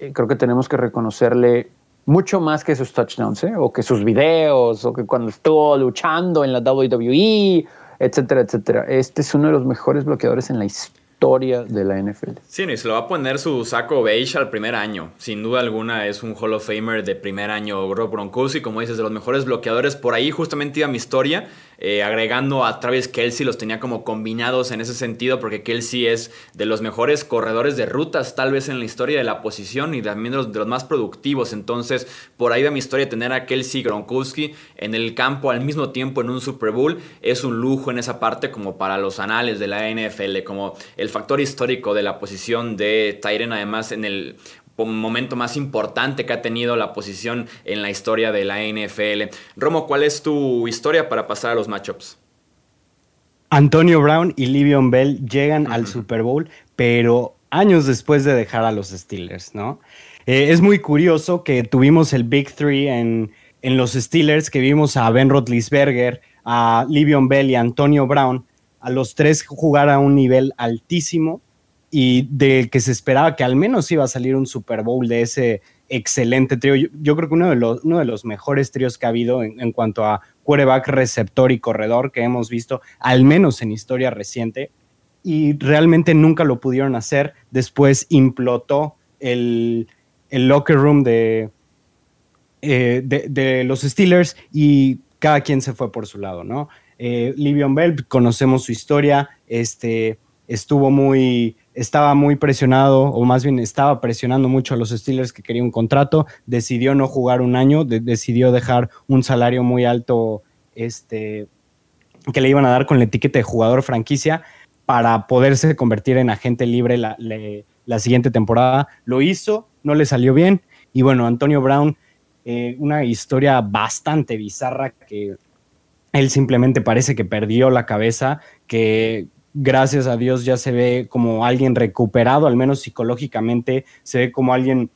eh, 0.00 0.12
creo 0.12 0.26
que 0.26 0.34
tenemos 0.34 0.68
que 0.68 0.76
reconocerle 0.76 1.70
mucho 2.06 2.40
más 2.40 2.64
que 2.64 2.74
sus 2.74 2.92
touchdowns, 2.92 3.44
¿eh? 3.44 3.52
o 3.56 3.72
que 3.72 3.84
sus 3.84 4.02
videos, 4.02 4.84
o 4.84 4.92
que 4.92 5.06
cuando 5.06 5.28
estuvo 5.28 5.78
luchando 5.78 6.44
en 6.44 6.52
la 6.52 6.58
WWE, 6.58 7.64
etcétera, 8.00 8.40
etcétera. 8.40 8.84
Este 8.88 9.20
es 9.22 9.32
uno 9.32 9.46
de 9.46 9.52
los 9.52 9.64
mejores 9.64 10.04
bloqueadores 10.04 10.50
en 10.50 10.58
la 10.58 10.64
historia 10.64 11.00
de 11.64 11.84
la 11.84 12.02
NFL. 12.02 12.40
Sí, 12.48 12.64
no, 12.64 12.72
y 12.72 12.76
se 12.78 12.88
lo 12.88 12.94
va 12.94 13.00
a 13.00 13.06
poner 13.06 13.38
su 13.38 13.64
saco 13.66 14.02
beige 14.02 14.38
al 14.38 14.48
primer 14.48 14.74
año. 14.74 15.12
Sin 15.18 15.42
duda 15.42 15.60
alguna 15.60 16.06
es 16.06 16.22
un 16.22 16.34
Hall 16.34 16.54
of 16.54 16.66
Famer 16.66 17.04
de 17.04 17.14
primer 17.14 17.50
año, 17.50 17.94
Rob 17.94 18.10
Gronkowski, 18.10 18.62
como 18.62 18.80
dices, 18.80 18.96
de 18.96 19.02
los 19.02 19.12
mejores 19.12 19.44
bloqueadores. 19.44 19.96
Por 19.96 20.14
ahí 20.14 20.30
justamente 20.30 20.80
iba 20.80 20.88
mi 20.88 20.96
historia, 20.96 21.48
eh, 21.80 22.02
agregando 22.02 22.64
a 22.64 22.78
Travis 22.78 23.08
Kelsey, 23.08 23.44
los 23.44 23.58
tenía 23.58 23.80
como 23.80 24.04
combinados 24.04 24.70
en 24.70 24.80
ese 24.80 24.94
sentido, 24.94 25.40
porque 25.40 25.62
Kelsey 25.62 26.06
es 26.06 26.30
de 26.54 26.66
los 26.66 26.82
mejores 26.82 27.24
corredores 27.24 27.76
de 27.76 27.86
rutas, 27.86 28.34
tal 28.36 28.52
vez 28.52 28.68
en 28.68 28.78
la 28.78 28.84
historia 28.84 29.18
de 29.18 29.24
la 29.24 29.42
posición 29.42 29.94
y 29.94 30.02
también 30.02 30.32
de 30.32 30.36
los, 30.38 30.52
de 30.52 30.64
más 30.64 30.84
productivos. 30.84 31.52
Entonces, 31.52 32.06
por 32.36 32.52
ahí 32.52 32.62
va 32.62 32.70
mi 32.70 32.78
historia, 32.78 33.08
tener 33.08 33.32
a 33.32 33.46
Kelsey 33.46 33.82
Gronkowski 33.82 34.54
en 34.76 34.94
el 34.94 35.14
campo 35.14 35.50
al 35.50 35.60
mismo 35.60 35.90
tiempo 35.90 36.20
en 36.20 36.30
un 36.30 36.40
Super 36.40 36.70
Bowl 36.70 36.98
es 37.22 37.44
un 37.44 37.60
lujo 37.60 37.90
en 37.90 37.98
esa 37.98 38.20
parte 38.20 38.50
como 38.50 38.76
para 38.76 38.98
los 38.98 39.20
anales 39.20 39.58
de 39.58 39.66
la 39.66 39.88
NFL, 39.90 40.42
como 40.44 40.76
el 40.96 41.08
factor 41.08 41.40
histórico 41.40 41.94
de 41.94 42.02
la 42.02 42.18
posición 42.18 42.76
de 42.76 43.18
Tyren, 43.20 43.52
además 43.52 43.92
en 43.92 44.04
el 44.04 44.36
momento 44.86 45.36
más 45.36 45.56
importante 45.56 46.26
que 46.26 46.32
ha 46.32 46.42
tenido 46.42 46.76
la 46.76 46.92
posición 46.92 47.46
en 47.64 47.82
la 47.82 47.90
historia 47.90 48.32
de 48.32 48.44
la 48.44 48.58
NFL. 48.62 49.34
Romo, 49.56 49.86
¿cuál 49.86 50.02
es 50.02 50.22
tu 50.22 50.66
historia 50.68 51.08
para 51.08 51.26
pasar 51.26 51.52
a 51.52 51.54
los 51.54 51.68
matchups? 51.68 52.18
Antonio 53.50 54.00
Brown 54.00 54.32
y 54.36 54.46
Livion 54.46 54.90
Bell 54.90 55.26
llegan 55.26 55.70
al 55.72 55.86
Super 55.86 56.22
Bowl, 56.22 56.48
pero 56.76 57.36
años 57.50 57.86
después 57.86 58.24
de 58.24 58.34
dejar 58.34 58.64
a 58.64 58.70
los 58.70 58.90
Steelers, 58.90 59.54
¿no? 59.54 59.80
Eh, 60.26 60.50
es 60.50 60.60
muy 60.60 60.78
curioso 60.78 61.42
que 61.42 61.64
tuvimos 61.64 62.12
el 62.12 62.22
Big 62.24 62.52
Three 62.54 62.88
en, 62.88 63.32
en 63.62 63.76
los 63.76 63.92
Steelers, 63.92 64.50
que 64.50 64.60
vimos 64.60 64.96
a 64.96 65.10
Ben 65.10 65.30
Roethlisberger, 65.30 66.20
a 66.44 66.86
Livion 66.88 67.28
Bell 67.28 67.50
y 67.50 67.56
a 67.56 67.60
Antonio 67.60 68.06
Brown, 68.06 68.44
a 68.78 68.90
los 68.90 69.14
tres 69.14 69.44
jugar 69.44 69.88
a 69.88 69.98
un 69.98 70.14
nivel 70.14 70.52
altísimo 70.56 71.40
y 71.90 72.28
de 72.30 72.68
que 72.70 72.80
se 72.80 72.92
esperaba 72.92 73.34
que 73.34 73.44
al 73.44 73.56
menos 73.56 73.90
iba 73.90 74.04
a 74.04 74.08
salir 74.08 74.36
un 74.36 74.46
Super 74.46 74.82
Bowl 74.82 75.08
de 75.08 75.22
ese 75.22 75.62
excelente 75.88 76.56
trío. 76.56 76.88
Yo, 77.00 77.16
creo 77.16 77.28
que 77.28 77.34
uno 77.34 77.50
de, 77.50 77.56
los, 77.56 77.84
uno 77.84 77.98
de 77.98 78.04
los 78.04 78.24
mejores 78.24 78.70
tríos 78.70 78.96
que 78.96 79.06
ha 79.06 79.08
habido 79.08 79.42
en, 79.42 79.72
cuanto 79.72 80.04
a 80.04 80.22
quarterback, 80.44 80.86
receptor 80.88 81.50
y 81.52 81.58
corredor 81.58 82.12
que 82.12 82.22
hemos 82.22 82.48
visto, 82.48 82.80
al 83.00 83.24
menos 83.24 83.60
en 83.60 83.72
historia 83.72 84.10
reciente, 84.10 84.70
y 85.22 85.58
realmente 85.58 86.14
nunca 86.14 86.44
lo 86.44 86.60
pudieron 86.60 86.94
hacer. 86.94 87.34
Después 87.50 88.06
implotó 88.08 88.94
el, 89.18 89.88
locker 90.30 90.76
room 90.76 91.02
de, 91.02 91.50
eh, 92.62 93.02
de, 93.04 93.64
los 93.64 93.80
Steelers 93.80 94.36
y 94.52 95.00
cada 95.18 95.40
quien 95.40 95.60
se 95.60 95.74
fue 95.74 95.90
por 95.90 96.06
su 96.06 96.18
lado, 96.18 96.44
¿no? 96.44 96.68
Eh, 96.98 97.34
Livion 97.36 97.74
Bell, 97.74 98.06
conocemos 98.06 98.62
su 98.64 98.72
historia, 98.72 99.30
este, 99.46 100.18
estuvo 100.46 100.90
muy 100.90 101.56
estaba 101.80 102.14
muy 102.14 102.36
presionado, 102.36 103.04
o 103.04 103.24
más 103.24 103.42
bien 103.42 103.58
estaba 103.58 104.02
presionando 104.02 104.50
mucho 104.50 104.74
a 104.74 104.76
los 104.76 104.90
Steelers 104.90 105.32
que 105.32 105.42
quería 105.42 105.62
un 105.62 105.70
contrato, 105.70 106.26
decidió 106.44 106.94
no 106.94 107.06
jugar 107.06 107.40
un 107.40 107.56
año, 107.56 107.84
decidió 107.84 108.52
dejar 108.52 108.90
un 109.06 109.22
salario 109.22 109.62
muy 109.62 109.86
alto 109.86 110.42
este, 110.74 111.48
que 112.34 112.42
le 112.42 112.50
iban 112.50 112.66
a 112.66 112.70
dar 112.70 112.84
con 112.84 112.98
la 112.98 113.04
etiqueta 113.04 113.38
de 113.38 113.44
jugador 113.44 113.82
franquicia 113.82 114.42
para 114.84 115.26
poderse 115.26 115.74
convertir 115.74 116.18
en 116.18 116.28
agente 116.28 116.66
libre 116.66 116.98
la, 116.98 117.16
la 117.86 117.98
siguiente 117.98 118.30
temporada. 118.30 118.88
Lo 119.06 119.22
hizo, 119.22 119.66
no 119.82 119.94
le 119.94 120.04
salió 120.04 120.34
bien, 120.34 120.60
y 120.92 121.00
bueno, 121.00 121.26
Antonio 121.26 121.62
Brown, 121.62 121.96
eh, 122.44 122.76
una 122.78 123.04
historia 123.04 123.62
bastante 123.62 124.36
bizarra 124.36 124.90
que 124.90 125.36
él 126.12 126.28
simplemente 126.28 126.82
parece 126.82 127.14
que 127.14 127.24
perdió 127.24 127.70
la 127.70 127.86
cabeza, 127.86 128.40
que 128.66 129.28
gracias 129.54 130.06
a 130.06 130.16
Dios 130.16 130.44
ya 130.44 130.56
se 130.56 130.72
ve 130.72 131.06
como 131.08 131.44
alguien 131.44 131.74
recuperado, 131.74 132.46
al 132.46 132.56
menos 132.56 132.80
psicológicamente, 132.80 133.84
se 134.02 134.18
ve 134.18 134.32
como 134.32 134.52
alguien 134.52 134.90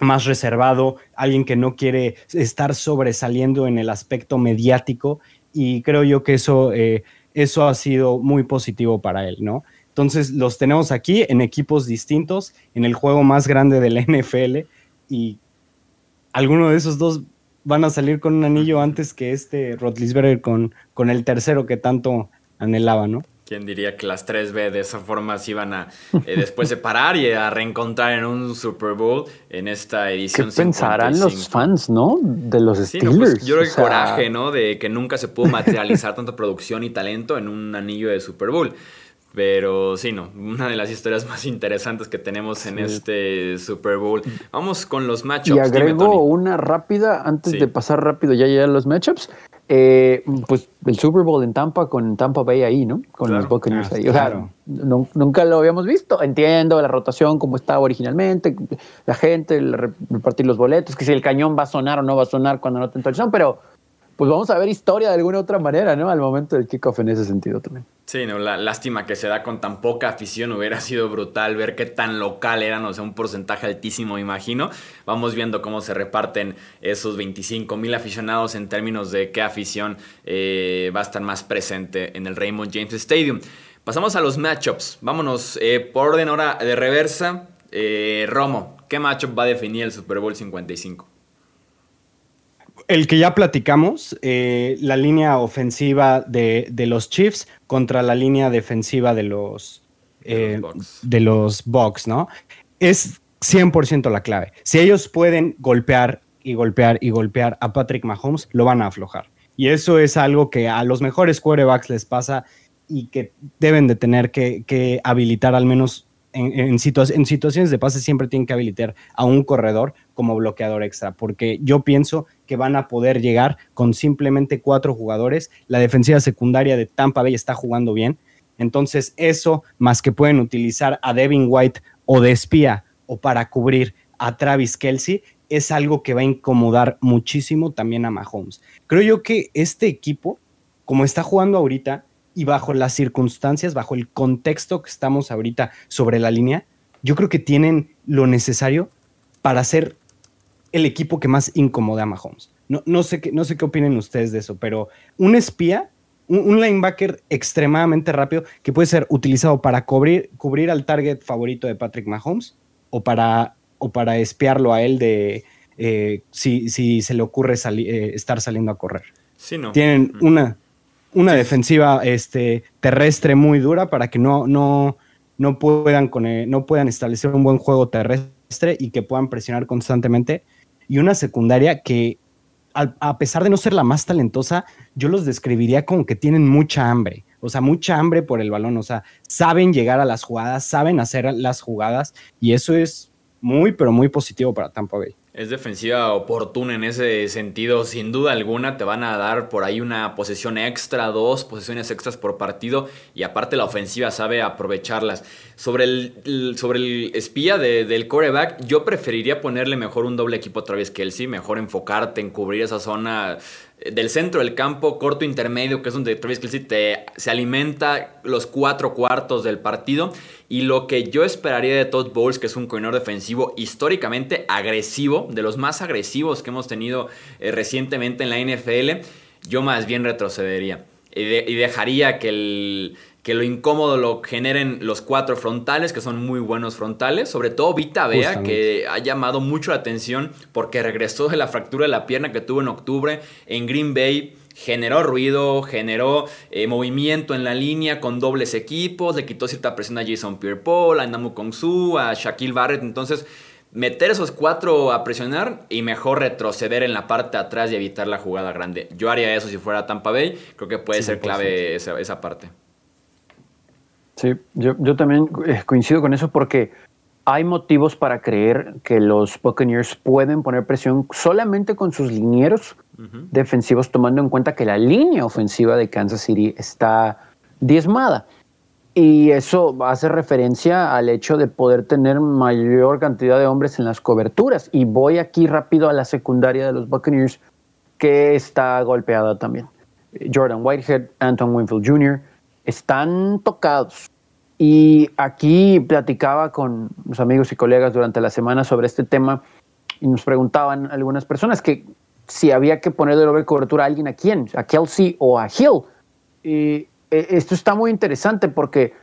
más 0.00 0.24
reservado, 0.24 0.96
alguien 1.14 1.44
que 1.44 1.56
no 1.56 1.76
quiere 1.76 2.16
estar 2.32 2.74
sobresaliendo 2.74 3.66
en 3.66 3.78
el 3.78 3.88
aspecto 3.88 4.38
mediático 4.38 5.20
y 5.52 5.82
creo 5.82 6.02
yo 6.02 6.22
que 6.22 6.34
eso, 6.34 6.72
eh, 6.72 7.04
eso 7.34 7.66
ha 7.66 7.74
sido 7.74 8.18
muy 8.18 8.42
positivo 8.42 9.00
para 9.00 9.28
él, 9.28 9.36
¿no? 9.40 9.64
Entonces 9.88 10.30
los 10.30 10.58
tenemos 10.58 10.90
aquí 10.90 11.24
en 11.28 11.40
equipos 11.40 11.86
distintos, 11.86 12.54
en 12.74 12.84
el 12.84 12.94
juego 12.94 13.22
más 13.22 13.46
grande 13.46 13.78
de 13.78 13.90
la 13.90 14.00
NFL 14.08 14.66
y 15.08 15.38
alguno 16.32 16.70
de 16.70 16.76
esos 16.76 16.98
dos 16.98 17.22
van 17.64 17.84
a 17.84 17.90
salir 17.90 18.18
con 18.18 18.34
un 18.34 18.44
anillo 18.44 18.80
antes 18.80 19.14
que 19.14 19.32
este 19.32 19.76
Rotlisberger 19.76 20.40
con, 20.40 20.74
con 20.94 21.10
el 21.10 21.24
tercero 21.24 21.66
que 21.66 21.76
tanto 21.76 22.30
anhelaba, 22.58 23.06
¿no? 23.06 23.22
¿Quién 23.52 23.66
diría 23.66 23.96
que 23.96 24.06
las 24.06 24.26
3B 24.26 24.70
de 24.70 24.80
esa 24.80 24.98
forma 24.98 25.36
se 25.36 25.50
iban 25.50 25.74
a 25.74 25.88
eh, 26.24 26.36
después 26.38 26.70
separar 26.70 27.18
y 27.18 27.30
a 27.32 27.50
reencontrar 27.50 28.18
en 28.18 28.24
un 28.24 28.54
Super 28.54 28.94
Bowl 28.94 29.24
en 29.50 29.68
esta 29.68 30.10
edición? 30.10 30.48
¿Qué 30.48 30.56
pensarán 30.56 31.20
los 31.20 31.50
fans, 31.50 31.90
no? 31.90 32.16
De 32.22 32.58
los 32.58 32.78
pues, 32.78 32.88
Steelers. 32.88 33.44
yo 33.44 33.56
creo 33.56 33.66
el 33.68 33.74
coraje, 33.74 34.30
¿no? 34.30 34.52
De 34.52 34.78
que 34.78 34.88
nunca 34.88 35.18
se 35.18 35.28
pudo 35.28 35.50
materializar 35.50 36.14
tanta 36.14 36.34
producción 36.34 36.82
y 36.82 36.88
talento 36.88 37.36
en 37.36 37.46
un 37.46 37.76
anillo 37.76 38.08
de 38.08 38.20
Super 38.20 38.48
Bowl. 38.48 38.72
Pero 39.34 39.98
sí, 39.98 40.12
no, 40.12 40.30
una 40.34 40.68
de 40.68 40.76
las 40.76 40.90
historias 40.90 41.28
más 41.28 41.44
interesantes 41.44 42.08
que 42.08 42.16
tenemos 42.16 42.64
en 42.64 42.78
este 42.78 43.58
Super 43.58 43.98
Bowl. 43.98 44.22
Vamos 44.50 44.86
con 44.86 45.06
los 45.06 45.26
matchups. 45.26 45.56
Y 45.56 45.58
agrego 45.58 46.22
una 46.22 46.56
rápida, 46.56 47.20
antes 47.22 47.52
de 47.52 47.68
pasar 47.68 48.00
rápido 48.00 48.32
ya 48.32 48.46
ya 48.46 48.66
los 48.66 48.86
matchups. 48.86 49.28
Eh, 49.68 50.22
pues 50.48 50.68
el 50.84 50.98
Super 50.98 51.22
Bowl 51.24 51.42
en 51.44 51.52
Tampa 51.52 51.86
con 51.86 52.16
Tampa 52.16 52.42
Bay 52.42 52.62
ahí, 52.62 52.84
¿no? 52.84 53.00
Con 53.12 53.32
los 53.32 53.48
Buccaneers 53.48 53.92
ah, 53.92 53.96
ahí. 53.96 54.02
claro. 54.02 54.50
nunca 54.66 55.44
lo 55.44 55.58
habíamos 55.58 55.86
visto. 55.86 56.20
Entiendo 56.20 56.80
la 56.82 56.88
rotación 56.88 57.38
como 57.38 57.56
estaba 57.56 57.80
originalmente, 57.80 58.54
la 59.06 59.14
gente, 59.14 59.60
repartir 60.10 60.46
los 60.46 60.58
boletos, 60.58 60.96
que 60.96 61.04
si 61.04 61.12
el 61.12 61.22
cañón 61.22 61.56
va 61.58 61.62
a 61.62 61.66
sonar 61.66 62.00
o 62.00 62.02
no 62.02 62.16
va 62.16 62.22
a 62.22 62.26
sonar 62.26 62.60
cuando 62.60 62.80
no 62.80 62.90
te 62.90 63.14
son, 63.14 63.30
pero 63.30 63.60
pues 64.22 64.30
vamos 64.30 64.50
a 64.50 64.58
ver 64.60 64.68
historia 64.68 65.08
de 65.08 65.16
alguna 65.16 65.40
otra 65.40 65.58
manera, 65.58 65.96
¿no? 65.96 66.08
Al 66.08 66.20
momento 66.20 66.54
del 66.54 66.68
kickoff 66.68 67.00
en 67.00 67.08
ese 67.08 67.24
sentido 67.24 67.60
también. 67.60 67.84
Sí, 68.06 68.24
no, 68.24 68.38
la 68.38 68.56
lástima 68.56 69.04
que 69.04 69.16
se 69.16 69.26
da 69.26 69.42
con 69.42 69.60
tan 69.60 69.80
poca 69.80 70.10
afición, 70.10 70.52
hubiera 70.52 70.80
sido 70.80 71.08
brutal 71.08 71.56
ver 71.56 71.74
qué 71.74 71.86
tan 71.86 72.20
local 72.20 72.62
eran, 72.62 72.84
o 72.84 72.94
sea, 72.94 73.02
un 73.02 73.14
porcentaje 73.14 73.66
altísimo, 73.66 74.20
imagino. 74.20 74.70
Vamos 75.06 75.34
viendo 75.34 75.60
cómo 75.60 75.80
se 75.80 75.92
reparten 75.92 76.54
esos 76.82 77.16
25 77.16 77.76
mil 77.76 77.92
aficionados 77.94 78.54
en 78.54 78.68
términos 78.68 79.10
de 79.10 79.32
qué 79.32 79.42
afición 79.42 79.96
eh, 80.22 80.92
va 80.94 81.00
a 81.00 81.02
estar 81.02 81.20
más 81.20 81.42
presente 81.42 82.16
en 82.16 82.28
el 82.28 82.36
Raymond 82.36 82.70
James 82.72 82.92
Stadium. 82.92 83.40
Pasamos 83.82 84.14
a 84.14 84.20
los 84.20 84.38
matchups. 84.38 84.98
Vámonos 85.00 85.58
eh, 85.60 85.80
por 85.80 86.10
orden 86.10 86.28
ahora 86.28 86.58
de 86.60 86.76
reversa. 86.76 87.48
Eh, 87.72 88.26
Romo, 88.28 88.76
¿qué 88.88 89.00
matchup 89.00 89.36
va 89.36 89.42
a 89.42 89.46
definir 89.46 89.82
el 89.82 89.90
Super 89.90 90.20
Bowl 90.20 90.36
55? 90.36 91.11
El 92.88 93.06
que 93.06 93.18
ya 93.18 93.34
platicamos, 93.34 94.18
eh, 94.22 94.76
la 94.80 94.96
línea 94.96 95.38
ofensiva 95.38 96.20
de, 96.20 96.72
los 96.86 97.10
Chiefs 97.10 97.48
contra 97.66 98.02
la 98.02 98.14
línea 98.14 98.50
defensiva 98.50 99.14
de 99.14 99.22
los, 99.24 99.82
eh, 100.22 100.60
de 101.02 101.20
los 101.20 101.64
Bucks, 101.64 102.06
¿no? 102.06 102.28
Es 102.80 103.20
100% 103.40 104.10
la 104.10 104.22
clave. 104.22 104.52
Si 104.62 104.78
ellos 104.78 105.08
pueden 105.08 105.56
golpear 105.58 106.22
y 106.42 106.54
golpear 106.54 106.98
y 107.00 107.10
golpear 107.10 107.58
a 107.60 107.72
Patrick 107.72 108.04
Mahomes, 108.04 108.48
lo 108.52 108.64
van 108.64 108.82
a 108.82 108.86
aflojar. 108.86 109.30
Y 109.56 109.68
eso 109.68 109.98
es 109.98 110.16
algo 110.16 110.50
que 110.50 110.68
a 110.68 110.82
los 110.84 111.02
mejores 111.02 111.40
quarterbacks 111.40 111.90
les 111.90 112.04
pasa 112.04 112.44
y 112.88 113.06
que 113.06 113.32
deben 113.60 113.86
de 113.86 113.96
tener 113.96 114.30
que, 114.30 114.64
que 114.64 115.00
habilitar 115.04 115.54
al 115.54 115.66
menos 115.66 116.06
en, 116.32 116.78
situaciones 116.78 117.70
de 117.70 117.78
pase 117.78 118.00
siempre 118.00 118.28
tienen 118.28 118.46
que 118.46 118.52
habilitar 118.52 118.94
a 119.14 119.24
un 119.24 119.42
corredor 119.44 119.94
como 120.14 120.34
bloqueador 120.34 120.82
extra, 120.82 121.12
porque 121.12 121.58
yo 121.62 121.82
pienso 121.84 122.26
que 122.46 122.56
van 122.56 122.76
a 122.76 122.88
poder 122.88 123.20
llegar 123.20 123.58
con 123.74 123.94
simplemente 123.94 124.60
cuatro 124.60 124.94
jugadores. 124.94 125.50
La 125.66 125.78
defensiva 125.78 126.20
secundaria 126.20 126.76
de 126.76 126.86
Tampa 126.86 127.22
Bay 127.22 127.34
está 127.34 127.54
jugando 127.54 127.92
bien. 127.92 128.18
Entonces, 128.58 129.14
eso, 129.16 129.62
más 129.78 130.02
que 130.02 130.12
pueden 130.12 130.40
utilizar 130.40 130.98
a 131.02 131.14
Devin 131.14 131.46
White 131.48 131.80
o 132.06 132.20
de 132.20 132.30
espía 132.30 132.84
o 133.06 133.18
para 133.18 133.48
cubrir 133.48 133.94
a 134.18 134.36
Travis 134.36 134.76
Kelsey, 134.76 135.22
es 135.48 135.70
algo 135.70 136.02
que 136.02 136.14
va 136.14 136.20
a 136.22 136.24
incomodar 136.24 136.96
muchísimo 137.00 137.72
también 137.72 138.04
a 138.06 138.10
Mahomes. 138.10 138.62
Creo 138.86 139.02
yo 139.02 139.22
que 139.22 139.50
este 139.52 139.86
equipo, 139.86 140.38
como 140.84 141.04
está 141.04 141.22
jugando 141.22 141.58
ahorita, 141.58 142.06
y 142.34 142.44
bajo 142.44 142.74
las 142.74 142.94
circunstancias, 142.94 143.74
bajo 143.74 143.94
el 143.94 144.08
contexto 144.08 144.82
que 144.82 144.90
estamos 144.90 145.30
ahorita 145.30 145.70
sobre 145.88 146.18
la 146.18 146.30
línea, 146.30 146.64
yo 147.02 147.14
creo 147.14 147.28
que 147.28 147.38
tienen 147.38 147.90
lo 148.06 148.26
necesario 148.26 148.88
para 149.42 149.64
ser 149.64 149.96
el 150.72 150.86
equipo 150.86 151.20
que 151.20 151.28
más 151.28 151.52
incomoda 151.54 152.04
a 152.04 152.06
Mahomes. 152.06 152.50
No, 152.68 152.82
no, 152.86 153.02
sé, 153.02 153.20
qué, 153.20 153.32
no 153.32 153.44
sé 153.44 153.56
qué 153.56 153.64
opinen 153.64 153.96
ustedes 153.96 154.32
de 154.32 154.38
eso, 154.38 154.56
pero 154.56 154.88
un 155.18 155.34
espía, 155.34 155.90
un, 156.28 156.60
linebacker 156.60 157.22
extremadamente 157.28 158.12
rápido 158.12 158.44
que 158.62 158.72
puede 158.72 158.86
ser 158.86 159.06
utilizado 159.10 159.60
para 159.60 159.84
cubrir, 159.84 160.30
cubrir 160.38 160.70
al 160.70 160.86
target 160.86 161.20
favorito 161.20 161.66
de 161.66 161.74
Patrick 161.74 162.06
Mahomes 162.06 162.56
o 162.90 163.02
para, 163.02 163.56
o 163.78 163.90
para 163.90 164.16
espiarlo 164.18 164.72
a 164.72 164.82
él 164.82 164.98
de 164.98 165.44
eh, 165.76 166.22
si, 166.30 166.70
si, 166.70 167.02
se 167.02 167.14
le 167.14 167.22
ocurre 167.22 167.54
eh, 167.54 168.12
estar 168.14 168.40
saliendo 168.40 168.72
a 168.72 168.78
correr. 168.78 169.02
Sí, 169.36 169.58
no. 169.58 169.72
Tienen 169.72 170.12
una, 170.20 170.56
una 171.14 171.34
defensiva 171.34 172.00
este, 172.04 172.64
terrestre 172.80 173.34
muy 173.34 173.58
dura 173.58 173.90
para 173.90 174.08
que 174.08 174.18
no, 174.18 174.46
no, 174.46 174.96
no, 175.38 175.58
puedan 175.58 176.08
con, 176.08 176.26
no 176.48 176.66
puedan 176.66 176.88
establecer 176.88 177.30
un 177.30 177.44
buen 177.44 177.58
juego 177.58 177.88
terrestre 177.88 178.76
y 178.78 178.90
que 178.90 179.02
puedan 179.02 179.28
presionar 179.28 179.66
constantemente. 179.66 180.44
Y 180.88 180.98
una 180.98 181.14
secundaria 181.14 181.80
que, 181.80 182.18
a, 182.74 183.18
pesar 183.18 183.44
de 183.44 183.50
no 183.50 183.56
ser 183.56 183.72
la 183.72 183.84
más 183.84 184.06
talentosa, 184.06 184.64
yo 184.94 185.08
los 185.08 185.24
describiría 185.24 185.84
como 185.84 186.06
que 186.06 186.16
tienen 186.16 186.48
mucha 186.48 186.90
hambre. 186.90 187.24
O 187.40 187.48
sea, 187.48 187.60
mucha 187.60 187.98
hambre 187.98 188.22
por 188.22 188.40
el 188.40 188.50
balón. 188.50 188.76
O 188.76 188.82
sea, 188.82 189.02
saben 189.26 189.72
llegar 189.72 190.00
a 190.00 190.04
las 190.04 190.22
jugadas, 190.22 190.64
saben 190.64 191.00
hacer 191.00 191.32
las 191.34 191.60
jugadas. 191.60 192.14
Y 192.40 192.52
eso 192.52 192.74
es 192.74 193.10
muy, 193.40 193.72
pero 193.72 193.92
muy 193.92 194.08
positivo 194.08 194.54
para 194.54 194.70
Tampa 194.70 194.98
Bay. 194.98 195.14
Es 195.34 195.48
defensiva 195.48 196.12
oportuna 196.12 196.74
en 196.74 196.84
ese 196.84 197.26
sentido, 197.28 197.86
sin 197.86 198.12
duda 198.12 198.32
alguna 198.32 198.76
te 198.76 198.84
van 198.84 199.02
a 199.02 199.16
dar 199.16 199.48
por 199.48 199.64
ahí 199.64 199.80
una 199.80 200.14
posesión 200.14 200.58
extra, 200.58 201.06
dos 201.06 201.46
posesiones 201.46 201.90
extras 201.90 202.18
por 202.18 202.36
partido 202.36 202.90
y 203.14 203.22
aparte 203.22 203.56
la 203.56 203.64
ofensiva 203.64 204.10
sabe 204.10 204.42
aprovecharlas. 204.42 205.24
Sobre 205.56 205.84
el, 205.84 206.54
sobre 206.58 206.80
el 206.80 207.12
espía 207.14 207.56
del 207.56 208.08
coreback, 208.08 208.66
yo 208.66 208.84
preferiría 208.84 209.40
ponerle 209.40 209.76
mejor 209.76 210.04
un 210.04 210.18
doble 210.18 210.36
equipo 210.36 210.64
que 210.64 211.00
él 211.00 211.12
sí, 211.12 211.26
mejor 211.26 211.56
enfocarte 211.56 212.20
en 212.20 212.28
cubrir 212.28 212.60
esa 212.60 212.78
zona 212.78 213.38
del 213.90 214.10
centro 214.10 214.40
del 214.40 214.54
campo, 214.54 214.98
corto 214.98 215.24
intermedio, 215.24 215.82
que 215.82 215.88
es 215.88 215.94
donde 215.94 216.14
Travis 216.16 216.38
Kelsey 216.38 216.60
te, 216.60 217.04
se 217.16 217.30
alimenta 217.30 218.20
los 218.22 218.46
cuatro 218.46 218.94
cuartos 218.94 219.44
del 219.44 219.58
partido. 219.58 220.12
Y 220.48 220.62
lo 220.62 220.86
que 220.86 221.04
yo 221.04 221.24
esperaría 221.24 221.76
de 221.76 221.84
Todd 221.84 222.12
Bowles, 222.12 222.38
que 222.38 222.46
es 222.46 222.56
un 222.56 222.66
corredor 222.66 222.94
defensivo 222.94 223.54
históricamente 223.56 224.44
agresivo, 224.48 225.28
de 225.30 225.42
los 225.42 225.56
más 225.56 225.82
agresivos 225.82 226.42
que 226.42 226.50
hemos 226.50 226.68
tenido 226.68 227.08
eh, 227.40 227.50
recientemente 227.50 228.24
en 228.24 228.30
la 228.30 228.38
NFL, 228.38 229.06
yo 229.48 229.62
más 229.62 229.86
bien 229.86 230.04
retrocedería. 230.04 230.84
y 231.14 231.54
dejaría 231.54 232.18
que 232.18 232.28
el 232.30 232.96
que 233.22 233.34
lo 233.34 233.44
incómodo 233.44 233.96
lo 233.96 234.20
generen 234.22 234.80
los 234.82 235.00
cuatro 235.00 235.36
frontales, 235.36 235.92
que 235.92 236.00
son 236.00 236.24
muy 236.24 236.40
buenos 236.40 236.76
frontales. 236.76 237.28
Sobre 237.28 237.50
todo 237.50 237.72
Vita 237.72 238.08
Bea, 238.08 238.42
que 238.42 238.86
ha 238.90 238.98
llamado 238.98 239.40
mucho 239.40 239.70
la 239.70 239.78
atención 239.78 240.32
porque 240.50 240.82
regresó 240.82 241.28
de 241.28 241.36
la 241.36 241.46
fractura 241.46 241.84
de 241.84 241.90
la 241.90 242.06
pierna 242.06 242.32
que 242.32 242.40
tuvo 242.40 242.60
en 242.60 242.68
octubre 242.68 243.20
en 243.46 243.66
Green 243.66 243.94
Bay. 243.94 244.36
Generó 244.54 245.02
ruido, 245.02 245.62
generó 245.62 246.26
eh, 246.50 246.66
movimiento 246.66 247.34
en 247.34 247.42
la 247.42 247.54
línea 247.54 248.00
con 248.00 248.20
dobles 248.20 248.52
equipos, 248.54 249.16
le 249.16 249.24
quitó 249.24 249.48
cierta 249.48 249.74
presión 249.74 249.96
a 249.98 250.06
Jason 250.06 250.38
Pierre-Paul, 250.38 251.00
a 251.00 251.06
Namu 251.06 251.32
Kongsu, 251.32 251.98
a 251.98 252.12
Shaquille 252.12 252.52
Barrett. 252.52 252.82
Entonces, 252.82 253.24
meter 253.70 254.10
esos 254.10 254.30
cuatro 254.30 254.92
a 254.92 255.04
presionar 255.04 255.64
y 255.70 255.80
mejor 255.80 256.18
retroceder 256.18 256.82
en 256.82 256.92
la 256.92 257.06
parte 257.06 257.38
de 257.38 257.44
atrás 257.44 257.70
y 257.70 257.76
evitar 257.76 258.08
la 258.08 258.18
jugada 258.18 258.52
grande. 258.52 258.88
Yo 258.96 259.10
haría 259.10 259.34
eso 259.34 259.48
si 259.48 259.56
fuera 259.58 259.86
Tampa 259.86 260.10
Bay. 260.10 260.38
Creo 260.56 260.68
que 260.68 260.78
puede 260.78 261.02
ser 261.02 261.20
clave 261.20 261.76
esa 261.76 262.20
parte. 262.20 262.50
Sí, 264.16 264.34
yo, 264.54 264.74
yo 264.78 264.96
también 264.96 265.28
eh, 265.46 265.62
coincido 265.64 266.00
con 266.00 266.12
eso 266.12 266.28
porque 266.28 266.70
hay 267.24 267.44
motivos 267.44 267.96
para 267.96 268.20
creer 268.20 268.74
que 268.82 269.00
los 269.00 269.40
Buccaneers 269.40 269.96
pueden 269.96 270.42
poner 270.42 270.66
presión 270.66 271.06
solamente 271.12 271.76
con 271.76 271.92
sus 271.92 272.10
linieros 272.10 272.76
defensivos, 273.30 273.90
tomando 273.90 274.20
en 274.20 274.28
cuenta 274.28 274.54
que 274.54 274.64
la 274.64 274.78
línea 274.78 275.24
ofensiva 275.24 275.76
de 275.76 275.90
Kansas 275.90 276.20
City 276.20 276.54
está 276.56 277.18
diezmada. 277.60 278.26
Y 278.94 279.30
eso 279.30 279.76
hace 279.84 280.08
referencia 280.08 280.94
al 280.94 281.08
hecho 281.08 281.36
de 281.36 281.48
poder 281.48 281.84
tener 281.84 282.20
mayor 282.20 283.00
cantidad 283.00 283.38
de 283.38 283.46
hombres 283.46 283.78
en 283.78 283.86
las 283.86 284.00
coberturas. 284.00 284.68
Y 284.72 284.84
voy 284.84 285.18
aquí 285.18 285.46
rápido 285.46 285.88
a 285.88 285.92
la 285.92 286.04
secundaria 286.04 286.66
de 286.66 286.72
los 286.72 286.88
Buccaneers, 286.88 287.40
que 287.98 288.36
está 288.36 288.80
golpeada 288.82 289.38
también. 289.38 289.66
Jordan 290.32 290.60
Whitehead, 290.62 291.08
Anton 291.20 291.54
Winfield 291.54 291.86
Jr., 291.86 292.20
están 292.64 293.40
tocados. 293.40 294.10
Y 294.58 295.10
aquí 295.16 295.80
platicaba 295.80 296.52
con 296.52 296.90
los 297.08 297.18
amigos 297.20 297.50
y 297.52 297.56
colegas 297.56 297.92
durante 297.92 298.20
la 298.20 298.30
semana 298.30 298.64
sobre 298.64 298.86
este 298.86 299.02
tema 299.04 299.42
y 300.00 300.06
nos 300.06 300.22
preguntaban 300.24 300.90
algunas 300.90 301.24
personas 301.24 301.62
que 301.62 301.84
si 302.28 302.50
había 302.50 302.80
que 302.80 302.90
poner 302.90 303.16
de 303.16 303.44
cobertura 303.44 303.84
a 303.84 303.86
alguien 303.86 304.08
a 304.08 304.12
quién, 304.12 304.48
a 304.54 304.64
Kelsey 304.64 305.16
o 305.18 305.38
a 305.38 305.46
Hill. 305.46 305.82
Y 306.42 306.88
e, 307.10 307.26
esto 307.30 307.54
está 307.54 307.74
muy 307.74 307.90
interesante 307.90 308.48
porque 308.48 308.94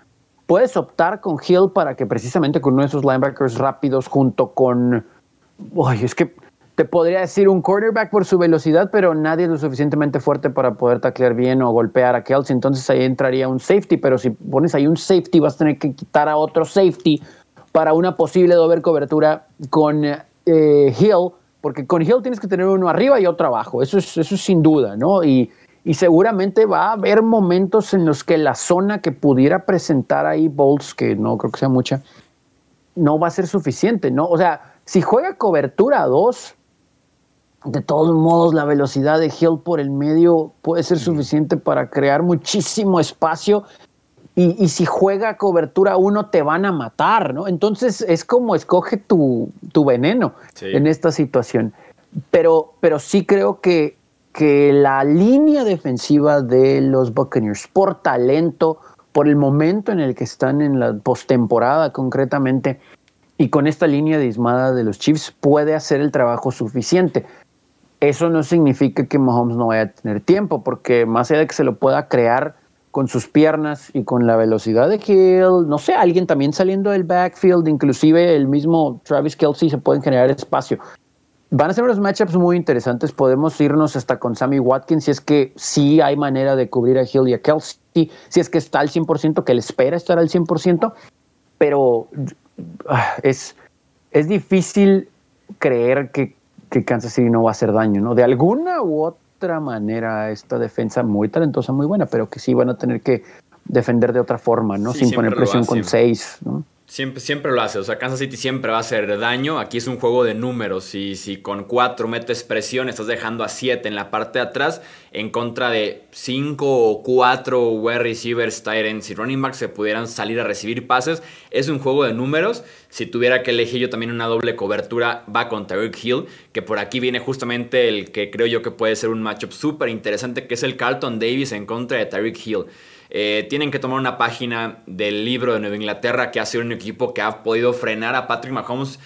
puedes 0.46 0.76
optar 0.78 1.20
con 1.22 1.38
Hill 1.46 1.72
para 1.74 1.96
que 1.96 2.06
precisamente 2.06 2.60
con 2.62 2.74
uno 2.74 2.84
de 2.84 2.88
esos 2.88 3.04
linebackers 3.04 3.58
rápidos 3.58 4.08
junto 4.08 4.52
con... 4.54 5.06
Uy, 5.74 6.04
es 6.04 6.16
que 6.16 6.34
te 6.80 6.86
podría 6.86 7.20
decir 7.20 7.50
un 7.50 7.62
cornerback 7.62 8.10
por 8.10 8.24
su 8.24 8.38
velocidad, 8.38 8.90
pero 8.90 9.14
nadie 9.14 9.44
es 9.44 9.52
lo 9.52 9.58
suficientemente 9.58 10.22
fuerte 10.22 10.50
para 10.50 10.76
poder 10.76 11.02
taclear 11.02 11.36
bien 11.36 11.62
o 11.62 11.70
golpear 11.74 12.16
a 12.16 12.24
Kelsey. 12.24 12.54
Entonces 12.54 12.90
ahí 12.90 13.04
entraría 13.04 13.50
un 13.50 13.60
safety, 13.60 13.98
pero 13.98 14.18
si 14.18 14.30
pones 14.30 14.74
ahí 14.76 14.88
un 14.88 14.96
safety, 14.96 15.42
vas 15.42 15.56
a 15.56 15.58
tener 15.58 15.78
que 15.78 15.94
quitar 15.94 16.30
a 16.30 16.38
otro 16.38 16.64
safety 16.64 17.22
para 17.74 17.92
una 17.92 18.16
posible 18.16 18.56
doble 18.56 18.82
cobertura 18.82 19.46
con 19.70 20.06
eh, 20.06 20.16
Hill, 20.46 21.34
porque 21.60 21.86
con 21.86 22.02
Hill 22.02 22.22
tienes 22.22 22.40
que 22.40 22.48
tener 22.48 22.66
uno 22.66 22.88
arriba 22.88 23.20
y 23.20 23.26
otro 23.26 23.48
abajo. 23.48 23.82
Eso 23.82 23.98
es, 23.98 24.16
eso 24.16 24.36
es 24.36 24.42
sin 24.42 24.62
duda, 24.62 24.96
¿no? 24.96 25.22
Y, 25.22 25.52
y 25.84 25.96
seguramente 25.96 26.66
va 26.66 26.92
a 26.92 26.92
haber 26.94 27.24
momentos 27.24 27.94
en 27.94 28.06
los 28.06 28.24
que 28.24 28.38
la 28.38 28.56
zona 28.56 29.00
que 29.00 29.12
pudiera 29.12 29.66
presentar 29.66 30.26
ahí 30.26 30.48
Bolts, 30.48 30.96
que 30.96 31.18
no 31.18 31.36
creo 31.38 31.52
que 31.52 31.60
sea 31.60 31.68
mucha, 31.68 32.02
no 32.96 33.20
va 33.20 33.28
a 33.28 33.32
ser 33.32 33.48
suficiente, 33.48 34.12
¿no? 34.12 34.28
O 34.28 34.38
sea, 34.38 34.62
si 34.86 35.02
juega 35.02 35.36
cobertura 35.36 36.06
2, 36.06 36.56
de 37.66 37.82
todos 37.82 38.14
modos, 38.14 38.54
la 38.54 38.66
velocidad 38.66 39.20
de 39.20 39.28
Hill 39.28 39.60
por 39.64 39.80
el 39.80 39.92
medio 39.92 40.54
puede 40.62 40.84
ser 40.84 41.00
suficiente 41.00 41.58
para 41.58 41.90
crear 41.90 42.24
muchísimo 42.24 43.00
espacio. 43.00 43.64
Y, 44.36 44.70
si 44.70 44.86
juega 44.86 45.36
cobertura 45.36 45.98
uno, 45.98 46.28
te 46.28 46.42
van 46.42 46.64
a 46.64 46.72
matar, 46.72 47.34
¿no? 47.34 47.50
Entonces 47.50 48.00
es 48.08 48.24
como 48.24 48.56
escoge 48.56 48.96
tu, 48.96 49.52
veneno 49.86 50.34
en 50.62 50.88
esta 50.88 51.12
situación. 51.12 51.74
Pero, 52.32 52.74
pero 52.80 53.00
sí 53.00 53.26
creo 53.26 53.60
que, 53.60 53.98
que 54.32 54.72
la 54.72 55.04
línea 55.04 55.66
defensiva 55.66 56.42
de 56.42 56.80
los 56.80 57.14
Buccaneers, 57.14 57.68
por 57.68 58.02
talento, 58.02 58.80
por 59.12 59.28
el 59.28 59.36
momento 59.36 59.92
en 59.92 60.00
el 60.00 60.16
que 60.16 60.24
están 60.24 60.62
en 60.62 60.80
la 60.80 60.94
postemporada 60.94 61.92
concretamente, 61.92 62.80
y 63.40 63.50
con 63.50 63.68
esta 63.68 63.88
línea 63.88 64.20
dismada 64.20 64.74
de 64.74 64.84
los 64.84 65.00
Chiefs, 65.00 65.34
puede 65.40 65.74
hacer 65.74 66.02
el 66.02 66.12
trabajo 66.12 66.52
suficiente. 66.52 67.26
Eso 68.00 68.30
no 68.30 68.44
significa 68.44 69.06
que 69.06 69.20
Mahomes 69.20 69.58
no 69.58 69.68
vaya 69.68 69.82
a 69.84 69.88
tener 69.90 70.22
tiempo, 70.22 70.64
porque 70.64 71.06
más 71.06 71.30
allá 71.32 71.42
de 71.42 71.48
que 71.48 71.54
se 71.54 71.66
lo 71.66 71.78
pueda 71.78 72.08
crear 72.08 72.56
con 72.92 73.08
sus 73.08 73.28
piernas 73.28 73.92
y 73.94 74.04
con 74.04 74.26
la 74.26 74.36
velocidad 74.36 74.90
de 74.90 74.96
Hill, 74.96 75.68
no 75.68 75.78
sé, 75.78 75.94
alguien 75.94 76.26
también 76.26 76.54
saliendo 76.54 76.92
del 76.92 77.04
backfield, 77.04 77.68
inclusive 77.68 78.36
el 78.36 78.48
mismo 78.48 79.02
Travis 79.04 79.36
Kelsey 79.36 79.70
se 79.70 79.78
pueden 79.78 80.02
generar 80.02 80.32
espacio. 80.32 80.80
Van 81.52 81.70
a 81.70 81.74
ser 81.74 81.84
unos 81.84 82.00
matchups 82.00 82.36
muy 82.36 82.56
interesantes. 82.56 83.12
Podemos 83.12 83.60
irnos 83.60 83.96
hasta 83.96 84.20
con 84.20 84.36
Sammy 84.36 84.60
Watkins 84.60 85.06
si 85.06 85.12
es 85.12 85.20
que 85.20 85.52
sí 85.56 86.00
hay 86.00 86.16
manera 86.16 86.56
de 86.56 86.70
cubrir 86.70 86.98
a 86.98 87.04
Hill 87.04 87.28
y 87.28 87.34
a 87.34 87.42
Kelsey, 87.42 88.12
si 88.30 88.40
es 88.40 88.50
que 88.50 88.60
está 88.60 88.80
al 88.80 88.90
100%, 88.90 89.44
que 89.44 89.52
él 89.52 89.60
espera 89.60 89.98
estar 89.98 90.20
al 90.20 90.30
100%, 90.30 90.94
pero 91.58 92.08
ah, 92.88 93.16
es, 93.24 93.56
es 94.12 94.28
difícil 94.28 95.10
creer 95.58 96.12
que 96.12 96.39
que 96.70 96.86
Kansas 96.86 97.14
City 97.14 97.30
no 97.30 97.44
va 97.44 97.50
a 97.50 97.54
hacer 97.54 97.74
daño, 97.74 98.02
¿no? 98.02 98.16
De 98.16 98.24
alguna 98.24 98.82
u 98.82 99.04
otra 99.04 99.60
manera, 99.60 100.32
esta 100.32 100.60
defensa 100.60 101.04
muy 101.04 101.30
talentosa, 101.30 101.74
muy 101.74 101.86
buena, 101.86 102.06
pero 102.06 102.30
que 102.30 102.40
sí 102.40 102.54
van 102.54 102.70
a 102.70 102.78
tener 102.78 103.02
que 103.02 103.24
defender 103.66 104.14
de 104.14 104.20
otra 104.20 104.38
forma, 104.38 104.78
¿no? 104.78 104.94
Sin 104.94 105.12
poner 105.12 105.36
presión 105.36 105.66
con 105.66 105.84
seis, 105.84 106.38
¿no? 106.44 106.64
Siempre, 106.90 107.22
siempre 107.22 107.52
lo 107.52 107.62
hace. 107.62 107.78
O 107.78 107.84
sea, 107.84 108.00
Kansas 108.00 108.18
City 108.18 108.36
siempre 108.36 108.72
va 108.72 108.78
a 108.78 108.80
hacer 108.80 109.20
daño. 109.20 109.60
Aquí 109.60 109.78
es 109.78 109.86
un 109.86 110.00
juego 110.00 110.24
de 110.24 110.34
números. 110.34 110.96
Y 110.96 111.16
si 111.16 111.38
con 111.38 111.66
4 111.66 112.08
metes 112.08 112.42
presión, 112.42 112.90
estás 112.90 113.06
dejando 113.06 113.44
a 113.44 113.48
7 113.48 113.88
en 113.88 113.94
la 113.94 114.10
parte 114.10 114.40
de 114.40 114.46
atrás 114.46 114.82
en 115.12 115.30
contra 115.30 115.70
de 115.70 116.06
5 116.10 116.66
o 116.66 117.04
4 117.04 117.70
wide 117.70 118.00
receivers, 118.00 118.64
Tyrants 118.64 119.08
y 119.12 119.14
running 119.14 119.40
backs 119.40 119.58
se 119.58 119.70
pudieran 119.70 120.08
salir 120.08 120.40
a 120.40 120.44
recibir 120.44 120.88
pases. 120.88 121.22
Es 121.52 121.70
un 121.70 121.78
juego 121.78 122.06
de 122.06 122.14
números. 122.14 122.64
Si 122.90 123.06
tuviera 123.06 123.44
que 123.44 123.52
elegir 123.52 123.80
yo 123.80 123.92
también 123.92 124.12
una 124.12 124.26
doble 124.26 124.56
cobertura, 124.56 125.24
va 125.34 125.48
con 125.48 125.68
Tyreek 125.68 126.04
Hill, 126.04 126.26
que 126.54 126.64
por 126.64 126.80
aquí 126.80 127.00
viene 127.00 127.20
justamente 127.20 127.88
el 127.88 128.12
que 128.12 128.32
creo 128.32 128.48
yo 128.48 128.64
que 128.64 128.72
puede 128.72 128.96
ser 128.96 129.12
un 129.12 129.22
matchup 129.22 129.52
súper 129.52 129.90
interesante, 129.90 130.48
que 130.48 130.56
es 130.56 130.64
el 130.64 130.76
Carlton 130.76 131.20
Davis 131.20 131.52
en 131.52 131.68
contra 131.68 132.00
de 132.00 132.08
Tyreek 132.08 132.48
Hill. 132.48 132.66
Eh, 133.10 133.48
tienen 133.50 133.72
que 133.72 133.80
tomar 133.80 134.00
una 134.00 134.18
página 134.18 134.84
del 134.86 135.26
libro 135.26 135.54
de 135.54 135.60
Nueva 135.60 135.76
Inglaterra 135.76 136.32
que 136.32 136.40
ha 136.40 136.46
sido 136.46 136.64
un 136.64 136.72
equipo 136.72 137.14
que 137.14 137.22
ha 137.22 137.42
podido 137.42 137.74
frenar 137.74 138.16
a 138.16 138.28
Patrick 138.28 138.54
Mahomes 138.54 139.00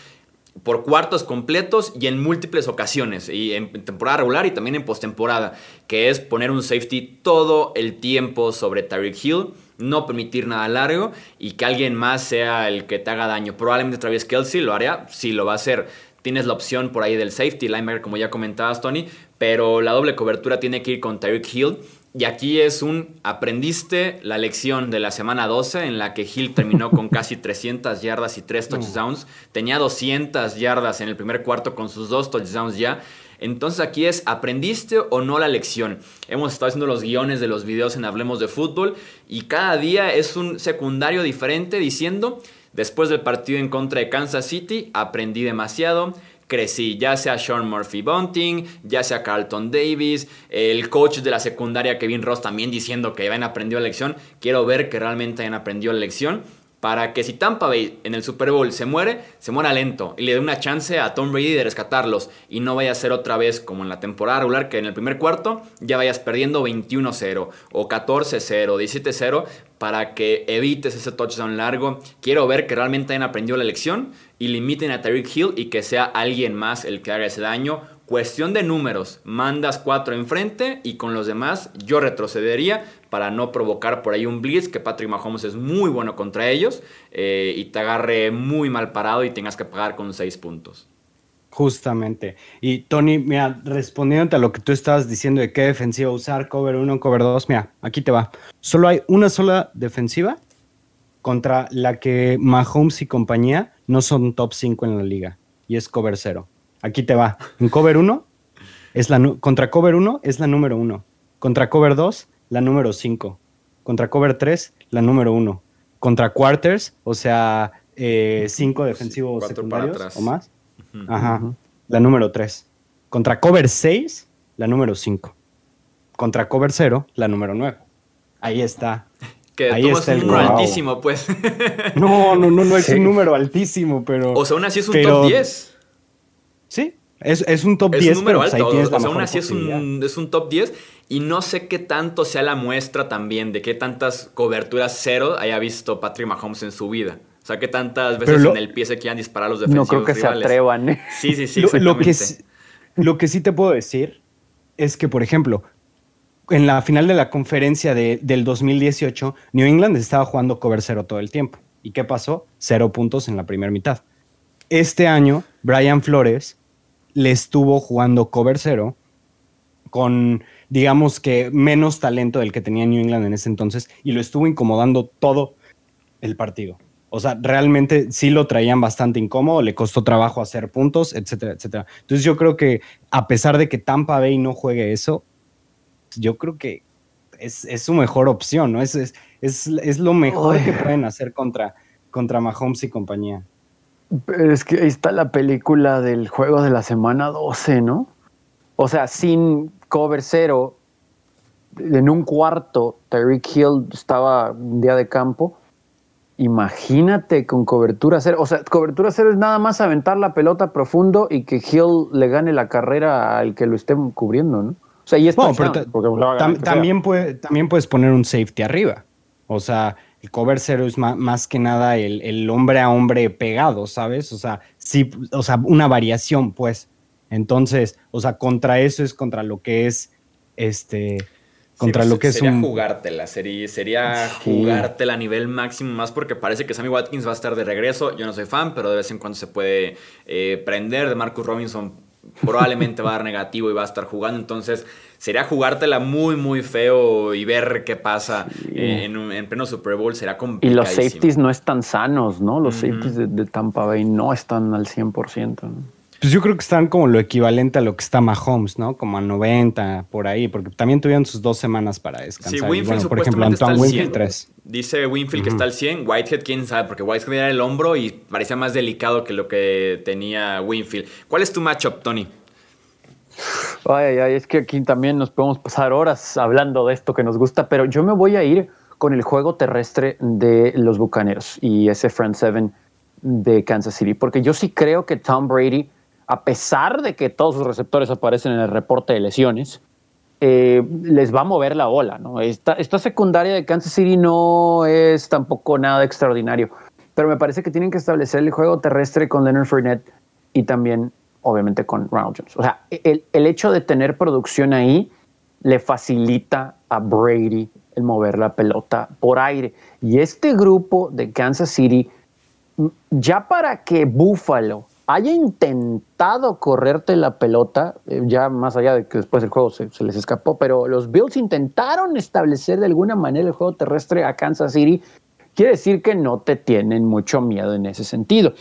por 0.62 0.84
cuartos 0.84 1.24
completos 1.24 1.94
y 2.00 2.08
en 2.08 2.22
múltiples 2.22 2.68
ocasiones, 2.68 3.28
y 3.28 3.54
en 3.54 3.72
temporada 3.86 4.18
regular 4.18 4.46
y 4.46 4.52
también 4.52 4.76
en 4.76 4.86
postemporada, 4.86 5.54
que 5.88 6.10
es 6.10 6.20
poner 6.20 6.52
un 6.52 6.62
safety 6.62 7.20
todo 7.24 7.72
el 7.76 8.00
tiempo 8.00 8.52
sobre 8.52 8.84
Tyreek 8.84 9.26
Hill, 9.26 9.48
no 9.80 10.06
permitir 10.06 10.48
nada 10.48 10.68
largo 10.68 11.12
y 11.40 11.54
que 11.54 11.66
alguien 11.66 11.96
más 11.96 12.24
sea 12.24 12.68
el 12.68 12.86
que 12.86 13.00
te 13.00 13.10
haga 13.10 13.26
daño. 13.26 13.58
Probablemente 13.58 13.98
Travis 13.98 14.26
Kelsey 14.26 14.62
lo 14.62 14.74
haría, 14.74 15.08
sí 15.10 15.32
lo 15.32 15.46
va 15.46 15.54
a 15.54 15.56
hacer. 15.56 15.88
Tienes 16.22 16.46
la 16.46 16.54
opción 16.54 16.92
por 16.92 17.04
ahí 17.04 17.16
del 17.16 17.32
safety 17.32 17.68
linebacker, 17.68 18.02
como 18.02 18.16
ya 18.16 18.30
comentabas, 18.30 18.80
Tony, 18.80 19.08
pero 19.38 19.82
la 19.82 19.92
doble 19.92 20.16
cobertura 20.16 20.60
tiene 20.60 20.82
que 20.84 20.92
ir 20.92 21.00
con 21.00 21.20
Tyreek 21.20 21.54
Hill 21.54 21.78
y 22.16 22.26
aquí 22.26 22.62
es 22.62 22.84
un 22.84 23.20
aprendiste 23.24 24.20
la 24.22 24.38
lección 24.38 24.92
de 24.92 25.00
la 25.00 25.10
semana 25.10 25.48
12 25.48 25.86
en 25.86 25.98
la 25.98 26.14
que 26.14 26.22
Hill 26.22 26.54
terminó 26.54 26.92
con 26.92 27.10
casi 27.10 27.38
300 27.38 28.04
yardas 28.04 28.38
y 28.38 28.44
3 28.44 28.70
touchdowns. 28.70 29.26
Tenía 29.52 29.80
200 29.80 30.56
yardas 30.56 31.02
en 31.02 31.10
el 31.10 31.16
primer 31.16 31.42
cuarto 31.42 31.74
con 31.74 31.90
sus 31.90 32.10
dos 32.10 32.30
touchdowns 32.30 32.78
ya. 32.78 33.02
Entonces 33.40 33.80
aquí 33.80 34.06
es, 34.06 34.22
¿aprendiste 34.28 35.00
o 35.00 35.22
no 35.22 35.40
la 35.40 35.48
lección? 35.48 36.00
Hemos 36.28 36.54
estado 36.54 36.68
haciendo 36.68 36.86
los 36.86 37.02
guiones 37.02 37.40
de 37.40 37.48
los 37.48 37.66
videos 37.66 37.96
en 37.96 38.06
Hablemos 38.06 38.40
de 38.40 38.48
Fútbol 38.48 38.96
y 39.28 39.44
cada 39.44 39.76
día 39.78 40.14
es 40.14 40.38
un 40.38 40.60
secundario 40.60 41.24
diferente 41.24 41.80
diciendo, 41.80 42.44
después 42.74 43.10
del 43.10 43.22
partido 43.22 43.58
en 43.58 43.70
contra 43.70 44.02
de 44.02 44.10
Kansas 44.10 44.46
City, 44.46 44.92
aprendí 44.94 45.42
demasiado 45.44 46.14
crecí, 46.54 47.00
ya 47.00 47.18
sea 47.18 47.40
Sean 47.40 47.68
Murphy 47.68 48.04
Bunting, 48.04 48.68
ya 48.84 49.02
sea 49.02 49.24
Carlton 49.24 49.72
Davis, 49.72 50.28
el 50.50 50.88
coach 50.88 51.18
de 51.18 51.32
la 51.32 51.40
secundaria 51.40 51.98
Kevin 51.98 52.22
Ross 52.22 52.44
también 52.44 52.70
diciendo 52.70 53.14
que 53.14 53.26
habían 53.26 53.42
aprendido 53.42 53.80
la 53.80 53.88
lección. 53.88 54.16
Quiero 54.40 54.64
ver 54.64 54.88
que 54.88 55.00
realmente 55.00 55.42
hayan 55.42 55.56
aprendido 55.56 55.94
la 55.94 56.00
lección. 56.00 56.44
Para 56.84 57.14
que 57.14 57.24
si 57.24 57.32
Tampa 57.32 57.68
Bay 57.68 58.02
en 58.04 58.14
el 58.14 58.24
Super 58.24 58.52
Bowl 58.52 58.74
se 58.74 58.86
muere, 58.86 59.22
se 59.40 59.54
muera 59.54 59.72
lento 59.72 60.16
y 60.18 60.24
le 60.24 60.34
dé 60.34 60.40
una 60.40 60.60
chance 60.60 61.00
a 61.00 61.14
Tom 61.14 61.32
Brady 61.32 61.54
de 61.54 61.64
rescatarlos 61.64 62.30
y 62.50 62.60
no 62.60 62.76
vaya 62.76 62.92
a 62.92 62.96
ser 62.96 63.14
otra 63.14 63.38
vez 63.38 63.62
como 63.62 63.84
en 63.84 63.90
la 63.90 64.02
temporada 64.02 64.42
regular 64.42 64.68
que 64.68 64.80
en 64.80 64.86
el 64.88 64.94
primer 64.94 65.18
cuarto 65.18 65.62
ya 65.80 65.96
vayas 65.96 66.20
perdiendo 66.20 66.62
21-0 66.62 67.48
o 67.72 67.88
14-0, 67.88 69.02
17-0 69.02 69.46
para 69.78 70.14
que 70.14 70.44
evites 70.50 70.94
ese 70.94 71.14
touchdown 71.14 71.56
largo. 71.56 72.02
Quiero 72.22 72.48
ver 72.48 72.68
que 72.68 72.76
realmente 72.76 73.14
hayan 73.14 73.24
aprendido 73.24 73.58
la 73.58 73.64
lección 73.64 74.12
y 74.38 74.50
limiten 74.50 74.92
a 74.92 75.02
Tyreek 75.02 75.38
Hill 75.38 75.54
y 75.56 75.66
que 75.66 75.84
sea 75.84 76.04
alguien 76.04 76.54
más 76.54 76.84
el 76.84 77.02
que 77.02 77.14
haga 77.14 77.26
ese 77.26 77.40
daño. 77.40 77.82
Cuestión 78.14 78.54
de 78.54 78.62
números, 78.62 79.22
mandas 79.24 79.80
cuatro 79.80 80.14
enfrente 80.14 80.82
y 80.84 80.98
con 80.98 81.16
los 81.16 81.26
demás 81.26 81.72
yo 81.84 82.00
retrocedería 82.00 82.86
para 83.10 83.32
no 83.32 83.52
provocar 83.52 84.04
por 84.04 84.14
ahí 84.14 84.28
un 84.28 84.40
blitz, 84.40 84.68
que 84.68 84.80
Patrick 84.80 85.10
Mahomes 85.10 85.44
es 85.46 85.56
muy 85.56 85.90
bueno 85.90 86.16
contra 86.16 86.48
ellos 86.48 86.84
eh, 87.10 87.56
y 87.58 87.66
te 87.66 87.80
agarre 87.80 88.30
muy 88.30 88.70
mal 88.70 88.92
parado 88.92 89.24
y 89.24 89.32
tengas 89.32 89.58
que 89.58 89.66
pagar 89.66 89.96
con 89.96 90.14
seis 90.14 90.38
puntos. 90.38 90.88
Justamente. 91.50 92.36
Y 92.62 92.82
Tony, 92.82 93.18
mira, 93.18 93.60
respondiéndote 93.64 94.36
a 94.36 94.40
lo 94.40 94.52
que 94.52 94.62
tú 94.62 94.72
estabas 94.72 95.10
diciendo 95.10 95.42
de 95.42 95.52
qué 95.52 95.64
defensiva 95.64 96.12
usar, 96.12 96.50
cover 96.50 96.76
1, 96.76 97.00
cover 97.00 97.22
2, 97.22 97.50
mira, 97.50 97.74
aquí 97.82 98.02
te 98.04 98.12
va. 98.12 98.30
Solo 98.60 98.90
hay 98.90 99.02
una 99.08 99.30
sola 99.30 99.72
defensiva 99.74 100.38
contra 101.24 101.68
la 101.72 102.00
que 102.00 102.38
Mahomes 102.40 103.02
y 103.02 103.08
compañía 103.08 103.74
no 103.88 104.04
son 104.04 104.36
top 104.36 104.54
5 104.54 104.86
en 104.86 104.98
la 104.98 105.04
liga 105.04 105.40
y 105.68 105.78
es 105.78 105.90
cover 105.90 106.16
0. 106.16 106.48
Aquí 106.84 107.02
te 107.02 107.16
va. 107.16 107.40
En 107.60 107.70
cover 107.70 107.98
1 107.98 108.26
es 108.94 109.10
la 109.10 109.20
contra 109.40 109.72
cover 109.72 109.96
1 109.96 110.20
es 110.22 110.40
la 110.40 110.46
número 110.46 110.78
1. 110.78 111.04
Contra 111.40 111.72
cover 111.72 111.96
2 111.96 112.28
la 112.54 112.62
número 112.62 112.94
5. 112.94 113.40
Contra 113.84 114.10
cover 114.10 114.38
3, 114.38 114.74
la 114.92 115.02
número 115.02 115.34
1. 115.34 115.62
Contra 116.00 116.32
quarters, 116.32 116.96
o 117.04 117.14
sea, 117.16 117.72
5 117.96 117.98
eh, 117.98 118.88
defensivos 118.88 119.48
secundarios 119.48 120.16
o 120.16 120.22
más. 120.22 120.52
Ajá, 121.08 121.42
la 121.88 122.00
número 122.00 122.32
3. 122.32 122.70
Contra 123.10 123.40
cover 123.40 123.68
6, 123.68 124.30
la 124.58 124.68
número 124.68 124.94
5. 124.94 125.36
Contra 126.16 126.48
cover 126.48 126.72
0, 126.72 127.08
la 127.16 127.28
número 127.28 127.56
9. 127.56 127.78
Ahí 128.40 128.62
está. 128.62 129.08
Que 129.56 129.72
Ahí 129.72 129.88
está 129.88 130.14
un 130.14 130.22
número 130.22 130.40
altísimo, 130.40 131.00
pues. 131.00 131.28
No, 131.96 132.36
no, 132.36 132.50
no, 132.50 132.66
no 132.66 132.76
es 132.76 132.90
un 132.90 133.04
número 133.04 133.36
altísimo, 133.36 134.04
pero. 134.04 134.34
O 134.34 134.46
sea, 134.46 134.56
aún 134.56 134.66
así 134.66 134.80
es 134.80 134.90
un 134.90 135.00
top 135.00 135.28
10. 135.28 135.73
Sí, 136.74 136.96
es, 137.20 137.66
un 137.66 137.78
top 137.78 137.92
10. 137.92 138.04
Es 138.04 138.18
un 138.18 138.24
número 138.24 138.42
alto. 138.42 138.68
o 138.68 138.86
sea, 138.88 138.98
aún 139.08 139.22
así 139.22 139.38
es 139.38 139.52
un, 139.52 140.02
es 140.04 140.18
un 140.18 140.32
top 140.32 140.50
10. 140.50 140.74
Y 141.08 141.20
no 141.20 141.44
sé 141.44 141.68
qué 141.68 141.78
tanto 141.78 142.26
sea 142.26 142.42
la 142.42 142.56
muestra 142.56 143.08
también 143.08 143.52
de 143.52 143.62
qué 143.62 143.76
tantas 143.76 144.32
coberturas 144.34 144.98
cero 145.00 145.36
haya 145.38 145.60
visto 145.60 146.00
Patrick 146.00 146.28
Mahomes 146.28 146.64
en 146.64 146.72
su 146.72 146.90
vida. 146.90 147.20
O 147.44 147.46
sea, 147.46 147.60
qué 147.60 147.68
tantas 147.68 148.18
veces 148.18 148.44
en 148.44 148.58
el 148.58 148.74
pie 148.74 148.88
se 148.88 148.98
quieran 148.98 149.18
disparar 149.18 149.52
los 149.52 149.60
defensivos 149.60 149.88
No 149.88 150.04
creo 150.04 150.04
que 150.04 150.20
se 150.20 150.26
atrevan. 150.26 150.90
¿eh? 150.90 151.02
Sí, 151.22 151.36
sí, 151.36 151.46
sí, 151.46 151.62
lo, 151.62 152.00
que, 152.00 152.16
lo 152.96 153.20
que 153.20 153.28
sí 153.28 153.42
te 153.42 153.54
puedo 153.54 153.70
decir 153.70 154.22
es 154.78 154.98
que, 154.98 155.08
por 155.08 155.22
ejemplo, 155.22 155.62
en 156.50 156.66
la 156.66 156.82
final 156.82 157.08
de 157.08 157.14
la 157.14 157.30
conferencia 157.30 157.94
de, 157.94 158.18
del 158.24 158.46
2018, 158.46 159.36
New 159.52 159.68
England 159.68 159.96
estaba 159.96 160.26
jugando 160.26 160.60
cover 160.60 160.82
cero 160.82 161.06
todo 161.06 161.20
el 161.20 161.30
tiempo. 161.30 161.60
¿Y 161.84 161.92
qué 161.92 162.04
pasó? 162.04 162.48
Cero 162.58 162.92
puntos 162.92 163.28
en 163.28 163.38
la 163.38 163.46
primera 163.46 163.72
mitad. 163.72 164.02
Este 164.70 165.08
año, 165.08 165.44
Brian 165.62 166.02
Flores 166.02 166.58
le 167.14 167.32
estuvo 167.32 167.80
jugando 167.80 168.30
cover 168.30 168.58
cero 168.58 168.96
con 169.90 170.44
digamos 170.70 171.20
que 171.20 171.52
menos 171.52 172.00
talento 172.00 172.40
del 172.40 172.52
que 172.52 172.62
tenía 172.62 172.86
New 172.86 173.00
England 173.00 173.26
en 173.26 173.34
ese 173.34 173.48
entonces 173.48 173.90
y 174.04 174.12
lo 174.12 174.22
estuvo 174.22 174.48
incomodando 174.48 175.06
todo 175.06 175.56
el 176.22 176.36
partido. 176.36 176.78
O 177.10 177.20
sea, 177.20 177.38
realmente 177.40 178.12
sí 178.12 178.32
lo 178.32 178.48
traían 178.48 178.82
bastante 178.82 179.20
incómodo, 179.20 179.62
le 179.62 179.76
costó 179.76 180.04
trabajo 180.04 180.42
hacer 180.42 180.72
puntos, 180.72 181.14
etcétera, 181.14 181.52
etcétera. 181.52 181.86
Entonces 182.02 182.26
yo 182.26 182.38
creo 182.38 182.58
que 182.58 182.82
a 183.12 183.28
pesar 183.28 183.60
de 183.60 183.70
que 183.70 183.78
Tampa 183.78 184.20
Bay 184.20 184.40
no 184.40 184.54
juegue 184.54 184.94
eso, 184.94 185.24
yo 186.16 186.40
creo 186.40 186.58
que 186.58 186.82
es, 187.38 187.68
su 187.84 187.94
mejor 187.94 188.30
opción, 188.30 188.72
¿no? 188.72 188.82
Es, 188.82 188.96
es, 188.96 189.14
es, 189.42 190.00
lo 190.00 190.16
mejor 190.16 190.64
que 190.64 190.74
pueden 190.74 191.06
hacer 191.06 191.34
contra, 191.34 191.76
contra 192.10 192.40
Mahomes 192.40 192.84
y 192.84 192.90
compañía. 192.90 193.46
Pero 194.26 194.54
es 194.54 194.64
que 194.64 194.82
ahí 194.82 194.88
está 194.88 195.12
la 195.12 195.32
película 195.32 196.02
del 196.02 196.28
juego 196.28 196.62
de 196.62 196.70
la 196.70 196.84
semana 196.84 197.28
12, 197.28 197.82
¿no? 197.82 198.08
O 198.76 198.88
sea, 198.88 199.08
sin 199.08 199.72
cover 199.88 200.22
cero, 200.22 200.76
en 201.78 202.10
un 202.10 202.24
cuarto, 202.24 202.98
Tyreek 203.10 203.56
Hill 203.56 203.88
estaba 203.92 204.52
un 204.52 204.82
día 204.82 204.96
de 204.96 205.08
campo. 205.08 205.58
Imagínate 206.38 207.46
con 207.46 207.66
cobertura 207.66 208.20
cero. 208.20 208.38
O 208.40 208.46
sea, 208.46 208.64
cobertura 208.64 209.12
cero 209.12 209.32
es 209.32 209.38
nada 209.38 209.60
más 209.60 209.82
aventar 209.82 210.18
la 210.18 210.34
pelota 210.34 210.74
profundo 210.74 211.28
y 211.30 211.44
que 211.44 211.58
Hill 211.58 212.10
le 212.12 212.28
gane 212.28 212.54
la 212.54 212.68
carrera 212.68 213.38
al 213.38 213.56
que 213.56 213.66
lo 213.66 213.76
esté 213.76 213.96
cubriendo, 214.14 214.62
¿no? 214.62 214.70
O 214.72 215.08
sea, 215.08 215.20
y 215.20 215.28
es 215.28 215.36
también, 216.64 217.02
puede, 217.02 217.34
también 217.36 217.68
puedes 217.68 217.88
poner 217.88 218.12
un 218.12 218.24
safety 218.24 218.64
arriba. 218.64 219.04
O 219.48 219.60
sea, 219.60 219.98
el 220.24 220.32
cover 220.32 220.62
cero 220.62 220.88
es 220.88 220.98
más, 220.98 221.48
que 221.48 221.60
nada 221.60 221.98
el, 221.98 222.22
el, 222.22 222.50
hombre 222.50 222.80
a 222.80 222.90
hombre 222.90 223.30
pegado, 223.30 223.88
¿sabes? 223.88 224.32
O 224.32 224.38
sea, 224.38 224.62
sí, 224.78 225.12
o 225.34 225.44
sea, 225.44 225.60
una 225.66 225.90
variación, 225.90 226.54
pues. 226.54 226.88
Entonces, 227.30 228.00
o 228.10 228.22
sea, 228.22 228.38
contra 228.38 228.80
eso 228.80 229.04
es 229.04 229.14
contra 229.14 229.44
lo 229.44 229.62
que 229.62 229.86
es 229.86 230.14
este 230.56 231.18
contra 231.78 232.06
lo 232.06 232.20
que 232.20 232.32
sería 232.32 232.52
es 232.52 232.56
un... 232.56 232.62
jugártela, 232.62 233.28
sería, 233.28 233.68
sería 233.68 234.30
jugártela 234.46 235.16
a 235.16 235.18
nivel 235.18 235.50
máximo, 235.50 235.92
más 235.94 236.14
porque 236.14 236.36
parece 236.36 236.66
que 236.66 236.74
Sammy 236.74 236.88
Watkins 236.88 237.26
va 237.26 237.32
a 237.32 237.34
estar 237.34 237.56
de 237.56 237.66
regreso. 237.66 238.16
Yo 238.16 238.26
no 238.26 238.32
soy 238.32 238.46
fan, 238.46 238.74
pero 238.74 238.92
de 238.92 238.98
vez 238.98 239.12
en 239.12 239.18
cuando 239.18 239.36
se 239.36 239.48
puede 239.48 239.98
eh, 240.26 240.62
prender. 240.66 241.10
De 241.10 241.16
Marcus 241.16 241.46
Robinson 241.46 241.96
probablemente 242.42 243.02
va 243.02 243.12
a 243.12 243.14
dar 243.14 243.24
negativo 243.24 243.70
y 243.70 243.74
va 243.74 243.82
a 243.82 243.86
estar 243.86 244.06
jugando. 244.06 244.40
Entonces, 244.40 244.86
sería 245.18 245.44
jugártela 245.44 246.00
muy, 246.00 246.36
muy 246.36 246.62
feo 246.62 247.34
y 247.34 247.46
ver 247.46 247.84
qué 247.86 247.96
pasa 247.96 248.48
eh, 248.72 249.06
en, 249.06 249.48
pleno 249.48 249.66
Super 249.66 249.96
Bowl. 249.96 250.16
Será 250.16 250.38
complicado. 250.38 250.72
Y 250.72 250.76
los 250.76 250.90
safeties 250.90 251.38
no 251.38 251.50
están 251.50 251.84
sanos, 251.84 252.42
¿no? 252.42 252.60
Los 252.60 252.76
safeties 252.76 253.16
de, 253.16 253.28
de, 253.28 253.46
Tampa 253.46 253.86
Bay 253.86 254.06
no 254.06 254.34
están 254.34 254.74
al 254.74 254.86
100%. 254.86 255.62
¿no? 255.64 256.03
Pues 256.24 256.32
yo 256.32 256.40
creo 256.40 256.56
que 256.56 256.62
están 256.62 256.88
como 256.88 257.08
lo 257.08 257.20
equivalente 257.20 257.80
a 257.80 257.82
lo 257.82 257.98
que 257.98 258.02
está 258.02 258.22
Mahomes, 258.22 258.80
¿no? 258.80 258.96
Como 258.96 259.18
a 259.18 259.22
90 259.22 260.06
por 260.10 260.26
ahí, 260.26 260.48
porque 260.48 260.70
también 260.70 261.02
tuvieron 261.02 261.26
sus 261.26 261.42
dos 261.42 261.58
semanas 261.58 262.00
para 262.00 262.22
descansar. 262.22 262.62
Sí, 262.62 262.66
Winfield 262.66 263.10
por 263.10 263.20
ejemplo, 263.20 263.46
Antoine 263.46 263.78
Winfield 263.78 264.14
3. 264.14 264.52
Dice 264.64 265.06
Winfield 265.06 265.44
que 265.44 265.50
está 265.50 265.66
al 265.66 265.74
100, 265.74 266.08
Whitehead 266.08 266.44
quién 266.46 266.66
sabe, 266.66 266.88
porque 266.88 267.04
Whitehead 267.04 267.34
era 267.34 267.50
el 267.50 267.60
hombro 267.60 267.98
y 267.98 268.12
parecía 268.12 268.56
más 268.56 268.74
delicado 268.74 269.26
que 269.26 269.34
lo 269.34 269.50
que 269.50 270.02
tenía 270.06 270.62
Winfield. 270.62 271.10
¿Cuál 271.28 271.42
es 271.42 271.52
tu 271.52 271.60
matchup, 271.60 272.02
Tony? 272.02 272.26
Ay, 273.84 274.20
ay, 274.20 274.36
es 274.36 274.48
que 274.48 274.60
aquí 274.60 274.80
también 274.80 275.18
nos 275.18 275.30
podemos 275.30 275.60
pasar 275.60 275.92
horas 275.92 276.38
hablando 276.38 276.88
de 276.88 276.94
esto 276.94 277.14
que 277.14 277.24
nos 277.24 277.38
gusta, 277.38 277.68
pero 277.68 277.84
yo 277.84 278.02
me 278.02 278.14
voy 278.14 278.38
a 278.38 278.46
ir 278.46 278.70
con 278.98 279.14
el 279.14 279.24
juego 279.24 279.56
terrestre 279.56 280.16
de 280.22 280.72
los 280.78 280.98
Bucaneros 280.98 281.58
y 281.60 281.90
ese 281.90 282.10
front 282.10 282.36
seven 282.36 282.72
de 283.22 283.66
Kansas 283.66 283.96
City, 283.96 284.14
porque 284.14 284.42
yo 284.42 284.54
sí 284.54 284.70
creo 284.70 285.06
que 285.06 285.18
Tom 285.18 285.50
Brady 285.50 285.90
a 286.28 286.44
pesar 286.44 287.02
de 287.02 287.16
que 287.16 287.30
todos 287.30 287.56
sus 287.56 287.66
receptores 287.66 288.10
aparecen 288.10 288.54
en 288.54 288.60
el 288.60 288.70
reporte 288.70 289.14
de 289.14 289.20
lesiones, 289.20 289.82
eh, 290.42 290.86
les 291.04 291.34
va 291.34 291.42
a 291.42 291.44
mover 291.44 291.76
la 291.76 291.88
ola. 291.88 292.18
¿no? 292.18 292.42
Esta, 292.42 292.76
secundaria 293.00 293.54
de 293.54 293.66
Kansas 293.66 293.94
City 293.94 294.18
no 294.18 294.86
es 294.86 295.30
tampoco 295.30 295.78
nada 295.78 296.04
extraordinario, 296.04 296.70
pero 297.16 297.28
me 297.28 297.38
parece 297.38 297.64
que 297.64 297.72
tienen 297.72 297.92
que 297.92 297.98
establecer 297.98 298.42
el 298.42 298.52
juego 298.52 298.80
terrestre 298.80 299.30
con 299.30 299.44
Leonard 299.44 299.66
Fournette 299.66 300.12
y 300.54 300.64
también, 300.64 301.12
obviamente, 301.42 301.86
con 301.86 302.10
Ronald 302.10 302.36
Jones. 302.38 302.58
O 302.58 302.62
sea, 302.62 302.82
el, 302.90 303.24
el 303.32 303.48
hecho 303.48 303.72
de 303.72 303.82
tener 303.82 304.18
producción 304.18 304.74
ahí 304.74 305.10
le 305.62 305.80
facilita 305.80 306.76
a 306.90 307.00
Brady 307.00 307.70
el 307.96 308.04
mover 308.04 308.38
la 308.38 308.54
pelota 308.54 309.08
por 309.20 309.40
aire. 309.40 309.74
Y 310.02 310.20
este 310.20 310.54
grupo 310.56 311.10
de 311.12 311.32
Kansas 311.32 311.70
City, 311.70 312.10
ya 313.12 313.48
para 313.48 313.84
que 313.84 314.06
Buffalo 314.06 314.86
haya 315.08 315.32
intentado 315.32 316.60
correrte 316.60 317.16
la 317.16 317.38
pelota, 317.38 317.96
eh, 318.08 318.22
ya 318.26 318.50
más 318.50 318.78
allá 318.78 318.96
de 318.96 319.08
que 319.08 319.18
después 319.18 319.44
el 319.44 319.50
juego 319.50 319.70
se, 319.70 319.90
les 320.00 320.16
escapó, 320.16 320.58
pero 320.58 320.88
los 320.88 321.12
Bills 321.12 321.36
intentaron 321.36 322.16
establecer 322.16 322.80
de 322.80 322.86
alguna 322.86 323.16
manera 323.16 323.48
el 323.48 323.54
juego 323.54 323.74
terrestre 323.74 324.24
a 324.24 324.36
Kansas 324.36 324.74
City, 324.74 325.02
quiere 325.56 325.72
decir 325.72 326.02
que 326.02 326.16
no 326.16 326.40
te 326.40 326.56
tienen 326.56 327.06
mucho 327.06 327.42
miedo 327.42 327.74
en 327.74 327.86
ese 327.86 328.04
sentido. 328.04 328.54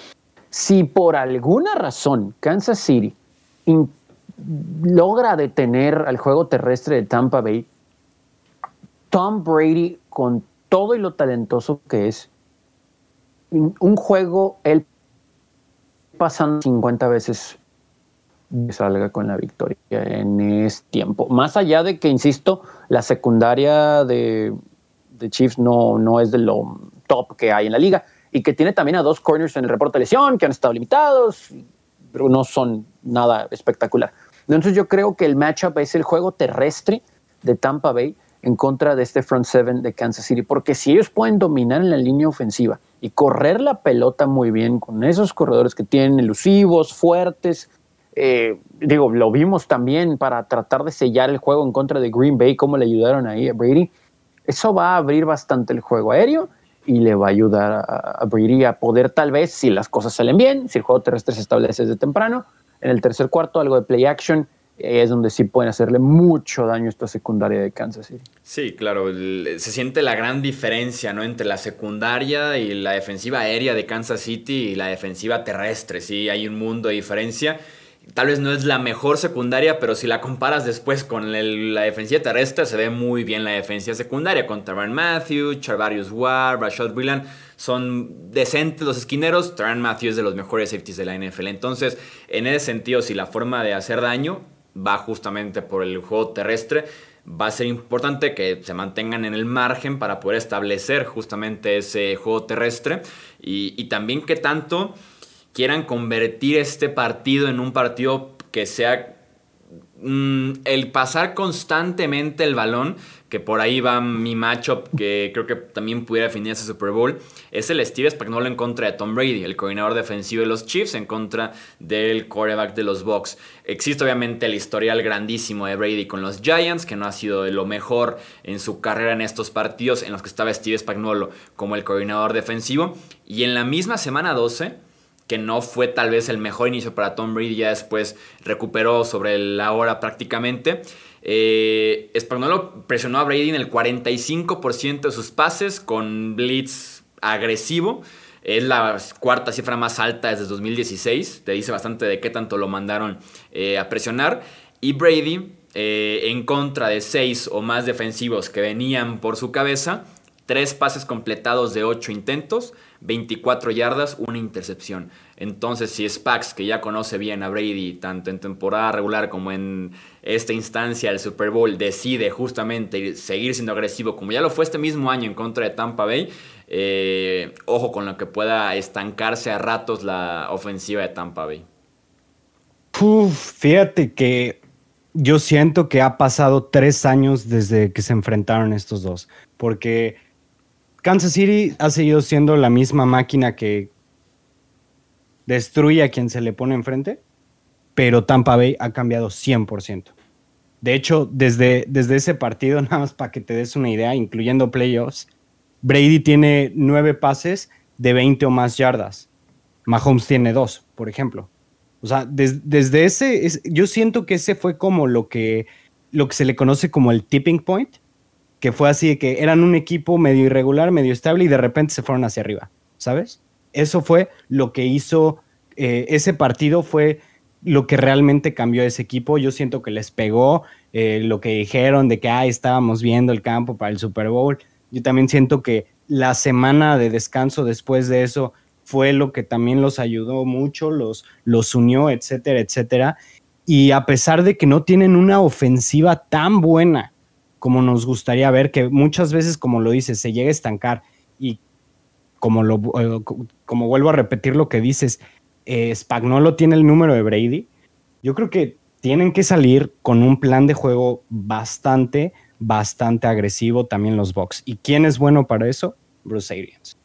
Si 0.50 0.84
por 0.84 1.16
alguna 1.16 1.74
razón 1.74 2.34
Kansas 2.40 2.78
City 2.78 3.14
logra 4.82 5.36
detener 5.36 5.96
al 6.06 6.16
juego 6.16 6.48
terrestre 6.48 6.96
de 6.96 7.02
Tampa 7.04 7.40
Bay, 7.40 7.66
Tom 9.10 9.44
Brady, 9.44 9.98
con 10.08 10.42
todo 10.68 10.94
y 10.94 10.98
lo 10.98 11.14
talentoso 11.14 11.80
que 11.88 12.08
es, 12.08 12.28
un 13.50 13.96
juego 13.96 14.56
él 14.64 14.86
pasando 16.22 16.62
50 16.62 17.08
veces 17.08 17.58
salga 18.70 19.10
con 19.10 19.26
la 19.26 19.36
victoria 19.36 19.76
en 19.90 20.40
este 20.40 20.88
tiempo. 20.90 21.26
Más 21.28 21.56
allá 21.56 21.82
de 21.82 21.98
que, 21.98 22.06
insisto, 22.06 22.62
la 22.88 23.02
secundaria 23.02 24.04
de, 24.04 24.54
de 25.18 25.30
Chiefs 25.30 25.58
no, 25.58 25.98
no 25.98 26.20
es 26.20 26.30
de 26.30 26.38
lo 26.38 26.78
top 27.08 27.34
que 27.34 27.52
hay 27.52 27.66
en 27.66 27.72
la 27.72 27.80
liga. 27.80 28.04
y 28.30 28.40
que 28.44 28.52
tiene 28.52 28.72
también 28.72 28.94
a 28.94 29.02
dos 29.02 29.20
corners 29.20 29.56
en 29.56 29.64
el 29.64 29.70
reporte 29.70 29.98
de 29.98 30.04
lesión 30.04 30.38
que 30.38 30.44
han 30.44 30.52
estado 30.52 30.72
limitados, 30.72 31.52
pero 32.12 32.28
no 32.28 32.44
son 32.44 32.86
nada 33.02 33.48
espectacular. 33.50 34.12
Entonces 34.46 34.76
yo 34.76 34.86
creo 34.86 35.16
que 35.16 35.24
el 35.24 35.34
matchup 35.34 35.76
es 35.78 35.96
el 35.96 36.04
juego 36.04 36.30
terrestre 36.30 37.02
de 37.42 37.56
Tampa 37.56 37.90
Bay 37.90 38.16
en 38.42 38.54
contra 38.54 38.94
de 38.94 39.02
este 39.02 39.24
front 39.24 39.44
seven 39.44 39.82
de 39.82 39.92
Kansas 39.92 40.24
City, 40.24 40.42
porque 40.42 40.76
si 40.76 40.92
ellos 40.92 41.10
pueden 41.10 41.40
dominar 41.40 41.80
en 41.80 41.90
la 41.90 41.96
línea 41.96 42.28
ofensiva 42.28 42.78
y 43.02 43.10
correr 43.10 43.60
la 43.60 43.82
pelota 43.82 44.28
muy 44.28 44.52
bien 44.52 44.78
con 44.78 45.02
esos 45.02 45.34
corredores 45.34 45.74
que 45.74 45.82
tienen 45.82 46.20
elusivos, 46.20 46.94
fuertes, 46.94 47.68
eh, 48.14 48.60
digo, 48.78 49.10
lo 49.10 49.32
vimos 49.32 49.66
también 49.66 50.18
para 50.18 50.46
tratar 50.46 50.84
de 50.84 50.92
sellar 50.92 51.28
el 51.28 51.38
juego 51.38 51.64
en 51.66 51.72
contra 51.72 51.98
de 51.98 52.10
Green 52.10 52.38
Bay, 52.38 52.54
cómo 52.54 52.76
le 52.76 52.84
ayudaron 52.84 53.26
ahí 53.26 53.48
a 53.48 53.54
Brady. 53.54 53.90
Eso 54.46 54.72
va 54.72 54.94
a 54.94 54.98
abrir 54.98 55.24
bastante 55.24 55.72
el 55.72 55.80
juego 55.80 56.12
aéreo 56.12 56.48
y 56.86 57.00
le 57.00 57.16
va 57.16 57.26
a 57.26 57.30
ayudar 57.30 57.72
a, 57.72 57.82
a 58.20 58.24
Brady 58.26 58.64
a 58.64 58.78
poder 58.78 59.10
tal 59.10 59.32
vez, 59.32 59.50
si 59.50 59.68
las 59.68 59.88
cosas 59.88 60.14
salen 60.14 60.36
bien, 60.36 60.68
si 60.68 60.78
el 60.78 60.84
juego 60.84 61.02
terrestre 61.02 61.34
se 61.34 61.40
establece 61.40 61.82
desde 61.82 61.96
temprano, 61.96 62.44
en 62.80 62.90
el 62.90 63.00
tercer 63.00 63.30
cuarto 63.30 63.58
algo 63.58 63.74
de 63.74 63.82
play 63.82 64.04
action 64.04 64.46
es 64.78 65.10
donde 65.10 65.30
sí 65.30 65.44
pueden 65.44 65.68
hacerle 65.68 65.98
mucho 65.98 66.66
daño 66.66 66.86
a 66.86 66.88
esta 66.88 67.06
secundaria 67.06 67.60
de 67.60 67.70
Kansas 67.70 68.06
City. 68.06 68.24
Sí, 68.42 68.72
claro, 68.72 69.12
se 69.12 69.58
siente 69.58 70.02
la 70.02 70.14
gran 70.14 70.42
diferencia 70.42 71.12
¿no? 71.12 71.22
entre 71.22 71.46
la 71.46 71.56
secundaria 71.56 72.58
y 72.58 72.74
la 72.74 72.92
defensiva 72.92 73.40
aérea 73.40 73.74
de 73.74 73.86
Kansas 73.86 74.20
City 74.20 74.70
y 74.70 74.74
la 74.74 74.88
defensiva 74.88 75.44
terrestre. 75.44 76.00
Sí, 76.00 76.28
hay 76.28 76.48
un 76.48 76.58
mundo 76.58 76.88
de 76.88 76.96
diferencia. 76.96 77.60
Tal 78.14 78.26
vez 78.26 78.40
no 78.40 78.52
es 78.52 78.64
la 78.64 78.80
mejor 78.80 79.16
secundaria, 79.16 79.78
pero 79.78 79.94
si 79.94 80.08
la 80.08 80.20
comparas 80.20 80.66
después 80.66 81.04
con 81.04 81.30
la 81.30 81.82
defensiva 81.82 82.20
terrestre, 82.20 82.66
se 82.66 82.76
ve 82.76 82.90
muy 82.90 83.22
bien 83.22 83.44
la 83.44 83.52
defensa 83.52 83.94
secundaria. 83.94 84.44
Con 84.44 84.64
Taron 84.64 84.92
Matthew, 84.92 85.60
Charvarius 85.60 86.10
Ward, 86.10 86.60
Rashad 86.60 86.96
Willan. 86.96 87.22
Son 87.54 88.32
decentes 88.32 88.82
los 88.82 88.96
esquineros. 88.96 89.54
Taron 89.54 89.80
Matthew 89.80 90.10
es 90.10 90.16
de 90.16 90.24
los 90.24 90.34
mejores 90.34 90.70
safeties 90.70 90.96
de 90.96 91.04
la 91.04 91.16
NFL. 91.16 91.46
Entonces, 91.46 91.96
en 92.26 92.48
ese 92.48 92.66
sentido, 92.66 93.02
si 93.02 93.14
la 93.14 93.26
forma 93.26 93.62
de 93.62 93.72
hacer 93.72 94.00
daño 94.00 94.51
va 94.76 94.98
justamente 94.98 95.62
por 95.62 95.82
el 95.82 95.98
juego 95.98 96.28
terrestre, 96.28 96.84
va 97.28 97.46
a 97.46 97.50
ser 97.50 97.66
importante 97.66 98.34
que 98.34 98.60
se 98.62 98.74
mantengan 98.74 99.24
en 99.24 99.34
el 99.34 99.44
margen 99.44 99.98
para 99.98 100.20
poder 100.20 100.38
establecer 100.38 101.04
justamente 101.04 101.76
ese 101.76 102.16
juego 102.16 102.44
terrestre. 102.44 103.02
Y, 103.40 103.84
también 103.84 104.22
que 104.22 104.36
tanto 104.36 104.94
quieran 105.52 105.84
convertir 105.84 106.58
este 106.58 106.88
partido 106.88 107.48
en 107.48 107.60
un 107.60 107.72
partido 107.72 108.36
que 108.50 108.66
sea 108.66 109.16
mm, 110.00 110.52
el 110.64 110.90
pasar 110.90 111.34
constantemente 111.34 112.44
el 112.44 112.54
balón, 112.54 112.96
que 113.32 113.40
por 113.40 113.62
ahí 113.62 113.80
va 113.80 114.02
mi 114.02 114.36
matchup, 114.36 114.94
que 114.94 115.30
creo 115.32 115.46
que 115.46 115.54
también 115.56 116.04
pudiera 116.04 116.28
definir 116.28 116.52
ese 116.52 116.66
Super 116.66 116.90
Bowl, 116.90 117.18
es 117.50 117.70
el 117.70 117.82
Steve 117.86 118.10
Spagnuolo 118.10 118.46
en 118.46 118.56
contra 118.56 118.90
de 118.90 118.92
Tom 118.92 119.14
Brady, 119.14 119.42
el 119.42 119.56
coordinador 119.56 119.94
defensivo 119.94 120.42
de 120.42 120.48
los 120.48 120.66
Chiefs 120.66 120.94
en 120.94 121.06
contra 121.06 121.54
del 121.78 122.28
quarterback 122.28 122.74
de 122.74 122.82
los 122.82 123.04
Bucks. 123.04 123.38
Existe 123.64 124.04
obviamente 124.04 124.44
el 124.44 124.54
historial 124.54 125.02
grandísimo 125.02 125.64
de 125.64 125.76
Brady 125.76 126.06
con 126.06 126.20
los 126.20 126.42
Giants, 126.42 126.84
que 126.84 126.94
no 126.94 127.06
ha 127.06 127.12
sido 127.12 127.44
de 127.44 127.52
lo 127.52 127.64
mejor 127.64 128.18
en 128.44 128.60
su 128.60 128.82
carrera 128.82 129.14
en 129.14 129.22
estos 129.22 129.50
partidos 129.50 130.02
en 130.02 130.12
los 130.12 130.20
que 130.20 130.28
estaba 130.28 130.52
Steve 130.52 130.76
Spagnuolo 130.76 131.30
como 131.56 131.74
el 131.74 131.84
coordinador 131.84 132.34
defensivo. 132.34 132.98
Y 133.26 133.44
en 133.44 133.54
la 133.54 133.64
misma 133.64 133.96
semana 133.96 134.34
12 134.34 134.74
que 135.26 135.38
no 135.38 135.62
fue 135.62 135.88
tal 135.88 136.10
vez 136.10 136.28
el 136.28 136.36
mejor 136.36 136.68
inicio 136.68 136.94
para 136.94 137.14
Tom 137.14 137.32
Brady, 137.32 137.56
ya 137.56 137.70
después 137.70 138.16
recuperó 138.44 139.04
sobre 139.04 139.38
la 139.38 139.72
hora 139.72 139.98
prácticamente. 139.98 140.82
Eh, 141.22 142.10
presionó 142.86 143.18
a 143.18 143.24
Brady 143.24 143.48
en 143.48 143.54
el 143.54 143.70
45% 143.70 145.00
de 145.02 145.12
sus 145.12 145.30
pases 145.30 145.80
con 145.80 146.36
blitz 146.36 147.04
agresivo. 147.20 148.02
Es 148.42 148.64
la 148.64 148.98
cuarta 149.20 149.52
cifra 149.52 149.76
más 149.76 150.00
alta 150.00 150.30
desde 150.30 150.46
2016. 150.46 151.42
Te 151.44 151.52
dice 151.52 151.70
bastante 151.70 152.06
de 152.06 152.18
qué 152.20 152.28
tanto 152.28 152.58
lo 152.58 152.68
mandaron 152.68 153.18
eh, 153.52 153.78
a 153.78 153.88
presionar. 153.88 154.42
Y 154.80 154.94
Brady, 154.94 155.52
eh, 155.74 156.22
en 156.24 156.44
contra 156.44 156.88
de 156.88 157.00
seis 157.00 157.48
o 157.50 157.62
más 157.62 157.86
defensivos 157.86 158.50
que 158.50 158.60
venían 158.60 159.20
por 159.20 159.36
su 159.36 159.52
cabeza, 159.52 160.04
tres 160.52 160.74
pases 160.74 161.06
completados 161.06 161.72
de 161.72 161.82
ocho 161.82 162.12
intentos, 162.12 162.74
24 163.00 163.70
yardas, 163.70 164.16
una 164.18 164.36
intercepción. 164.36 165.08
Entonces, 165.38 165.90
si 165.90 166.06
Spax, 166.06 166.52
que 166.52 166.66
ya 166.66 166.82
conoce 166.82 167.16
bien 167.16 167.42
a 167.42 167.48
Brady, 167.48 167.94
tanto 167.94 168.28
en 168.28 168.38
temporada 168.38 168.92
regular 168.92 169.30
como 169.30 169.50
en 169.50 169.92
esta 170.20 170.52
instancia 170.52 171.08
del 171.08 171.20
Super 171.20 171.48
Bowl, 171.48 171.78
decide 171.78 172.28
justamente 172.28 173.16
seguir 173.16 173.54
siendo 173.54 173.72
agresivo, 173.72 174.14
como 174.14 174.32
ya 174.32 174.42
lo 174.42 174.50
fue 174.50 174.66
este 174.66 174.76
mismo 174.76 175.10
año 175.10 175.24
en 175.24 175.32
contra 175.32 175.64
de 175.64 175.70
Tampa 175.70 176.04
Bay, 176.04 176.28
eh, 176.66 177.54
ojo 177.64 177.90
con 177.90 178.04
lo 178.04 178.18
que 178.18 178.26
pueda 178.26 178.76
estancarse 178.76 179.50
a 179.50 179.56
ratos 179.56 180.04
la 180.04 180.48
ofensiva 180.50 181.00
de 181.00 181.08
Tampa 181.08 181.46
Bay. 181.46 181.64
fíjate 183.32 184.12
que 184.12 184.60
yo 185.14 185.38
siento 185.38 185.88
que 185.88 186.02
ha 186.02 186.18
pasado 186.18 186.64
tres 186.64 187.06
años 187.06 187.48
desde 187.48 187.90
que 187.94 188.02
se 188.02 188.12
enfrentaron 188.12 188.74
estos 188.74 189.02
dos, 189.02 189.30
porque 189.56 190.21
Kansas 191.02 191.32
City 191.32 191.74
ha 191.80 191.90
seguido 191.90 192.20
siendo 192.20 192.56
la 192.56 192.70
misma 192.70 193.06
máquina 193.06 193.56
que 193.56 193.90
destruye 195.46 196.04
a 196.04 196.10
quien 196.10 196.30
se 196.30 196.40
le 196.40 196.52
pone 196.52 196.76
enfrente, 196.76 197.20
pero 197.94 198.24
Tampa 198.24 198.56
Bay 198.56 198.76
ha 198.78 198.92
cambiado 198.92 199.28
100%. 199.28 200.04
De 200.80 200.94
hecho, 200.94 201.28
desde, 201.30 201.84
desde 201.88 202.16
ese 202.16 202.34
partido, 202.36 202.80
nada 202.82 203.00
más 203.00 203.12
para 203.12 203.32
que 203.32 203.40
te 203.40 203.54
des 203.54 203.74
una 203.74 203.90
idea, 203.90 204.14
incluyendo 204.14 204.70
playoffs, 204.70 205.26
Brady 205.82 206.20
tiene 206.20 206.72
nueve 206.76 207.14
pases 207.14 207.68
de 207.98 208.12
20 208.12 208.46
o 208.46 208.50
más 208.50 208.76
yardas. 208.76 209.28
Mahomes 209.84 210.28
tiene 210.28 210.52
dos, 210.52 210.86
por 210.94 211.08
ejemplo. 211.08 211.50
O 212.00 212.06
sea, 212.06 212.24
desde 212.24 213.04
ese, 213.04 213.60
yo 213.64 213.88
siento 213.88 214.24
que 214.24 214.34
ese 214.34 214.54
fue 214.54 214.78
como 214.78 215.08
lo 215.08 215.28
que, 215.28 215.66
lo 216.12 216.28
que 216.28 216.34
se 216.36 216.44
le 216.44 216.54
conoce 216.54 216.92
como 216.92 217.10
el 217.10 217.24
tipping 217.24 217.58
point 217.60 217.96
que 218.62 218.70
fue 218.70 218.88
así 218.88 219.16
que 219.16 219.42
eran 219.42 219.64
un 219.64 219.74
equipo 219.74 220.18
medio 220.18 220.44
irregular, 220.44 220.92
medio 220.92 221.12
estable 221.12 221.42
y 221.42 221.48
de 221.48 221.56
repente 221.56 221.92
se 221.92 222.02
fueron 222.02 222.24
hacia 222.24 222.42
arriba, 222.42 222.70
¿sabes? 222.96 223.42
Eso 223.72 224.02
fue 224.02 224.28
lo 224.48 224.72
que 224.72 224.86
hizo, 224.86 225.42
eh, 225.74 226.06
ese 226.10 226.32
partido 226.32 226.84
fue 226.84 227.18
lo 227.64 227.88
que 227.88 227.96
realmente 227.96 228.54
cambió 228.54 228.84
ese 228.84 229.02
equipo. 229.02 229.36
Yo 229.36 229.50
siento 229.50 229.82
que 229.82 229.90
les 229.90 230.12
pegó 230.12 230.62
eh, 230.92 231.22
lo 231.24 231.40
que 231.40 231.48
dijeron 231.48 232.08
de 232.08 232.20
que 232.20 232.28
ah, 232.28 232.46
estábamos 232.46 233.02
viendo 233.02 233.32
el 233.32 233.42
campo 233.42 233.76
para 233.76 233.90
el 233.90 233.98
Super 233.98 234.28
Bowl. 234.28 234.58
Yo 234.92 235.02
también 235.02 235.28
siento 235.28 235.60
que 235.60 235.88
la 236.06 236.34
semana 236.34 236.96
de 236.98 237.10
descanso 237.10 237.64
después 237.64 238.06
de 238.06 238.22
eso 238.22 238.52
fue 238.84 239.12
lo 239.12 239.32
que 239.32 239.42
también 239.42 239.82
los 239.82 239.98
ayudó 239.98 240.44
mucho, 240.44 240.92
los, 240.92 241.24
los 241.44 241.74
unió, 241.74 242.10
etcétera, 242.10 242.60
etcétera. 242.60 243.16
Y 243.66 243.90
a 243.90 244.06
pesar 244.06 244.44
de 244.44 244.56
que 244.56 244.66
no 244.66 244.84
tienen 244.84 245.16
una 245.16 245.40
ofensiva 245.40 246.28
tan 246.28 246.60
buena 246.60 247.11
como 247.62 247.80
nos 247.80 248.06
gustaría 248.06 248.50
ver, 248.50 248.72
que 248.72 248.88
muchas 248.88 249.32
veces, 249.32 249.56
como 249.56 249.80
lo 249.80 249.92
dices, 249.92 250.18
se 250.18 250.32
llega 250.32 250.48
a 250.48 250.50
estancar 250.50 251.04
y 251.38 251.60
como, 252.40 252.64
lo, 252.64 252.80
eh, 252.98 253.22
como 253.64 253.86
vuelvo 253.86 254.08
a 254.08 254.14
repetir 254.14 254.56
lo 254.56 254.68
que 254.68 254.80
dices, 254.80 255.20
eh, 255.64 255.94
Spagnolo 255.94 256.56
tiene 256.56 256.74
el 256.74 256.84
número 256.84 257.14
de 257.14 257.22
Brady. 257.22 257.68
Yo 258.20 258.34
creo 258.34 258.50
que 258.50 258.78
tienen 259.00 259.32
que 259.32 259.44
salir 259.44 259.94
con 260.02 260.24
un 260.24 260.40
plan 260.40 260.66
de 260.66 260.74
juego 260.74 261.22
bastante, 261.28 262.32
bastante 262.58 263.28
agresivo 263.28 263.86
también 263.86 264.16
los 264.16 264.34
Bucks. 264.34 264.64
¿Y 264.64 264.78
quién 264.78 265.04
es 265.04 265.20
bueno 265.20 265.46
para 265.46 265.68
eso? 265.68 265.94
Bruce 266.24 266.52
Arians. 266.52 266.98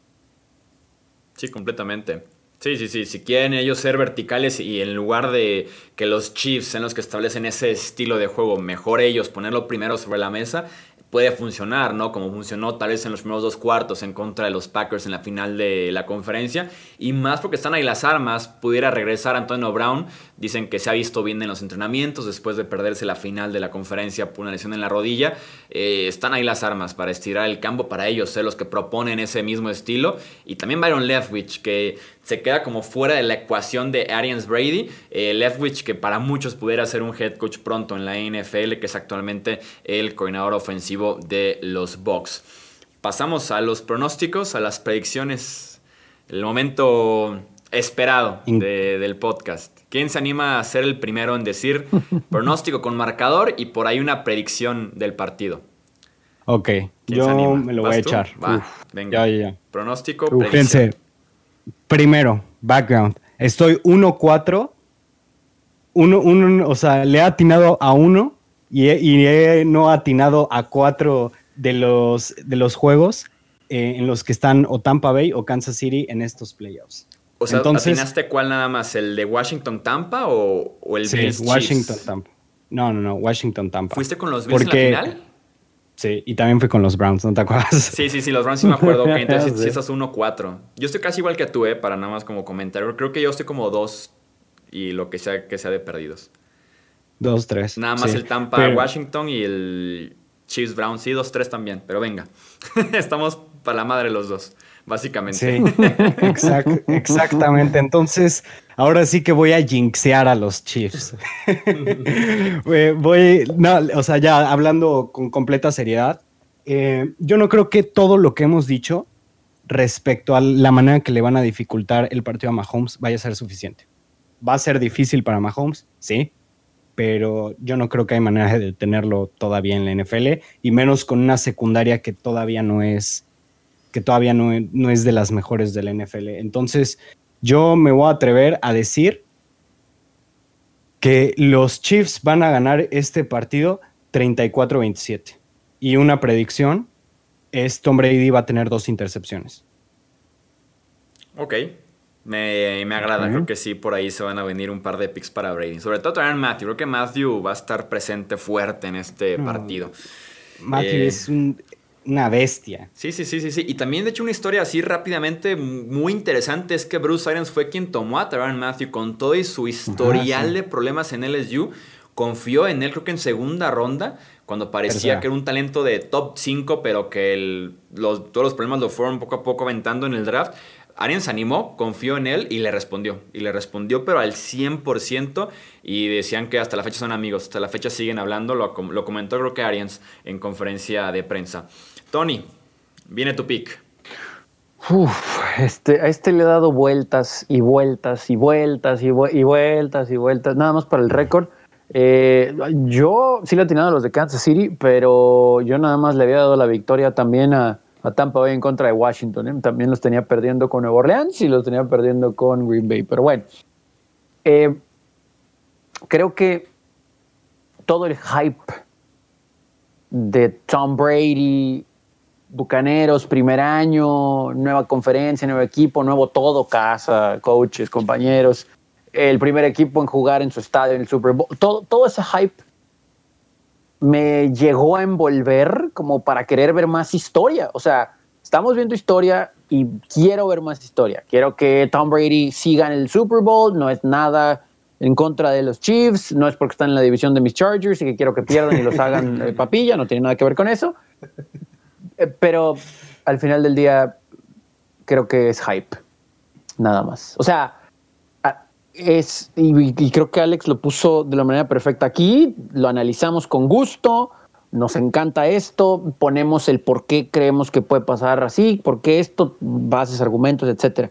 Sí, 1.36 1.46
completamente. 1.52 2.24
Sí, 2.60 2.76
sí, 2.76 2.88
sí. 2.88 3.06
Si 3.06 3.22
quieren 3.22 3.54
ellos 3.54 3.78
ser 3.78 3.96
verticales 3.96 4.58
y 4.58 4.82
en 4.82 4.92
lugar 4.92 5.30
de 5.30 5.68
que 5.94 6.06
los 6.06 6.34
Chiefs 6.34 6.66
sean 6.66 6.82
los 6.82 6.92
que 6.92 7.00
establecen 7.00 7.46
ese 7.46 7.70
estilo 7.70 8.18
de 8.18 8.26
juego, 8.26 8.56
mejor 8.58 9.00
ellos 9.00 9.28
ponerlo 9.28 9.68
primero 9.68 9.96
sobre 9.96 10.18
la 10.18 10.28
mesa, 10.28 10.66
puede 11.10 11.32
funcionar, 11.32 11.94
¿no? 11.94 12.12
Como 12.12 12.30
funcionó 12.30 12.74
tal 12.74 12.90
vez 12.90 13.04
en 13.06 13.12
los 13.12 13.22
primeros 13.22 13.42
dos 13.42 13.56
cuartos 13.56 14.02
en 14.02 14.12
contra 14.12 14.44
de 14.44 14.50
los 14.50 14.68
Packers 14.68 15.06
en 15.06 15.12
la 15.12 15.20
final 15.20 15.56
de 15.56 15.90
la 15.90 16.04
conferencia. 16.04 16.70
Y 16.98 17.12
más 17.12 17.40
porque 17.40 17.56
están 17.56 17.72
ahí 17.74 17.82
las 17.82 18.04
armas, 18.04 18.48
pudiera 18.48 18.90
regresar 18.90 19.34
Antonio 19.34 19.72
Brown. 19.72 20.06
Dicen 20.36 20.68
que 20.68 20.78
se 20.78 20.90
ha 20.90 20.92
visto 20.92 21.22
bien 21.22 21.40
en 21.40 21.48
los 21.48 21.62
entrenamientos 21.62 22.26
después 22.26 22.56
de 22.56 22.64
perderse 22.64 23.06
la 23.06 23.14
final 23.14 23.52
de 23.52 23.60
la 23.60 23.70
conferencia 23.70 24.32
por 24.32 24.42
una 24.42 24.50
lesión 24.50 24.74
en 24.74 24.80
la 24.80 24.88
rodilla. 24.88 25.34
Eh, 25.70 26.08
están 26.08 26.34
ahí 26.34 26.42
las 26.42 26.62
armas 26.62 26.92
para 26.92 27.10
estirar 27.10 27.48
el 27.48 27.58
campo 27.58 27.88
para 27.88 28.06
ellos, 28.06 28.28
ser 28.28 28.44
los 28.44 28.56
que 28.56 28.66
proponen 28.66 29.18
ese 29.18 29.42
mismo 29.42 29.70
estilo. 29.70 30.18
Y 30.44 30.56
también 30.56 30.80
Byron 30.80 31.06
Leftwich, 31.06 31.62
que 31.62 31.98
se 32.28 32.42
queda 32.42 32.62
como 32.62 32.82
fuera 32.82 33.14
de 33.14 33.22
la 33.22 33.32
ecuación 33.32 33.90
de 33.90 34.08
Arians 34.12 34.46
Brady. 34.46 34.90
Eh, 35.10 35.32
Leftwich, 35.32 35.82
que 35.82 35.94
para 35.94 36.18
muchos 36.18 36.54
pudiera 36.54 36.84
ser 36.84 37.00
un 37.00 37.14
head 37.18 37.36
coach 37.38 37.56
pronto 37.56 37.96
en 37.96 38.04
la 38.04 38.18
NFL, 38.18 38.74
que 38.74 38.84
es 38.84 38.94
actualmente 38.94 39.60
el 39.84 40.14
coordinador 40.14 40.52
ofensivo 40.52 41.18
de 41.26 41.58
los 41.62 42.04
Bucks. 42.04 42.44
Pasamos 43.00 43.50
a 43.50 43.62
los 43.62 43.80
pronósticos, 43.80 44.54
a 44.54 44.60
las 44.60 44.78
predicciones. 44.78 45.80
El 46.28 46.42
momento 46.42 47.40
esperado 47.70 48.42
del 48.44 49.16
podcast. 49.16 49.78
¿Quién 49.88 50.10
se 50.10 50.18
anima 50.18 50.60
a 50.60 50.64
ser 50.64 50.84
el 50.84 50.98
primero 50.98 51.34
en 51.34 51.44
decir 51.44 51.86
pronóstico 52.28 52.82
con 52.82 52.94
marcador 52.94 53.54
y 53.56 53.66
por 53.66 53.86
ahí 53.86 54.00
una 54.00 54.22
predicción 54.22 54.92
del 54.96 55.14
partido? 55.14 55.62
Ok, 56.44 56.68
yo 57.06 57.56
me 57.56 57.72
lo 57.72 57.84
voy 57.84 57.94
a 57.94 57.98
echar. 57.98 58.28
Va, 58.42 58.66
venga. 58.92 59.26
Ya, 59.26 59.34
ya, 59.34 59.56
Pronóstico, 59.70 60.28
primero, 61.86 62.44
background. 62.60 63.16
Estoy 63.38 63.76
1-4. 63.84 64.70
Uno, 65.94 66.20
uno, 66.20 66.68
o 66.68 66.74
sea, 66.74 67.04
le 67.04 67.18
he 67.18 67.22
atinado 67.22 67.78
a 67.80 67.92
uno 67.92 68.34
y, 68.70 68.88
he, 68.88 69.64
no 69.64 69.90
atinado 69.90 70.48
a 70.50 70.64
cuatro 70.64 71.32
de 71.56 71.72
los, 71.72 72.34
de 72.44 72.56
los 72.56 72.76
juegos 72.76 73.26
eh, 73.68 73.94
en 73.96 74.06
los 74.06 74.22
que 74.22 74.32
están 74.32 74.66
o 74.68 74.80
Tampa 74.80 75.12
Bay 75.12 75.32
o 75.32 75.44
Kansas 75.44 75.76
City 75.76 76.06
en 76.08 76.22
estos 76.22 76.54
playoffs. 76.54 77.08
O 77.38 77.46
sea, 77.46 77.60
¿atinaste 77.60 78.28
cuál 78.28 78.48
nada 78.48 78.68
más? 78.68 78.94
¿El 78.94 79.14
de 79.14 79.24
Washington 79.24 79.82
Tampa 79.82 80.26
o, 80.28 80.76
o 80.80 80.96
el 80.96 81.08
sí, 81.08 81.28
Washington 81.42 81.96
Tampa. 82.04 82.30
No, 82.70 82.92
no, 82.92 83.00
no, 83.00 83.14
Washington 83.14 83.70
Tampa. 83.70 83.94
¿Fuiste 83.94 84.18
con 84.18 84.30
los 84.30 84.46
Bills 84.46 84.62
en 84.62 84.66
la 84.66 85.02
final? 85.02 85.22
Sí, 85.98 86.22
y 86.26 86.36
también 86.36 86.60
fui 86.60 86.68
con 86.68 86.80
los 86.80 86.96
Browns, 86.96 87.24
¿no 87.24 87.34
te 87.34 87.40
acuerdas? 87.40 87.74
Sí, 87.74 88.08
sí, 88.08 88.22
sí, 88.22 88.30
los 88.30 88.44
Browns 88.44 88.60
sí 88.60 88.68
me 88.68 88.74
acuerdo. 88.74 89.02
Ok, 89.02 89.08
entonces 89.16 89.60
sí, 89.60 89.66
estás 89.66 89.90
1-4. 89.90 90.58
Yo 90.76 90.86
estoy 90.86 91.00
casi 91.00 91.18
igual 91.20 91.36
que 91.36 91.46
tú, 91.46 91.66
¿eh? 91.66 91.74
Para 91.74 91.96
nada 91.96 92.12
más 92.12 92.24
como 92.24 92.44
comentario. 92.44 92.96
Creo 92.96 93.10
que 93.10 93.20
yo 93.20 93.30
estoy 93.30 93.44
como 93.44 93.68
2 93.70 94.14
y 94.70 94.92
lo 94.92 95.10
que 95.10 95.18
sea 95.18 95.48
que 95.48 95.58
sea 95.58 95.72
de 95.72 95.80
perdidos. 95.80 96.30
2-3. 97.20 97.78
Nada 97.78 97.96
más 97.96 98.14
el 98.14 98.26
Tampa 98.26 98.68
Washington 98.68 99.28
y 99.28 99.42
el 99.42 100.16
Chiefs 100.46 100.76
Browns. 100.76 101.00
Sí, 101.00 101.10
2-3 101.10 101.48
también, 101.48 101.82
pero 101.84 101.98
venga. 101.98 102.28
Estamos 102.92 103.40
para 103.64 103.78
la 103.78 103.84
madre 103.84 104.08
los 104.10 104.28
dos, 104.28 104.54
básicamente. 104.86 105.36
Sí, 105.36 105.64
exactamente. 106.86 107.80
Entonces, 107.80 108.44
ahora 108.78 109.04
sí 109.04 109.22
que 109.22 109.32
voy 109.32 109.52
a 109.52 109.60
jinxear 109.60 110.28
a 110.28 110.36
los 110.36 110.64
Chiefs. 110.64 111.16
voy, 112.64 113.44
no, 113.56 113.78
o 113.94 114.02
sea, 114.04 114.18
ya 114.18 114.50
hablando 114.50 115.10
con 115.12 115.30
completa 115.30 115.72
seriedad, 115.72 116.22
eh, 116.64 117.12
yo 117.18 117.36
no 117.38 117.48
creo 117.48 117.70
que 117.70 117.82
todo 117.82 118.16
lo 118.16 118.34
que 118.34 118.44
hemos 118.44 118.68
dicho 118.68 119.06
respecto 119.66 120.36
a 120.36 120.40
la 120.40 120.70
manera 120.70 121.00
que 121.00 121.10
le 121.10 121.20
van 121.20 121.36
a 121.36 121.42
dificultar 121.42 122.08
el 122.12 122.22
partido 122.22 122.50
a 122.50 122.52
Mahomes 122.52 122.98
vaya 123.00 123.16
a 123.16 123.18
ser 123.18 123.34
suficiente. 123.34 123.86
Va 124.46 124.54
a 124.54 124.58
ser 124.58 124.78
difícil 124.78 125.24
para 125.24 125.40
Mahomes, 125.40 125.88
sí, 125.98 126.30
pero 126.94 127.56
yo 127.58 127.76
no 127.76 127.88
creo 127.88 128.06
que 128.06 128.14
hay 128.14 128.20
manera 128.20 128.52
de 128.52 128.66
detenerlo 128.66 129.26
todavía 129.26 129.74
en 129.74 129.86
la 129.86 130.04
NFL 130.04 130.40
y 130.62 130.70
menos 130.70 131.04
con 131.04 131.18
una 131.18 131.36
secundaria 131.36 132.00
que 132.00 132.12
todavía 132.12 132.62
no 132.62 132.82
es 132.82 133.24
que 133.90 134.00
todavía 134.02 134.34
no, 134.34 134.52
no 134.72 134.90
es 134.90 135.02
de 135.02 135.12
las 135.12 135.32
mejores 135.32 135.74
de 135.74 135.82
la 135.82 135.92
NFL. 135.92 136.28
Entonces, 136.28 136.98
yo 137.40 137.76
me 137.76 137.92
voy 137.92 138.08
a 138.08 138.14
atrever 138.14 138.58
a 138.62 138.72
decir 138.72 139.24
que 141.00 141.34
los 141.36 141.80
Chiefs 141.80 142.22
van 142.22 142.42
a 142.42 142.50
ganar 142.50 142.88
este 142.90 143.24
partido 143.24 143.80
34-27. 144.12 145.36
Y 145.80 145.96
una 145.96 146.20
predicción 146.20 146.88
es 147.52 147.80
Tom 147.80 147.96
Brady 147.96 148.30
va 148.30 148.40
a 148.40 148.46
tener 148.46 148.68
dos 148.68 148.88
intercepciones. 148.88 149.64
Ok, 151.36 151.54
me, 152.24 152.82
agrada, 152.94 153.28
creo 153.28 153.46
que 153.46 153.56
sí, 153.56 153.74
por 153.74 153.94
ahí 153.94 154.10
se 154.10 154.22
van 154.22 154.38
a 154.38 154.42
venir 154.42 154.70
un 154.70 154.82
par 154.82 154.98
de 154.98 155.08
picks 155.08 155.30
para 155.30 155.52
Brady. 155.52 155.80
Sobre 155.80 156.00
todo 156.00 156.14
también 156.14 156.36
Matthew, 156.36 156.66
creo 156.66 156.76
que 156.76 156.86
Matthew 156.86 157.42
va 157.42 157.50
a 157.50 157.54
estar 157.54 157.88
presente 157.88 158.36
fuerte 158.36 158.88
en 158.88 158.96
este 158.96 159.38
partido. 159.38 159.92
Matthew 160.60 160.90
eh, 160.90 161.06
es 161.06 161.28
un, 161.28 161.62
una 162.08 162.30
bestia. 162.30 162.88
Sí, 162.94 163.12
sí, 163.12 163.26
sí, 163.26 163.40
sí, 163.40 163.50
sí. 163.50 163.64
Y 163.68 163.74
también, 163.74 164.04
de 164.04 164.10
hecho, 164.10 164.22
una 164.22 164.32
historia 164.32 164.62
así 164.62 164.80
rápidamente 164.80 165.56
muy 165.56 166.12
interesante 166.12 166.74
es 166.74 166.86
que 166.86 166.96
Bruce 166.96 167.28
Arians 167.28 167.50
fue 167.50 167.68
quien 167.68 167.92
tomó 167.92 168.18
a 168.18 168.30
Tyrann 168.30 168.58
Matthew 168.58 168.90
con 168.90 169.18
todo 169.18 169.34
y 169.34 169.44
su 169.44 169.68
historial 169.68 170.54
de 170.54 170.62
problemas 170.62 171.12
en 171.12 171.30
LSU. 171.30 171.70
Confió 172.14 172.66
en 172.66 172.82
él, 172.82 172.90
creo 172.92 173.04
que 173.04 173.10
en 173.10 173.18
segunda 173.18 173.70
ronda, 173.70 174.18
cuando 174.46 174.70
parecía 174.70 175.20
que 175.20 175.26
era 175.26 175.34
un 175.34 175.44
talento 175.44 175.84
de 175.84 175.98
top 175.98 176.38
5, 176.38 176.82
pero 176.82 177.10
que 177.10 177.70
los, 177.94 178.32
todos 178.32 178.44
los 178.44 178.54
problemas 178.54 178.80
lo 178.80 178.88
fueron 178.88 179.18
poco 179.18 179.36
a 179.36 179.42
poco 179.42 179.64
aventando 179.64 180.06
en 180.06 180.14
el 180.14 180.24
draft. 180.24 180.54
Arians 181.00 181.28
animó, 181.28 181.76
confió 181.76 182.16
en 182.16 182.26
él 182.26 182.48
y 182.50 182.58
le 182.58 182.72
respondió. 182.72 183.20
Y 183.32 183.38
le 183.38 183.52
respondió, 183.52 184.04
pero 184.04 184.18
al 184.18 184.32
100%. 184.32 185.48
Y 185.84 186.08
decían 186.08 186.48
que 186.48 186.58
hasta 186.58 186.76
la 186.76 186.82
fecha 186.82 186.98
son 186.98 187.12
amigos, 187.12 187.44
hasta 187.44 187.60
la 187.60 187.68
fecha 187.68 187.88
siguen 187.88 188.18
hablando. 188.18 188.56
Lo, 188.56 188.74
lo 188.74 189.04
comentó, 189.04 189.38
creo 189.38 189.54
que 189.54 189.62
Arians 189.62 190.00
en 190.24 190.40
conferencia 190.40 191.12
de 191.12 191.22
prensa. 191.22 191.68
Tony, 192.10 192.44
viene 193.08 193.34
tu 193.34 193.46
pick. 193.46 193.82
Uf, 194.90 195.40
este, 195.58 196.00
a 196.00 196.06
este 196.06 196.32
le 196.32 196.42
he 196.42 196.46
dado 196.46 196.72
vueltas 196.72 197.44
y 197.48 197.60
vueltas 197.60 198.30
y 198.30 198.36
vueltas 198.36 199.02
y, 199.02 199.10
vueltas 199.10 200.10
y 200.10 200.16
vueltas, 200.16 200.56
nada 200.56 200.72
más 200.72 200.86
para 200.86 201.02
el 201.02 201.10
récord. 201.10 201.48
Eh, 201.90 202.54
yo 202.84 203.40
sí 203.44 203.56
le 203.56 203.62
he 203.62 203.64
atinado 203.64 203.88
a 203.88 203.90
los 203.90 204.02
de 204.02 204.10
Kansas 204.10 204.42
City, 204.42 204.70
pero 204.70 205.60
yo 205.60 205.78
nada 205.78 205.96
más 205.98 206.14
le 206.14 206.24
había 206.24 206.36
dado 206.36 206.56
la 206.56 206.66
victoria 206.66 207.14
también 207.14 207.52
a, 207.52 207.80
Tampa 208.14 208.40
Bay 208.40 208.54
en 208.54 208.60
contra 208.60 208.86
de 208.86 208.94
Washington. 208.94 209.48
¿eh? 209.48 209.54
También 209.60 209.90
los 209.90 210.00
tenía 210.00 210.22
perdiendo 210.22 210.70
con 210.70 210.82
Nueva 210.82 210.96
Orleans 210.96 211.42
y 211.42 211.48
los 211.48 211.62
tenía 211.62 211.84
perdiendo 211.84 212.34
con 212.34 212.66
Green 212.66 212.88
Bay. 212.88 213.02
Pero 213.02 213.22
bueno, 213.22 213.42
eh, 214.44 214.74
creo 216.06 216.34
que 216.34 216.68
todo 217.84 218.06
el 218.06 218.16
hype 218.16 218.62
de 220.10 220.48
Tom 220.48 220.96
Brady 220.96 221.84
Bucaneros, 222.50 223.26
primer 223.26 223.60
año, 223.60 224.52
nueva 224.54 224.86
conferencia, 224.86 225.46
nuevo 225.46 225.62
equipo, 225.62 226.02
nuevo 226.02 226.28
todo, 226.28 226.64
casa, 226.64 227.38
coaches, 227.40 227.90
compañeros, 227.90 228.66
el 229.12 229.38
primer 229.38 229.64
equipo 229.64 230.00
en 230.00 230.06
jugar 230.06 230.42
en 230.42 230.50
su 230.50 230.60
estadio 230.60 230.94
en 230.94 231.02
el 231.02 231.08
Super 231.08 231.32
Bowl, 231.32 231.48
todo, 231.58 231.82
todo 231.82 232.06
ese 232.06 232.22
hype 232.22 232.62
me 234.00 234.52
llegó 234.52 234.96
a 234.96 235.02
envolver 235.02 235.90
como 235.92 236.22
para 236.22 236.44
querer 236.44 236.72
ver 236.72 236.86
más 236.86 237.14
historia. 237.14 237.70
O 237.74 237.80
sea, 237.80 238.16
estamos 238.42 238.76
viendo 238.76 238.94
historia 238.94 239.52
y 239.68 239.86
quiero 240.12 240.46
ver 240.46 240.60
más 240.60 240.82
historia. 240.82 241.24
Quiero 241.28 241.56
que 241.56 241.88
Tom 241.90 242.10
Brady 242.10 242.52
siga 242.52 242.86
en 242.86 242.92
el 242.92 243.08
Super 243.08 243.42
Bowl, 243.42 243.76
no 243.76 243.90
es 243.90 244.04
nada 244.04 244.64
en 245.00 245.14
contra 245.14 245.50
de 245.50 245.62
los 245.62 245.78
Chiefs, 245.80 246.34
no 246.34 246.48
es 246.48 246.56
porque 246.56 246.72
están 246.72 246.90
en 246.90 246.94
la 246.94 247.00
división 247.00 247.34
de 247.34 247.40
mis 247.40 247.54
Chargers 247.54 248.02
y 248.02 248.04
que 248.04 248.16
quiero 248.16 248.34
que 248.34 248.42
pierdan 248.42 248.78
y 248.78 248.82
los 248.82 248.98
hagan 248.98 249.40
eh, 249.42 249.52
papilla, 249.52 249.96
no 249.96 250.06
tiene 250.06 250.22
nada 250.22 250.36
que 250.36 250.44
ver 250.44 250.54
con 250.54 250.68
eso. 250.68 250.94
Eh, 252.18 252.26
pero 252.26 252.74
al 253.24 253.38
final 253.38 253.62
del 253.62 253.74
día 253.74 254.16
creo 255.04 255.26
que 255.26 255.48
es 255.48 255.60
hype, 255.62 255.96
nada 256.76 257.02
más. 257.02 257.34
O 257.38 257.42
sea, 257.42 257.74
es, 258.98 259.50
y, 259.56 260.10
creo 260.10 260.30
que 260.30 260.40
Alex 260.40 260.66
lo 260.66 260.80
puso 260.80 261.24
de 261.24 261.36
la 261.36 261.44
manera 261.44 261.68
perfecta 261.68 262.06
aquí, 262.06 262.54
lo 262.72 262.88
analizamos 262.88 263.46
con 263.46 263.68
gusto, 263.68 264.30
nos 264.72 264.96
encanta 264.96 265.46
esto, 265.46 266.14
ponemos 266.18 266.68
el 266.68 266.80
por 266.80 267.06
qué 267.06 267.30
creemos 267.30 267.70
que 267.70 267.80
puede 267.80 268.02
pasar 268.02 268.42
así, 268.42 268.80
por 268.82 269.00
qué 269.00 269.20
esto, 269.20 269.56
bases, 269.60 270.20
argumentos, 270.20 270.68
etc. 270.68 271.10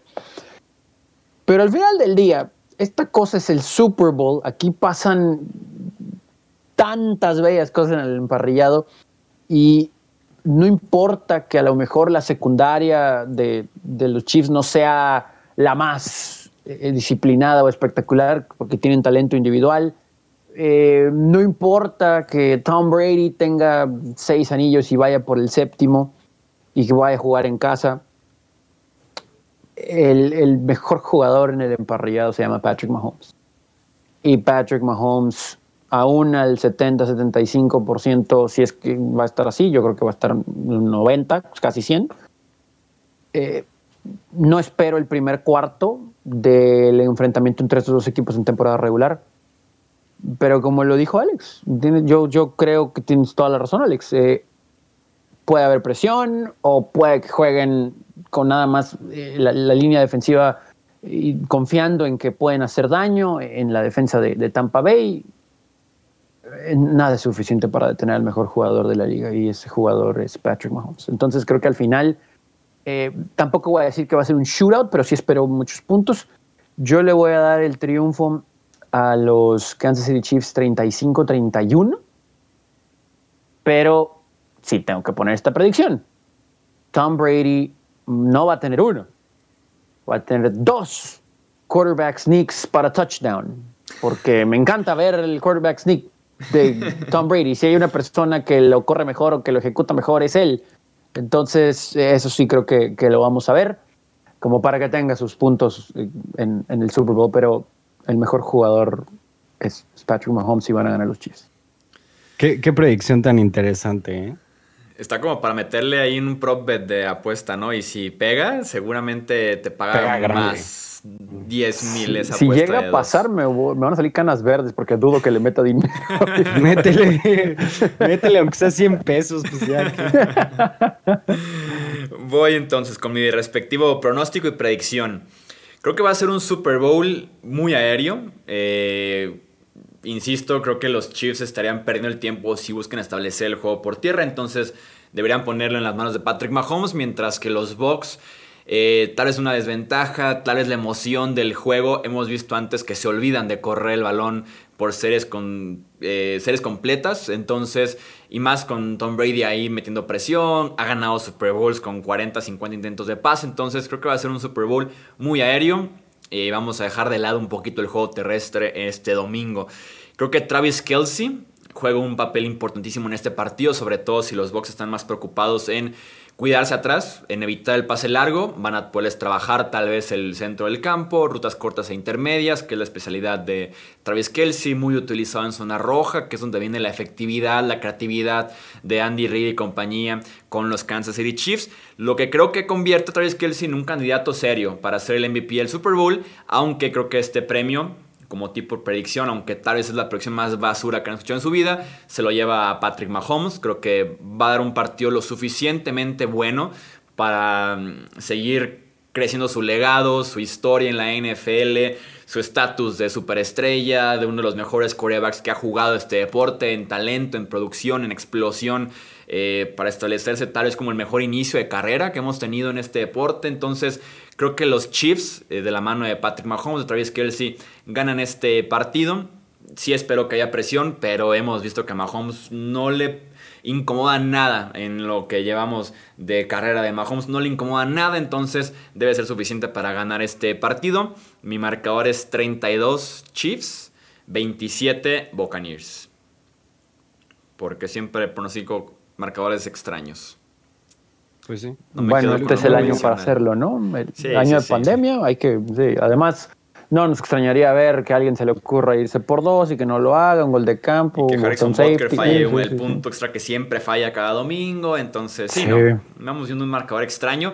Pero 1.44 1.62
al 1.62 1.70
final 1.70 1.98
del 1.98 2.14
día, 2.14 2.50
esta 2.76 3.06
cosa 3.06 3.38
es 3.38 3.50
el 3.50 3.62
Super 3.62 4.12
Bowl, 4.12 4.40
aquí 4.44 4.70
pasan 4.70 5.40
tantas 6.76 7.40
bellas 7.40 7.70
cosas 7.70 7.94
en 7.94 8.00
el 8.00 8.16
emparrillado 8.16 8.86
y 9.48 9.90
no 10.48 10.64
importa 10.64 11.46
que 11.46 11.58
a 11.58 11.62
lo 11.62 11.74
mejor 11.74 12.10
la 12.10 12.22
secundaria 12.22 13.26
de, 13.26 13.68
los 13.84 14.24
Chiefs 14.24 14.48
no 14.48 14.62
sea 14.62 15.26
la 15.56 15.74
más 15.74 16.50
eh, 16.64 16.90
disciplinada 16.90 17.62
o 17.62 17.68
espectacular, 17.68 18.48
porque 18.56 18.78
tienen 18.78 19.02
talento 19.02 19.36
individual. 19.36 19.92
Eh, 20.56 21.10
no 21.12 21.42
importa 21.42 22.26
que 22.26 22.56
Tom 22.56 22.88
Brady 22.88 23.28
tenga 23.28 23.90
seis 24.16 24.50
anillos 24.50 24.90
y 24.90 24.96
vaya 24.96 25.20
por 25.20 25.38
el 25.38 25.50
séptimo 25.50 26.14
y 26.72 26.86
que 26.86 26.94
vaya 26.94 27.16
a 27.16 27.20
jugar 27.20 27.44
en 27.44 27.58
casa. 27.58 28.00
El, 29.76 30.32
el 30.32 30.56
mejor 30.56 31.00
jugador 31.00 31.52
en 31.52 31.60
el 31.60 31.72
emparrillado 31.72 32.32
se 32.32 32.42
llama 32.42 32.62
Patrick 32.62 32.90
Mahomes. 32.90 33.34
Y 34.22 34.38
Patrick 34.38 34.82
Mahomes 34.82 35.58
aún 35.90 36.34
al 36.34 36.58
70-75%, 36.58 38.48
si 38.48 38.62
es 38.62 38.72
que 38.72 38.96
va 38.96 39.22
a 39.22 39.26
estar 39.26 39.48
así, 39.48 39.70
yo 39.70 39.82
creo 39.82 39.96
que 39.96 40.04
va 40.04 40.10
a 40.10 40.12
estar 40.12 40.36
90, 40.36 41.42
casi 41.60 41.82
100. 41.82 42.08
Eh, 43.32 43.64
no 44.32 44.58
espero 44.58 44.98
el 44.98 45.06
primer 45.06 45.42
cuarto 45.42 46.00
del 46.24 47.00
enfrentamiento 47.00 47.62
entre 47.62 47.78
estos 47.78 47.94
dos 47.94 48.08
equipos 48.08 48.36
en 48.36 48.44
temporada 48.44 48.76
regular. 48.76 49.22
Pero 50.38 50.60
como 50.60 50.84
lo 50.84 50.96
dijo 50.96 51.20
Alex, 51.20 51.62
yo, 51.66 52.28
yo 52.28 52.50
creo 52.56 52.92
que 52.92 53.00
tienes 53.00 53.34
toda 53.34 53.50
la 53.50 53.58
razón, 53.58 53.82
Alex. 53.82 54.12
Eh, 54.12 54.44
puede 55.44 55.64
haber 55.64 55.80
presión 55.80 56.52
o 56.60 56.90
puede 56.90 57.20
que 57.20 57.28
jueguen 57.28 57.94
con 58.30 58.48
nada 58.48 58.66
más 58.66 58.98
eh, 59.12 59.36
la, 59.38 59.52
línea 59.52 60.00
defensiva 60.00 60.58
y 61.02 61.38
confiando 61.46 62.04
en 62.04 62.18
que 62.18 62.32
pueden 62.32 62.62
hacer 62.62 62.88
daño 62.88 63.40
en 63.40 63.72
la 63.72 63.82
defensa 63.82 64.20
de 64.20 64.50
Tampa 64.50 64.82
Bay 64.82 65.24
nada 66.76 67.14
es 67.14 67.20
suficiente 67.20 67.68
para 67.68 67.88
detener 67.88 68.16
al 68.16 68.22
mejor 68.22 68.46
jugador 68.46 68.88
de 68.88 68.96
la 68.96 69.06
liga 69.06 69.32
y 69.32 69.48
ese 69.48 69.68
jugador 69.68 70.20
es 70.20 70.38
Patrick 70.38 70.72
Mahomes. 70.72 71.08
Entonces 71.08 71.44
creo 71.44 71.60
que 71.60 71.68
al 71.68 71.74
final 71.74 72.18
eh, 72.84 73.12
tampoco 73.34 73.70
voy 73.70 73.82
a 73.82 73.84
decir 73.86 74.08
que 74.08 74.16
va 74.16 74.22
a 74.22 74.24
ser 74.24 74.36
un 74.36 74.42
shootout, 74.42 74.90
pero 74.90 75.04
sí 75.04 75.14
espero 75.14 75.46
muchos 75.46 75.80
puntos. 75.82 76.28
Yo 76.76 77.02
le 77.02 77.12
voy 77.12 77.32
a 77.32 77.40
dar 77.40 77.62
el 77.62 77.78
triunfo 77.78 78.42
a 78.92 79.16
los 79.16 79.74
Kansas 79.74 80.06
City 80.06 80.20
Chiefs 80.20 80.54
35-31, 80.56 81.98
pero 83.62 84.18
sí 84.62 84.80
tengo 84.80 85.02
que 85.02 85.12
poner 85.12 85.34
esta 85.34 85.52
predicción. 85.52 86.02
Tom 86.92 87.16
Brady 87.16 87.74
no 88.06 88.46
va 88.46 88.54
a 88.54 88.60
tener 88.60 88.80
uno, 88.80 89.06
va 90.08 90.16
a 90.16 90.24
tener 90.24 90.50
dos 90.52 91.20
quarterback 91.66 92.18
sneaks 92.18 92.66
para 92.66 92.90
touchdown, 92.90 93.62
porque 94.00 94.46
me 94.46 94.56
encanta 94.56 94.94
ver 94.94 95.14
el 95.14 95.40
quarterback 95.40 95.78
sneak 95.80 96.04
de 96.52 96.94
Tom 97.10 97.28
Brady. 97.28 97.54
Si 97.54 97.66
hay 97.66 97.76
una 97.76 97.88
persona 97.88 98.44
que 98.44 98.60
lo 98.60 98.84
corre 98.84 99.04
mejor 99.04 99.34
o 99.34 99.42
que 99.42 99.52
lo 99.52 99.58
ejecuta 99.58 99.94
mejor, 99.94 100.22
es 100.22 100.36
él. 100.36 100.62
Entonces, 101.14 101.96
eso 101.96 102.30
sí 102.30 102.46
creo 102.46 102.66
que, 102.66 102.94
que 102.94 103.10
lo 103.10 103.20
vamos 103.20 103.48
a 103.48 103.52
ver, 103.52 103.78
como 104.38 104.60
para 104.60 104.78
que 104.78 104.88
tenga 104.88 105.16
sus 105.16 105.36
puntos 105.36 105.92
en, 106.36 106.64
en 106.68 106.82
el 106.82 106.90
Super 106.90 107.14
Bowl, 107.14 107.30
pero 107.32 107.66
el 108.06 108.18
mejor 108.18 108.42
jugador 108.42 109.06
es 109.60 109.86
Patrick 110.06 110.34
Mahomes 110.34 110.68
y 110.68 110.72
van 110.72 110.86
a 110.86 110.90
ganar 110.90 111.06
los 111.06 111.18
Chiefs. 111.18 111.50
Qué, 112.36 112.60
qué 112.60 112.72
predicción 112.72 113.22
tan 113.22 113.38
interesante, 113.38 114.28
¿eh? 114.28 114.36
Está 114.96 115.20
como 115.20 115.40
para 115.40 115.54
meterle 115.54 116.00
ahí 116.00 116.18
un 116.18 116.40
prop 116.40 116.66
bet 116.66 116.86
de 116.86 117.06
apuesta, 117.06 117.56
¿no? 117.56 117.72
Y 117.72 117.82
si 117.82 118.10
pega, 118.10 118.64
seguramente 118.64 119.56
te 119.56 119.70
paga 119.70 120.16
Pega 120.16 120.28
más 120.28 120.87
10 121.04 121.84
mil 121.94 122.16
esa 122.16 122.34
Si 122.34 122.48
llega 122.48 122.88
a 122.88 122.90
pasar, 122.90 123.28
me, 123.28 123.44
van 123.46 123.92
a 123.92 123.96
salir 123.96 124.12
canas 124.12 124.42
verdes 124.42 124.72
porque 124.72 124.96
dudo 124.96 125.22
que 125.22 125.30
le 125.30 125.38
meta 125.38 125.62
dinero. 125.62 125.88
métele, 126.60 127.56
métele 127.98 128.38
aunque 128.38 128.56
sea 128.56 128.70
100 128.70 129.00
pesos, 129.00 129.42
pues 129.48 129.66
ya. 129.66 130.94
Voy 132.20 132.54
entonces 132.54 132.98
con 132.98 133.12
mi 133.12 133.30
respectivo 133.30 134.00
pronóstico 134.00 134.48
y 134.48 134.52
predicción. 134.52 135.24
Creo 135.80 135.94
que 135.94 136.02
va 136.02 136.10
a 136.10 136.14
ser 136.14 136.28
un 136.28 136.40
Super 136.40 136.78
Bowl 136.78 137.28
muy 137.42 137.74
aéreo. 137.74 138.32
Eh, 138.46 139.40
insisto, 140.02 140.60
creo 140.62 140.80
que 140.80 140.88
los 140.88 141.12
Chiefs 141.12 141.40
estarían 141.40 141.84
perdiendo 141.84 142.08
el 142.08 142.18
tiempo 142.18 142.56
si 142.56 142.72
buscan 142.72 142.98
establecer 142.98 143.46
el 143.46 143.54
juego 143.54 143.82
por 143.82 143.96
tierra. 143.96 144.24
Entonces 144.24 144.74
deberían 145.12 145.44
ponerlo 145.44 145.78
en 145.78 145.84
las 145.84 145.94
manos 145.94 146.12
de 146.12 146.20
Patrick 146.20 146.50
Mahomes, 146.50 146.94
mientras 146.94 147.38
que 147.38 147.50
los 147.50 147.76
Bucks 147.76 148.18
eh, 148.70 149.14
tal 149.16 149.26
vez 149.26 149.38
una 149.38 149.54
desventaja, 149.54 150.44
tal 150.44 150.56
vez 150.56 150.68
la 150.68 150.74
emoción 150.74 151.34
del 151.34 151.54
juego. 151.54 152.02
Hemos 152.04 152.28
visto 152.28 152.54
antes 152.54 152.84
que 152.84 152.94
se 152.94 153.08
olvidan 153.08 153.48
de 153.48 153.62
correr 153.62 153.94
el 153.94 154.02
balón 154.02 154.44
por 154.76 154.92
series, 154.92 155.24
con, 155.24 155.86
eh, 156.02 156.38
completas. 156.62 157.30
Entonces, 157.30 157.98
y 158.28 158.40
más 158.40 158.66
con 158.66 158.98
Tom 158.98 159.16
Brady 159.16 159.42
ahí 159.42 159.70
metiendo 159.70 160.06
presión. 160.06 160.74
Ha 160.76 160.84
ganado 160.84 161.18
Super 161.18 161.52
Bowls 161.52 161.80
con 161.80 162.02
40, 162.02 162.42
50 162.42 162.74
intentos 162.74 163.06
de 163.06 163.16
pase. 163.16 163.46
Entonces, 163.46 163.88
creo 163.88 164.02
que 164.02 164.08
va 164.08 164.14
a 164.14 164.18
ser 164.18 164.30
un 164.30 164.38
Super 164.38 164.66
Bowl 164.66 164.90
muy 165.16 165.40
aéreo. 165.40 165.88
Eh, 166.30 166.50
vamos 166.50 166.82
a 166.82 166.84
dejar 166.84 167.08
de 167.08 167.18
lado 167.18 167.38
un 167.38 167.48
poquito 167.48 167.80
el 167.80 167.86
juego 167.86 168.10
terrestre 168.10 168.86
este 168.86 169.12
domingo. 169.12 169.66
Creo 170.16 170.30
que 170.30 170.42
Travis 170.42 170.82
Kelsey 170.82 171.42
juega 171.72 171.98
un 171.98 172.16
papel 172.16 172.44
importantísimo 172.44 173.06
en 173.06 173.14
este 173.14 173.30
partido, 173.30 173.72
sobre 173.72 173.96
todo 173.96 174.22
si 174.22 174.34
los 174.34 174.52
Bucks 174.52 174.68
están 174.68 174.90
más 174.90 175.04
preocupados 175.04 175.70
en 175.70 175.94
cuidarse 176.38 176.72
atrás, 176.72 177.24
en 177.26 177.42
evitar 177.42 177.74
el 177.74 177.84
pase 177.84 178.08
largo. 178.08 178.54
Van 178.56 178.76
a 178.76 178.92
poderles 178.92 179.18
trabajar 179.18 179.72
tal 179.72 179.88
vez 179.88 180.12
el 180.12 180.36
centro 180.36 180.66
del 180.66 180.80
campo, 180.80 181.26
rutas 181.26 181.56
cortas 181.56 181.90
e 181.90 181.94
intermedias, 181.94 182.62
que 182.62 182.76
es 182.76 182.78
la 182.78 182.84
especialidad 182.84 183.40
de 183.40 183.72
Travis 184.04 184.30
Kelsey, 184.30 184.76
muy 184.76 184.94
utilizado 184.94 185.44
en 185.46 185.52
zona 185.52 185.78
roja, 185.78 186.28
que 186.28 186.36
es 186.36 186.40
donde 186.40 186.60
viene 186.60 186.78
la 186.78 186.90
efectividad, 186.90 187.64
la 187.64 187.80
creatividad 187.80 188.52
de 188.84 189.00
Andy 189.00 189.26
Reid 189.26 189.48
y 189.48 189.54
compañía 189.56 190.20
con 190.48 190.70
los 190.70 190.84
Kansas 190.84 191.16
City 191.16 191.34
Chiefs. 191.34 191.70
Lo 191.96 192.14
que 192.14 192.30
creo 192.30 192.52
que 192.52 192.68
convierte 192.68 193.10
a 193.10 193.14
Travis 193.14 193.34
Kelsey 193.34 193.66
en 193.66 193.74
un 193.74 193.82
candidato 193.82 194.32
serio 194.32 194.80
para 194.80 195.00
ser 195.00 195.16
el 195.16 195.28
MVP 195.28 195.56
del 195.56 195.68
Super 195.68 195.94
Bowl, 195.94 196.22
aunque 196.46 196.92
creo 196.92 197.08
que 197.08 197.18
este 197.18 197.42
premio 197.42 197.96
como 198.28 198.50
tipo 198.50 198.84
predicción, 198.84 199.28
aunque 199.28 199.56
tal 199.56 199.76
vez 199.76 199.88
es 199.88 199.94
la 199.94 200.08
predicción 200.08 200.34
más 200.34 200.58
basura 200.58 201.02
que 201.02 201.10
han 201.10 201.16
escuchado 201.16 201.38
en 201.38 201.42
su 201.42 201.50
vida, 201.50 201.86
se 202.06 202.22
lo 202.22 202.30
lleva 202.30 202.70
a 202.70 202.78
Patrick 202.78 203.08
Mahomes. 203.08 203.58
Creo 203.58 203.80
que 203.80 204.18
va 204.22 204.48
a 204.48 204.50
dar 204.50 204.60
un 204.60 204.74
partido 204.74 205.10
lo 205.10 205.22
suficientemente 205.22 206.26
bueno 206.26 206.70
para 207.16 207.76
mm, 207.76 208.20
seguir 208.20 208.88
creciendo 209.12 209.48
su 209.48 209.62
legado, 209.62 210.22
su 210.22 210.38
historia 210.38 210.90
en 210.90 210.96
la 210.96 211.12
NFL, 211.12 211.98
su 212.24 212.38
estatus 212.38 212.98
de 212.98 213.08
superestrella, 213.08 214.16
de 214.16 214.26
uno 214.26 214.36
de 214.36 214.42
los 214.42 214.54
mejores 214.54 214.94
quarterbacks 214.94 215.42
que 215.42 215.50
ha 215.50 215.54
jugado 215.54 215.94
este 215.96 216.16
deporte, 216.16 216.72
en 216.72 216.86
talento, 216.86 217.36
en 217.36 217.46
producción, 217.46 218.04
en 218.04 218.12
explosión, 218.12 218.90
eh, 219.26 219.74
para 219.76 219.88
establecerse 219.88 220.46
tal 220.46 220.66
vez 220.66 220.76
como 220.76 220.90
el 220.90 220.96
mejor 220.96 221.22
inicio 221.22 221.58
de 221.58 221.68
carrera 221.68 222.12
que 222.12 222.20
hemos 222.20 222.38
tenido 222.38 222.70
en 222.70 222.78
este 222.78 223.00
deporte. 223.00 223.48
Entonces, 223.48 224.00
creo 224.38 224.54
que 224.54 224.66
los 224.66 224.90
Chiefs, 224.92 225.44
eh, 225.50 225.62
de 225.62 225.70
la 225.72 225.80
mano 225.80 226.06
de 226.06 226.14
Patrick 226.14 226.46
Mahomes, 226.46 226.82
de 226.82 226.86
Travis 226.86 227.10
Kelsey, 227.10 227.58
ganan 227.86 228.20
este 228.20 228.62
partido. 228.62 229.28
Sí 229.76 229.92
espero 229.92 230.28
que 230.28 230.36
haya 230.36 230.52
presión, 230.52 230.96
pero 231.00 231.34
hemos 231.34 231.62
visto 231.62 231.84
que 231.84 231.92
a 231.92 231.96
Mahomes 231.96 232.52
no 232.52 232.90
le 232.90 233.22
incomoda 233.64 234.20
nada 234.20 234.70
en 234.74 235.08
lo 235.08 235.26
que 235.26 235.42
llevamos 235.42 235.92
de 236.16 236.46
carrera 236.46 236.82
de 236.82 236.92
Mahomes. 236.92 237.26
No 237.26 237.40
le 237.40 237.48
incomoda 237.48 237.84
nada, 237.84 238.16
entonces 238.16 238.72
debe 238.94 239.12
ser 239.12 239.26
suficiente 239.26 239.66
para 239.66 239.92
ganar 239.92 240.22
este 240.22 240.54
partido. 240.54 241.16
Mi 241.42 241.58
marcador 241.58 242.06
es 242.06 242.30
32 242.30 243.24
Chiefs, 243.32 243.92
27 244.28 245.30
Buccaneers. 245.32 246.10
Porque 247.56 247.88
siempre 247.88 248.28
pronostico 248.28 248.94
marcadores 249.16 249.66
extraños. 249.66 250.38
Pues 251.48 251.62
sí. 251.62 251.74
No 251.94 252.02
me 252.02 252.10
bueno, 252.10 252.36
este 252.36 252.54
es 252.54 252.64
el 252.64 252.74
año 252.76 252.94
para 253.02 253.14
hacerlo, 253.16 253.54
¿no? 253.56 253.80
El 253.96 254.10
Sí, 254.14 254.28
año 254.34 254.48
sí, 254.50 254.54
de 254.54 254.60
sí. 254.60 254.68
pandemia, 254.72 255.24
hay 255.24 255.36
que, 255.36 255.58
sí, 255.74 255.96
además, 256.00 256.50
no 256.90 257.08
nos 257.08 257.18
extrañaría 257.20 257.72
ver 257.72 258.04
que 258.04 258.12
a 258.12 258.16
alguien 258.16 258.36
se 258.36 258.44
le 258.44 258.52
ocurra 258.52 258.96
irse 258.96 259.18
por 259.18 259.42
dos 259.42 259.70
y 259.70 259.76
que 259.78 259.86
no 259.86 259.98
lo 259.98 260.14
haga, 260.14 260.44
un 260.44 260.52
gol 260.52 260.64
de 260.66 260.78
campo, 260.80 261.26
Y 261.28 261.32
que 261.32 261.38
un 261.38 261.44
Harrison 261.46 261.70
Butker 261.72 261.98
safety, 262.10 262.16
falle 262.16 262.38
sí, 262.46 262.50
sí, 262.50 262.56
el 262.62 262.68
sí. 262.68 262.74
punto 262.76 263.08
extra 263.08 263.32
que 263.32 263.40
siempre 263.40 263.80
falla 263.80 264.12
cada 264.12 264.32
domingo. 264.32 264.96
Entonces, 264.98 265.50
sí, 265.50 265.62
Sí. 265.62 265.66
¿no? 265.66 266.00
Vamos 266.18 266.48
viendo 266.48 266.64
un 266.64 266.70
marcador 266.70 267.02
extraño. 267.02 267.52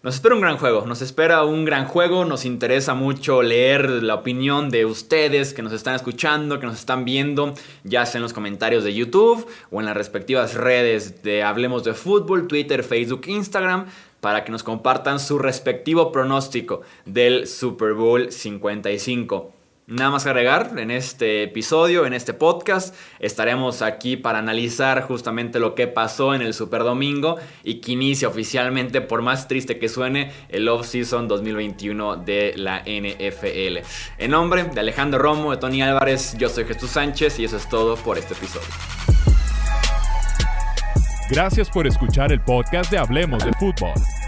Nos 0.00 0.14
espera 0.14 0.36
un 0.36 0.40
gran 0.40 0.58
juego, 0.58 0.86
nos 0.86 1.02
espera 1.02 1.42
un 1.42 1.64
gran 1.64 1.84
juego, 1.86 2.24
nos 2.24 2.44
interesa 2.44 2.94
mucho 2.94 3.42
leer 3.42 3.90
la 3.90 4.14
opinión 4.14 4.70
de 4.70 4.86
ustedes 4.86 5.52
que 5.52 5.62
nos 5.62 5.72
están 5.72 5.96
escuchando, 5.96 6.60
que 6.60 6.66
nos 6.66 6.78
están 6.78 7.04
viendo, 7.04 7.54
ya 7.82 8.06
sea 8.06 8.20
en 8.20 8.22
los 8.22 8.32
comentarios 8.32 8.84
de 8.84 8.94
YouTube 8.94 9.44
o 9.72 9.80
en 9.80 9.86
las 9.86 9.96
respectivas 9.96 10.54
redes 10.54 11.24
de 11.24 11.42
Hablemos 11.42 11.82
de 11.82 11.94
Fútbol, 11.94 12.46
Twitter, 12.46 12.84
Facebook, 12.84 13.22
Instagram, 13.26 13.86
para 14.20 14.44
que 14.44 14.52
nos 14.52 14.62
compartan 14.62 15.18
su 15.18 15.36
respectivo 15.36 16.12
pronóstico 16.12 16.82
del 17.04 17.48
Super 17.48 17.94
Bowl 17.94 18.30
55. 18.30 19.57
Nada 19.90 20.10
más 20.10 20.24
que 20.24 20.28
agregar 20.28 20.72
en 20.76 20.90
este 20.90 21.44
episodio, 21.44 22.04
en 22.04 22.12
este 22.12 22.34
podcast. 22.34 22.94
Estaremos 23.20 23.80
aquí 23.80 24.18
para 24.18 24.38
analizar 24.38 25.00
justamente 25.00 25.58
lo 25.58 25.74
que 25.74 25.86
pasó 25.86 26.34
en 26.34 26.42
el 26.42 26.52
Super 26.52 26.82
Domingo 26.82 27.36
y 27.64 27.76
que 27.76 27.92
inicia 27.92 28.28
oficialmente, 28.28 29.00
por 29.00 29.22
más 29.22 29.48
triste 29.48 29.78
que 29.78 29.88
suene, 29.88 30.30
el 30.50 30.68
off-season 30.68 31.26
2021 31.26 32.16
de 32.16 32.52
la 32.56 32.80
NFL. 32.80 33.78
En 34.18 34.30
nombre 34.30 34.64
de 34.64 34.78
Alejandro 34.78 35.20
Romo, 35.20 35.52
de 35.52 35.56
Tony 35.56 35.80
Álvarez, 35.80 36.36
yo 36.36 36.50
soy 36.50 36.66
Jesús 36.66 36.90
Sánchez 36.90 37.38
y 37.38 37.44
eso 37.44 37.56
es 37.56 37.66
todo 37.66 37.96
por 37.96 38.18
este 38.18 38.34
episodio. 38.34 38.68
Gracias 41.30 41.70
por 41.70 41.86
escuchar 41.86 42.30
el 42.30 42.42
podcast 42.42 42.90
de 42.90 42.98
Hablemos 42.98 43.42
de 43.42 43.52
Fútbol. 43.54 43.94